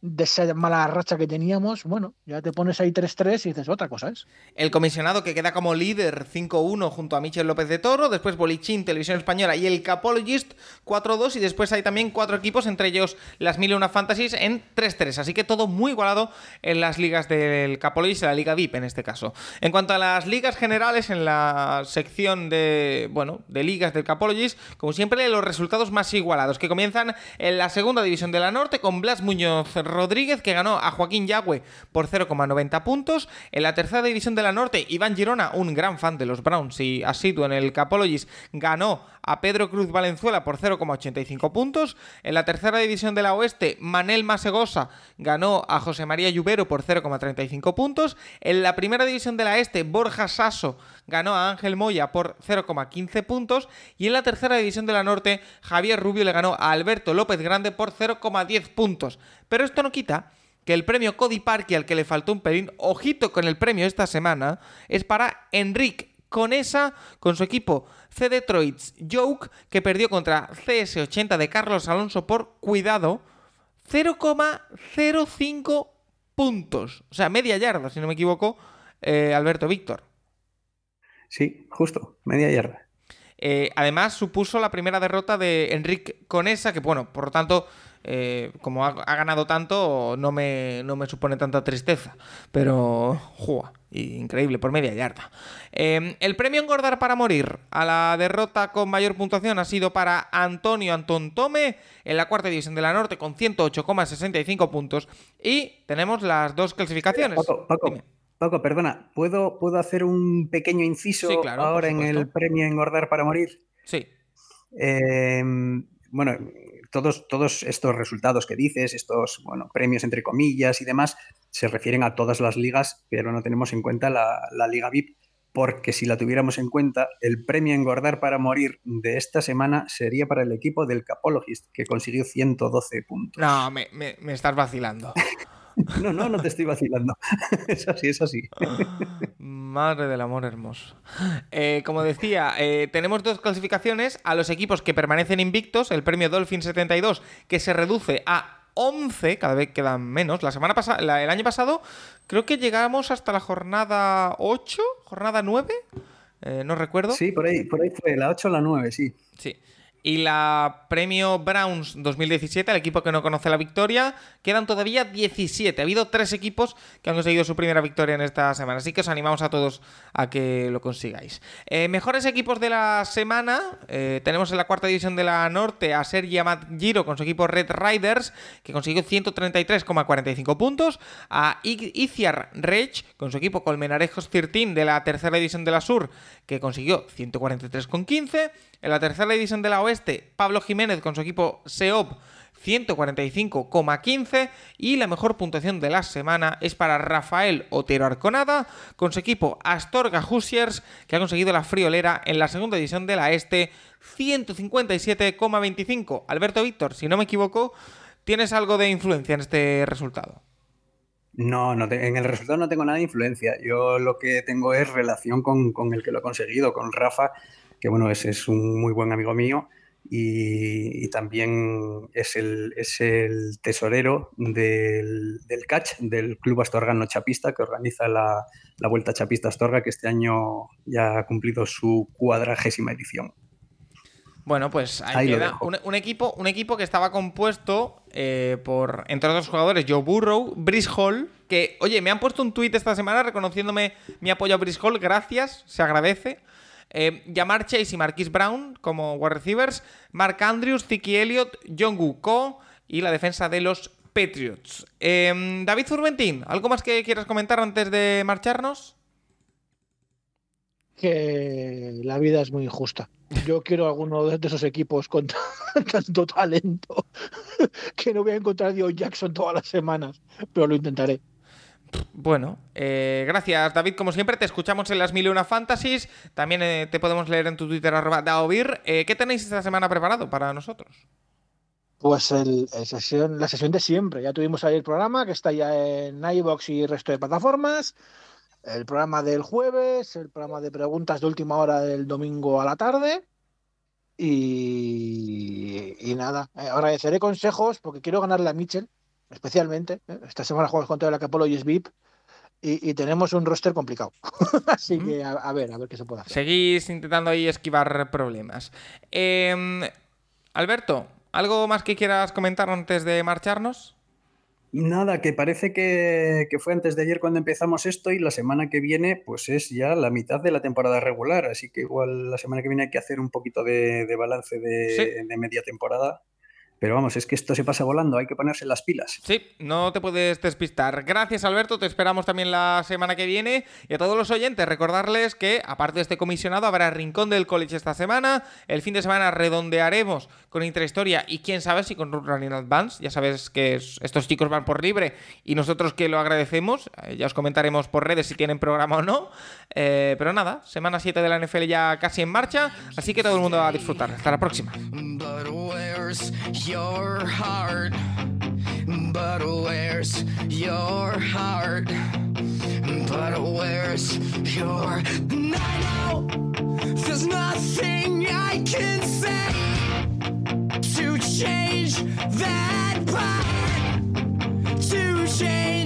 de 0.05 0.23
esa 0.23 0.53
mala 0.53 0.85
racha 0.85 1.17
que 1.17 1.25
teníamos, 1.25 1.83
bueno, 1.83 2.13
ya 2.27 2.39
te 2.39 2.51
pones 2.51 2.79
ahí 2.79 2.91
3-3 2.91 3.45
y 3.45 3.49
dices 3.49 3.67
otra 3.67 3.89
cosa 3.89 4.09
es. 4.09 4.27
El 4.55 4.69
comisionado 4.69 5.23
que 5.23 5.33
queda 5.33 5.51
como 5.51 5.73
líder 5.73 6.27
5-1 6.31 6.91
junto 6.91 7.15
a 7.15 7.21
Michel 7.21 7.47
López 7.47 7.67
de 7.67 7.79
Toro, 7.79 8.09
después 8.09 8.37
Bolichín, 8.37 8.85
Televisión 8.85 9.17
Española 9.17 9.55
y 9.55 9.65
el 9.65 9.81
Capologist 9.81 10.53
4-2 10.85 11.37
y 11.37 11.39
después 11.39 11.71
hay 11.71 11.81
también 11.81 12.11
cuatro 12.11 12.37
equipos, 12.37 12.67
entre 12.67 12.89
ellos 12.89 13.17
las 13.39 13.57
Mil 13.57 13.73
Una 13.73 13.89
Fantasies 13.89 14.33
en 14.33 14.63
3-3, 14.75 15.17
así 15.17 15.33
que 15.33 15.43
todo 15.43 15.65
muy 15.65 15.93
igualado 15.93 16.29
en 16.61 16.79
las 16.79 16.99
ligas 16.99 17.27
del 17.27 17.79
Capologist 17.79 18.21
y 18.21 18.25
la 18.25 18.35
Liga 18.35 18.53
VIP 18.53 18.75
en 18.75 18.83
este 18.83 19.03
caso. 19.03 19.33
En 19.61 19.71
cuanto 19.71 19.95
a 19.95 19.97
las 19.97 20.27
ligas 20.27 20.55
generales, 20.55 21.09
en 21.09 21.25
la 21.25 21.81
sección 21.85 22.49
de, 22.49 23.09
bueno, 23.11 23.41
de 23.47 23.63
ligas 23.63 23.93
del 23.95 24.03
Capologist, 24.03 24.59
como 24.77 24.93
siempre 24.93 25.27
los 25.29 25.43
resultados 25.43 25.91
más 25.91 26.13
igualados, 26.13 26.59
que 26.59 26.69
comienzan 26.69 27.15
en 27.37 27.57
la 27.57 27.69
segunda 27.69 28.03
división 28.03 28.31
de 28.31 28.39
la 28.39 28.51
Norte 28.51 28.79
con 28.79 29.01
Blas 29.01 29.21
Muñoz 29.21 29.75
Rodríguez, 29.75 30.41
que 30.41 30.53
ganó 30.53 30.77
a 30.77 30.91
Joaquín 30.91 31.27
Yagüe 31.27 31.63
por 31.91 32.07
0,90 32.07 32.83
puntos. 32.83 33.29
En 33.51 33.63
la 33.63 33.73
tercera 33.73 34.01
división 34.01 34.35
de 34.35 34.43
la 34.43 34.51
Norte, 34.51 34.85
Iván 34.89 35.15
Girona, 35.15 35.51
un 35.53 35.73
gran 35.73 35.99
fan 35.99 36.17
de 36.17 36.25
los 36.25 36.43
Browns 36.43 36.79
y 36.79 37.03
asiduo 37.03 37.45
en 37.45 37.53
el 37.53 37.73
Capologis, 37.73 38.27
ganó 38.51 39.01
a 39.25 39.41
Pedro 39.41 39.69
Cruz 39.69 39.91
Valenzuela 39.91 40.43
por 40.43 40.57
0,85 40.57 41.51
puntos. 41.51 41.97
En 42.23 42.35
la 42.35 42.45
tercera 42.45 42.77
división 42.77 43.15
de 43.15 43.23
la 43.23 43.33
Oeste, 43.33 43.77
Manel 43.79 44.23
Masegosa 44.23 44.89
ganó 45.17 45.63
a 45.67 45.79
José 45.79 46.05
María 46.05 46.29
Lluvero 46.29 46.67
por 46.67 46.83
0,35 46.83 47.73
puntos. 47.73 48.17
En 48.41 48.61
la 48.61 48.75
primera 48.75 49.05
división 49.05 49.37
de 49.37 49.43
la 49.43 49.57
Este, 49.57 49.83
Borja 49.83 50.27
Sasso 50.27 50.77
ganó 51.07 51.35
a 51.35 51.51
Ángel 51.51 51.75
Moya 51.75 52.11
por 52.11 52.37
0,15 52.45 53.23
puntos. 53.25 53.69
Y 53.97 54.07
en 54.07 54.13
la 54.13 54.23
tercera 54.23 54.57
división 54.57 54.85
de 54.85 54.93
la 54.93 55.03
Norte, 55.03 55.41
Javier 55.61 55.99
Rubio 55.99 56.23
le 56.23 56.31
ganó 56.31 56.55
a 56.59 56.71
Alberto 56.71 57.13
López 57.13 57.39
Grande 57.41 57.71
por 57.71 57.91
0,10 57.91 58.69
puntos. 58.69 59.19
Pero 59.49 59.63
esto 59.63 59.83
no 59.83 59.91
quita 59.91 60.31
que 60.65 60.73
el 60.73 60.83
premio 60.83 61.15
Cody 61.15 61.39
Parky 61.39 61.75
al 61.75 61.85
que 61.85 61.95
le 61.95 62.05
faltó 62.05 62.31
un 62.31 62.41
pelín, 62.41 62.71
ojito 62.77 63.31
con 63.31 63.45
el 63.45 63.57
premio 63.57 63.85
esta 63.85 64.07
semana, 64.07 64.59
es 64.87 65.03
para 65.03 65.47
Enric 65.51 66.09
Conesa 66.27 66.95
con 67.19 67.35
su 67.35 67.43
equipo 67.43 67.85
C 68.09 68.29
Detroit's 68.29 68.95
Joke, 69.09 69.49
que 69.69 69.83
perdió 69.83 70.09
contra 70.09 70.49
CS80 70.49 71.37
de 71.37 71.49
Carlos 71.49 71.87
Alonso 71.87 72.25
por 72.25 72.55
cuidado 72.59 73.21
0,05 73.89 75.87
puntos. 76.33 77.03
O 77.11 77.13
sea, 77.13 77.29
media 77.29 77.55
yarda, 77.57 77.89
si 77.89 77.99
no 77.99 78.07
me 78.07 78.13
equivoco, 78.13 78.57
eh, 79.01 79.33
Alberto 79.33 79.67
Víctor. 79.67 80.03
Sí, 81.35 81.67
justo, 81.69 82.15
media 82.23 82.49
yarda. 82.49 82.87
Eh, 83.37 83.69
además, 83.75 84.13
supuso 84.13 84.57
la 84.57 84.71
primera 84.71 85.01
derrota 85.01 85.37
de 85.37 85.73
Enrique 85.73 86.23
Conesa, 86.29 86.71
que 86.71 86.79
bueno, 86.79 87.11
por 87.11 87.25
lo 87.25 87.31
tanto, 87.31 87.67
eh, 88.05 88.53
como 88.61 88.85
ha, 88.85 88.93
ganado 88.93 89.45
tanto, 89.45 90.15
no 90.17 90.31
me, 90.31 90.81
no 90.85 90.95
me, 90.95 91.07
supone 91.07 91.35
tanta 91.35 91.61
tristeza. 91.61 92.15
Pero, 92.53 93.19
¡jua! 93.35 93.73
Increíble, 93.91 94.59
por 94.59 94.71
media 94.71 94.93
yarda. 94.93 95.29
Em, 95.73 96.15
el 96.21 96.37
premio 96.37 96.61
Engordar 96.61 96.99
para 96.99 97.17
Morir 97.17 97.59
a 97.69 97.83
la 97.83 98.15
derrota 98.17 98.71
con 98.71 98.89
mayor 98.89 99.15
puntuación 99.15 99.59
ha 99.59 99.65
sido 99.65 99.91
para 99.91 100.29
Antonio 100.31 100.93
Antón 100.93 101.35
Tome 101.35 101.79
en 102.05 102.15
la 102.15 102.29
cuarta 102.29 102.47
división 102.47 102.75
de 102.75 102.81
la 102.81 102.93
Norte 102.93 103.17
con 103.17 103.35
108,65 103.35 104.71
puntos. 104.71 105.09
Y 105.43 105.83
tenemos 105.85 106.21
las 106.21 106.55
dos 106.55 106.73
clasificaciones. 106.73 107.37
Paco, 107.67 107.67
perdona, 108.37 109.11
¿puedo, 109.13 109.59
¿puedo 109.59 109.77
hacer 109.77 110.03
un 110.03 110.49
pequeño 110.49 110.83
inciso 110.83 111.29
ahora 111.47 111.89
en 111.89 112.01
el 112.01 112.29
premio 112.29 112.65
Engordar 112.65 113.09
para 113.09 113.23
Morir? 113.23 113.61
Sí. 113.85 114.07
Em, 114.77 115.87
bueno, 116.11 116.37
todos, 116.91 117.27
todos 117.27 117.63
estos 117.63 117.95
resultados 117.95 118.45
que 118.45 118.55
dices, 118.55 118.93
estos 118.93 119.41
bueno, 119.43 119.69
premios 119.73 120.03
entre 120.03 120.23
comillas 120.23 120.81
y 120.81 120.85
demás, 120.85 121.17
se 121.49 121.67
refieren 121.67 122.03
a 122.03 122.15
todas 122.15 122.39
las 122.41 122.57
ligas, 122.57 123.05
pero 123.09 123.31
no 123.31 123.41
tenemos 123.41 123.73
en 123.73 123.81
cuenta 123.81 124.09
la, 124.09 124.47
la 124.51 124.67
Liga 124.67 124.89
VIP 124.89 125.17
porque 125.53 125.93
si 125.93 126.05
la 126.05 126.17
tuviéramos 126.17 126.57
en 126.57 126.69
cuenta, 126.69 127.07
el 127.21 127.45
premio 127.45 127.73
Engordar 127.73 128.19
para 128.19 128.37
Morir 128.37 128.81
de 128.83 129.15
esta 129.15 129.41
semana 129.41 129.85
sería 129.87 130.25
para 130.25 130.43
el 130.43 130.51
equipo 130.51 130.85
del 130.85 131.05
Capologist, 131.05 131.67
que 131.73 131.85
consiguió 131.85 132.25
112 132.25 133.03
puntos. 133.03 133.41
No, 133.41 133.71
me, 133.71 133.87
me 133.93 134.33
estás 134.33 134.53
vacilando. 134.53 135.13
No, 136.01 136.13
no, 136.13 136.29
no 136.29 136.39
te 136.39 136.47
estoy 136.47 136.65
vacilando. 136.65 137.17
Es 137.67 137.87
así, 137.87 138.09
es 138.09 138.21
así. 138.21 138.49
Madre 139.37 140.07
del 140.07 140.21
amor 140.21 140.45
hermoso. 140.45 140.95
Eh, 141.51 141.83
como 141.85 142.03
decía, 142.03 142.53
eh, 142.57 142.87
tenemos 142.91 143.23
dos 143.23 143.41
clasificaciones 143.41 144.19
a 144.23 144.35
los 144.35 144.49
equipos 144.49 144.81
que 144.81 144.93
permanecen 144.93 145.39
invictos. 145.39 145.91
El 145.91 146.03
premio 146.03 146.29
Dolphin 146.29 146.61
72, 146.61 147.21
que 147.47 147.59
se 147.59 147.73
reduce 147.73 148.23
a 148.25 148.61
11, 148.75 149.37
cada 149.37 149.55
vez 149.55 149.71
quedan 149.71 150.03
menos. 150.03 150.43
La 150.43 150.51
semana 150.51 150.75
pasada, 150.75 151.23
el 151.23 151.29
año 151.29 151.43
pasado, 151.43 151.81
creo 152.27 152.45
que 152.45 152.57
llegamos 152.57 153.11
hasta 153.11 153.31
la 153.31 153.39
jornada 153.39 154.35
8, 154.37 154.81
jornada 155.05 155.41
9. 155.41 155.73
Eh, 156.41 156.63
no 156.65 156.75
recuerdo. 156.75 157.13
Sí, 157.13 157.31
por 157.31 157.47
ahí, 157.47 157.63
por 157.63 157.81
ahí 157.81 157.89
fue, 157.89 158.15
la 158.15 158.29
8 158.29 158.47
o 158.47 158.51
la 158.51 158.61
9, 158.61 158.91
sí. 158.91 159.13
Sí. 159.37 159.55
Y 160.05 160.17
la 160.17 160.85
premio 160.87 161.39
Browns 161.39 161.95
2017, 161.97 162.69
el 162.69 162.77
equipo 162.77 163.01
que 163.01 163.11
no 163.11 163.23
conoce 163.23 163.49
la 163.49 163.57
victoria, 163.57 164.13
quedan 164.43 164.67
todavía 164.67 165.03
17. 165.03 165.81
Ha 165.81 165.83
habido 165.83 166.09
tres 166.09 166.31
equipos 166.31 166.75
que 167.01 167.09
han 167.09 167.15
conseguido 167.15 167.43
su 167.43 167.55
primera 167.55 167.81
victoria 167.81 168.13
en 168.13 168.21
esta 168.21 168.53
semana, 168.53 168.77
así 168.77 168.93
que 168.93 169.01
os 169.01 169.07
animamos 169.07 169.41
a 169.41 169.49
todos 169.49 169.81
a 170.13 170.29
que 170.29 170.69
lo 170.69 170.79
consigáis. 170.79 171.41
Eh, 171.65 171.87
mejores 171.87 172.25
equipos 172.25 172.59
de 172.59 172.69
la 172.69 173.03
semana, 173.05 173.79
eh, 173.87 174.21
tenemos 174.23 174.51
en 174.51 174.57
la 174.57 174.67
cuarta 174.67 174.85
división 174.85 175.15
de 175.15 175.23
la 175.23 175.49
norte 175.49 175.95
a 175.95 176.03
Sergi 176.03 176.37
Amat 176.37 176.65
Giro 176.79 177.03
con 177.03 177.17
su 177.17 177.23
equipo 177.23 177.47
Red 177.47 177.71
Riders, 177.71 178.31
que 178.61 178.73
consiguió 178.73 179.03
133,45 179.03 180.55
puntos, 180.55 180.99
a 181.31 181.61
Iciar 181.63 182.51
Rage 182.53 183.05
con 183.17 183.31
su 183.31 183.37
equipo 183.37 183.63
Colmenarejos 183.63 184.29
13 184.29 184.75
de 184.75 184.85
la 184.85 185.03
tercera 185.03 185.35
división 185.37 185.65
de 185.65 185.71
la 185.71 185.81
sur, 185.81 186.11
que 186.45 186.59
consiguió 186.59 187.07
143,15, 187.07 188.51
en 188.81 188.89
la 188.89 188.99
tercera 188.99 189.33
división 189.33 189.61
de 189.61 189.69
la 189.69 189.81
oeste, 189.81 190.31
Pablo 190.35 190.61
Jiménez 190.61 191.01
con 191.01 191.15
su 191.15 191.21
equipo 191.21 191.61
SEOP 191.65 192.13
145,15 192.65 194.49
y 194.77 194.97
la 194.97 195.07
mejor 195.07 195.37
puntuación 195.37 195.79
de 195.79 195.89
la 195.89 196.03
semana 196.03 196.57
es 196.61 196.75
para 196.75 196.97
Rafael 196.97 197.65
Otero 197.69 198.05
Arconada 198.05 198.67
con 198.95 199.11
su 199.11 199.19
equipo 199.19 199.59
Astorga 199.63 200.21
Hoosiers 200.21 200.83
que 201.07 201.15
ha 201.15 201.19
conseguido 201.19 201.53
la 201.53 201.63
friolera 201.63 202.21
en 202.25 202.39
la 202.39 202.47
segunda 202.47 202.77
división 202.77 203.05
de 203.05 203.15
la 203.15 203.31
Este 203.31 203.71
157,25. 204.17 206.23
Alberto 206.27 206.63
Víctor, 206.63 206.93
si 206.93 207.07
no 207.07 207.17
me 207.17 207.25
equivoco, 207.25 207.73
¿tienes 208.23 208.53
algo 208.53 208.77
de 208.77 208.89
influencia 208.89 209.35
en 209.35 209.41
este 209.41 209.85
resultado? 209.85 210.41
No, 211.37 211.75
no 211.75 211.85
en 211.91 212.17
el 212.17 212.23
resultado 212.23 212.57
no 212.57 212.69
tengo 212.69 212.85
nada 212.85 212.97
de 212.97 213.03
influencia. 213.03 213.55
Yo 213.61 213.99
lo 213.99 214.17
que 214.17 214.41
tengo 214.41 214.73
es 214.73 214.91
relación 214.91 215.41
con, 215.41 215.73
con 215.73 215.93
el 215.93 216.01
que 216.01 216.11
lo 216.11 216.19
ha 216.19 216.21
conseguido, 216.21 216.73
con 216.73 216.91
Rafa, 216.91 217.31
que 217.79 217.89
bueno, 217.89 218.09
ese 218.09 218.29
es 218.29 218.47
un 218.47 218.79
muy 218.79 218.93
buen 218.93 219.11
amigo 219.11 219.33
mío 219.33 219.67
y, 220.09 221.09
también 221.09 222.09
es 222.13 222.35
el, 222.35 222.73
es 222.77 222.99
el 223.01 223.59
tesorero 223.61 224.31
del, 224.37 225.39
del, 225.47 225.65
catch 225.65 225.97
del 225.99 226.37
Club 226.37 226.61
Astorgano 226.61 227.05
Chapista 227.05 227.53
que 227.53 227.63
organiza 227.63 228.07
la, 228.07 228.45
la 228.77 228.87
Vuelta 228.87 229.13
Chapista 229.13 229.47
Astorga 229.47 229.81
que 229.81 229.89
este 229.89 230.07
año 230.07 230.67
ya 230.85 231.19
ha 231.19 231.25
cumplido 231.25 231.65
su 231.65 232.09
cuadragésima 232.13 232.91
edición. 232.91 233.33
Bueno, 234.45 234.69
pues 234.69 235.01
ahí, 235.01 235.27
queda. 235.27 235.57
Un, 235.59 235.95
equipo, 235.95 236.33
un 236.37 236.45
equipo 236.45 236.77
que 236.77 236.83
estaba 236.83 237.11
compuesto 237.11 238.03
eh, 238.11 238.57
por, 238.63 239.03
entre 239.07 239.29
otros 239.31 239.47
jugadores, 239.47 239.85
Joe 239.89 240.03
Burrow, 240.03 240.53
Brice 240.55 240.87
Hall, 240.95 241.29
que, 241.49 241.77
oye, 241.81 241.99
me 242.01 242.11
han 242.11 242.19
puesto 242.19 242.43
un 242.43 242.53
tuit 242.53 242.73
esta 242.75 242.95
semana 242.95 243.23
reconociéndome 243.23 243.93
mi 244.19 244.29
apoyo 244.29 244.53
a 244.53 244.57
Brice 244.57 244.79
Hall, 244.81 244.99
gracias, 244.99 245.63
se 245.65 245.81
agradece. 245.81 246.39
Eh, 246.91 247.23
Jamar 247.35 247.65
Chase 247.65 247.95
y 247.95 247.97
Marquis 247.97 248.31
Brown 248.31 248.77
como 248.79 249.15
wide 249.15 249.33
receivers, 249.33 249.83
Mark 250.11 250.37
Andrews, 250.41 250.85
Tiki 250.85 251.15
Elliott, 251.15 251.57
John 251.77 251.97
Ko 252.21 252.59
y 252.87 253.01
la 253.01 253.11
defensa 253.11 253.49
de 253.49 253.61
los 253.61 253.89
Patriots. 254.13 254.85
Em, 254.99 255.65
David 255.65 255.87
Zurbentín, 255.87 256.43
¿algo 256.47 256.69
más 256.69 256.83
que 256.83 257.03
quieras 257.03 257.25
comentar 257.25 257.59
antes 257.59 257.89
de 257.89 258.21
marcharnos? 258.25 258.95
Que 260.95 261.99
la 262.03 262.17
vida 262.19 262.41
es 262.41 262.51
muy 262.51 262.63
injusta. 262.63 263.09
Yo 263.45 263.63
quiero 263.63 263.87
alguno 263.87 264.25
de 264.25 264.47
esos 264.47 264.63
equipos 264.63 265.07
con 265.07 265.27
tanto 265.91 266.25
talento 266.25 267.05
que 267.95 268.13
no 268.13 268.23
voy 268.23 268.33
a 268.33 268.35
encontrar 268.35 268.69
a 268.69 268.73
Dio 268.73 268.89
Jackson 268.89 269.33
todas 269.33 269.55
las 269.55 269.67
semanas, 269.67 270.21
pero 270.53 270.67
lo 270.67 270.75
intentaré. 270.75 271.19
Bueno, 272.13 272.57
eh, 272.73 273.25
gracias 273.27 273.73
David, 273.73 273.95
como 273.95 274.11
siempre, 274.11 274.37
te 274.37 274.45
escuchamos 274.45 274.89
en 274.91 274.99
las 274.99 275.13
mil 275.13 275.25
y 275.25 275.29
una 275.29 275.43
fantasies, 275.43 276.09
también 276.33 276.61
eh, 276.61 276.87
te 276.89 276.99
podemos 276.99 277.29
leer 277.29 277.47
en 277.47 277.57
tu 277.57 277.67
Twitter 277.67 277.93
arroba 277.93 278.21
daovir. 278.21 278.81
Eh, 278.85 279.05
¿Qué 279.05 279.15
tenéis 279.15 279.43
esta 279.43 279.61
semana 279.61 279.89
preparado 279.89 280.29
para 280.29 280.53
nosotros? 280.53 281.07
Pues 281.97 282.31
el, 282.31 282.67
sesión, 282.67 283.39
la 283.39 283.47
sesión 283.47 283.71
de 283.71 283.79
siempre, 283.79 284.21
ya 284.21 284.33
tuvimos 284.33 284.63
ahí 284.63 284.75
el 284.75 284.83
programa 284.83 285.25
que 285.25 285.31
está 285.31 285.51
ya 285.51 285.73
en 285.75 286.23
iBox 286.23 286.69
y 286.69 286.85
resto 286.85 287.11
de 287.11 287.19
plataformas, 287.19 287.95
el 288.65 288.85
programa 288.85 289.23
del 289.23 289.41
jueves, 289.41 290.15
el 290.15 290.29
programa 290.29 290.61
de 290.61 290.71
preguntas 290.71 291.21
de 291.21 291.27
última 291.27 291.57
hora 291.57 291.81
del 291.81 292.07
domingo 292.07 292.61
a 292.61 292.65
la 292.65 292.75
tarde. 292.75 293.25
Y, 294.17 295.95
y 295.99 296.15
nada, 296.15 296.49
agradeceré 296.53 297.19
consejos 297.19 297.79
porque 297.79 298.01
quiero 298.01 298.21
ganarle 298.21 298.49
a 298.49 298.53
Mitchell 298.53 298.89
especialmente. 299.29 300.01
¿eh? 300.07 300.19
Esta 300.27 300.43
semana 300.43 300.67
jugamos 300.67 300.87
contra 300.87 301.11
la 301.11 301.19
Capolo 301.19 301.45
y 301.45 301.55
es 301.55 301.63
VIP. 301.63 301.87
Y, 302.61 302.95
tenemos 302.95 303.31
un 303.33 303.45
roster 303.45 303.75
complicado. 303.75 304.11
Así 304.67 304.97
que 304.97 305.23
a, 305.23 305.53
ver, 305.53 305.71
a 305.71 305.77
ver 305.77 305.87
qué 305.87 305.97
se 305.97 306.05
puede 306.05 306.21
hacer. 306.21 306.33
Seguís 306.33 306.89
intentando 306.89 307.29
ahí 307.29 307.47
esquivar 307.47 308.09
problemas. 308.09 308.71
Em, 309.11 309.83
Alberto, 310.53 311.05
¿algo 311.31 311.67
más 311.67 311.83
que 311.83 311.95
quieras 311.95 312.31
comentar 312.31 312.71
antes 312.71 313.03
de 313.03 313.21
marcharnos? 313.21 313.94
Nada, 314.77 315.21
que 315.21 315.31
parece 315.31 315.71
que, 315.71 316.49
fue 316.59 316.73
antes 316.73 316.97
de 316.97 317.03
ayer 317.03 317.21
cuando 317.21 317.39
empezamos 317.39 317.85
esto 317.85 318.11
y 318.11 318.19
la 318.19 318.29
semana 318.29 318.69
que 318.69 318.81
viene 318.81 319.15
pues 319.25 319.47
es 319.47 319.69
ya 319.69 319.95
la 319.95 320.09
mitad 320.09 320.41
de 320.41 320.51
la 320.51 320.61
temporada 320.61 320.99
regular, 320.99 321.45
así 321.45 321.69
que 321.69 321.79
igual 321.79 322.29
la 322.29 322.37
semana 322.37 322.61
que 322.61 322.67
viene 322.67 322.83
hay 322.83 322.89
que 322.89 322.97
hacer 322.97 323.21
un 323.21 323.29
poquito 323.29 323.63
de, 323.63 324.13
balance 324.17 324.59
de 324.59 325.37
media 325.37 325.61
temporada 325.61 326.23
pero 326.79 326.95
vamos, 326.95 327.15
es 327.15 327.25
que 327.25 327.35
esto 327.35 327.55
se 327.55 327.63
pasa 327.63 327.83
volando, 327.83 328.17
hay 328.17 328.27
que 328.27 328.35
ponerse 328.35 328.65
las 328.65 328.81
pilas. 328.81 329.19
Sí, 329.23 329.41
no 329.59 329.93
te 329.93 330.01
puedes 330.01 330.41
despistar. 330.41 331.03
Gracias 331.03 331.45
Alberto, 331.45 331.79
te 331.79 331.85
esperamos 331.85 332.25
también 332.25 332.51
la 332.51 332.83
semana 332.85 333.15
que 333.15 333.25
viene. 333.25 333.65
Y 333.87 333.93
a 333.93 333.97
todos 333.97 334.17
los 334.17 334.29
oyentes, 334.31 334.65
recordarles 334.67 335.35
que 335.35 335.61
aparte 335.65 335.95
de 335.95 336.01
este 336.01 336.17
comisionado 336.17 336.67
habrá 336.67 336.89
Rincón 336.89 337.29
del 337.29 337.47
College 337.47 337.75
esta 337.75 337.93
semana. 337.93 338.43
El 338.67 338.81
fin 338.81 338.93
de 338.93 339.01
semana 339.01 339.31
redondearemos 339.31 340.29
con 340.49 340.63
Intrahistoria 340.63 341.25
y 341.27 341.39
quién 341.39 341.61
sabe 341.61 341.83
si 341.83 341.95
con 341.95 342.11
Running 342.11 342.53
Advance. 342.53 343.03
Ya 343.03 343.09
sabes 343.09 343.49
que 343.49 343.75
estos 343.75 344.27
chicos 344.27 344.49
van 344.49 344.65
por 344.65 344.83
libre 344.83 345.15
y 345.43 345.55
nosotros 345.55 345.93
que 345.93 346.09
lo 346.09 346.19
agradecemos. 346.19 346.89
Eh, 347.03 347.17
ya 347.17 347.25
os 347.25 347.33
comentaremos 347.33 347.87
por 347.87 348.07
redes 348.07 348.27
si 348.27 348.35
tienen 348.35 348.59
programa 348.59 348.97
o 348.97 349.01
no. 349.01 349.29
Eh, 349.73 350.15
pero 350.17 350.33
nada, 350.33 350.61
semana 350.65 350.99
7 350.99 351.21
de 351.21 351.29
la 351.29 351.39
NFL 351.39 351.63
ya 351.63 351.97
casi 351.99 352.21
en 352.21 352.29
marcha. 352.29 352.71
Así 352.95 353.13
que 353.13 353.23
todo 353.23 353.35
el 353.35 353.41
mundo 353.41 353.57
va 353.57 353.69
a 353.69 353.71
disfrutar. 353.71 354.11
Hasta 354.11 354.31
la 354.31 354.39
próxima. 354.39 354.73
your 356.67 357.25
heart? 357.25 357.93
But 359.11 359.45
where's 359.45 360.23
your 360.49 361.19
heart? 361.19 361.85
But 363.07 363.39
where's 363.39 364.17
your. 364.55 365.01
And 365.29 365.55
I 365.55 365.79
know 365.83 366.27
there's 366.95 367.27
nothing 367.27 368.27
I 368.27 368.63
can 368.65 369.01
say 369.03 369.51
to 370.95 371.17
change 371.19 371.97
that 372.37 373.03
part. 373.07 374.81
To 374.89 375.27
change. 375.27 375.85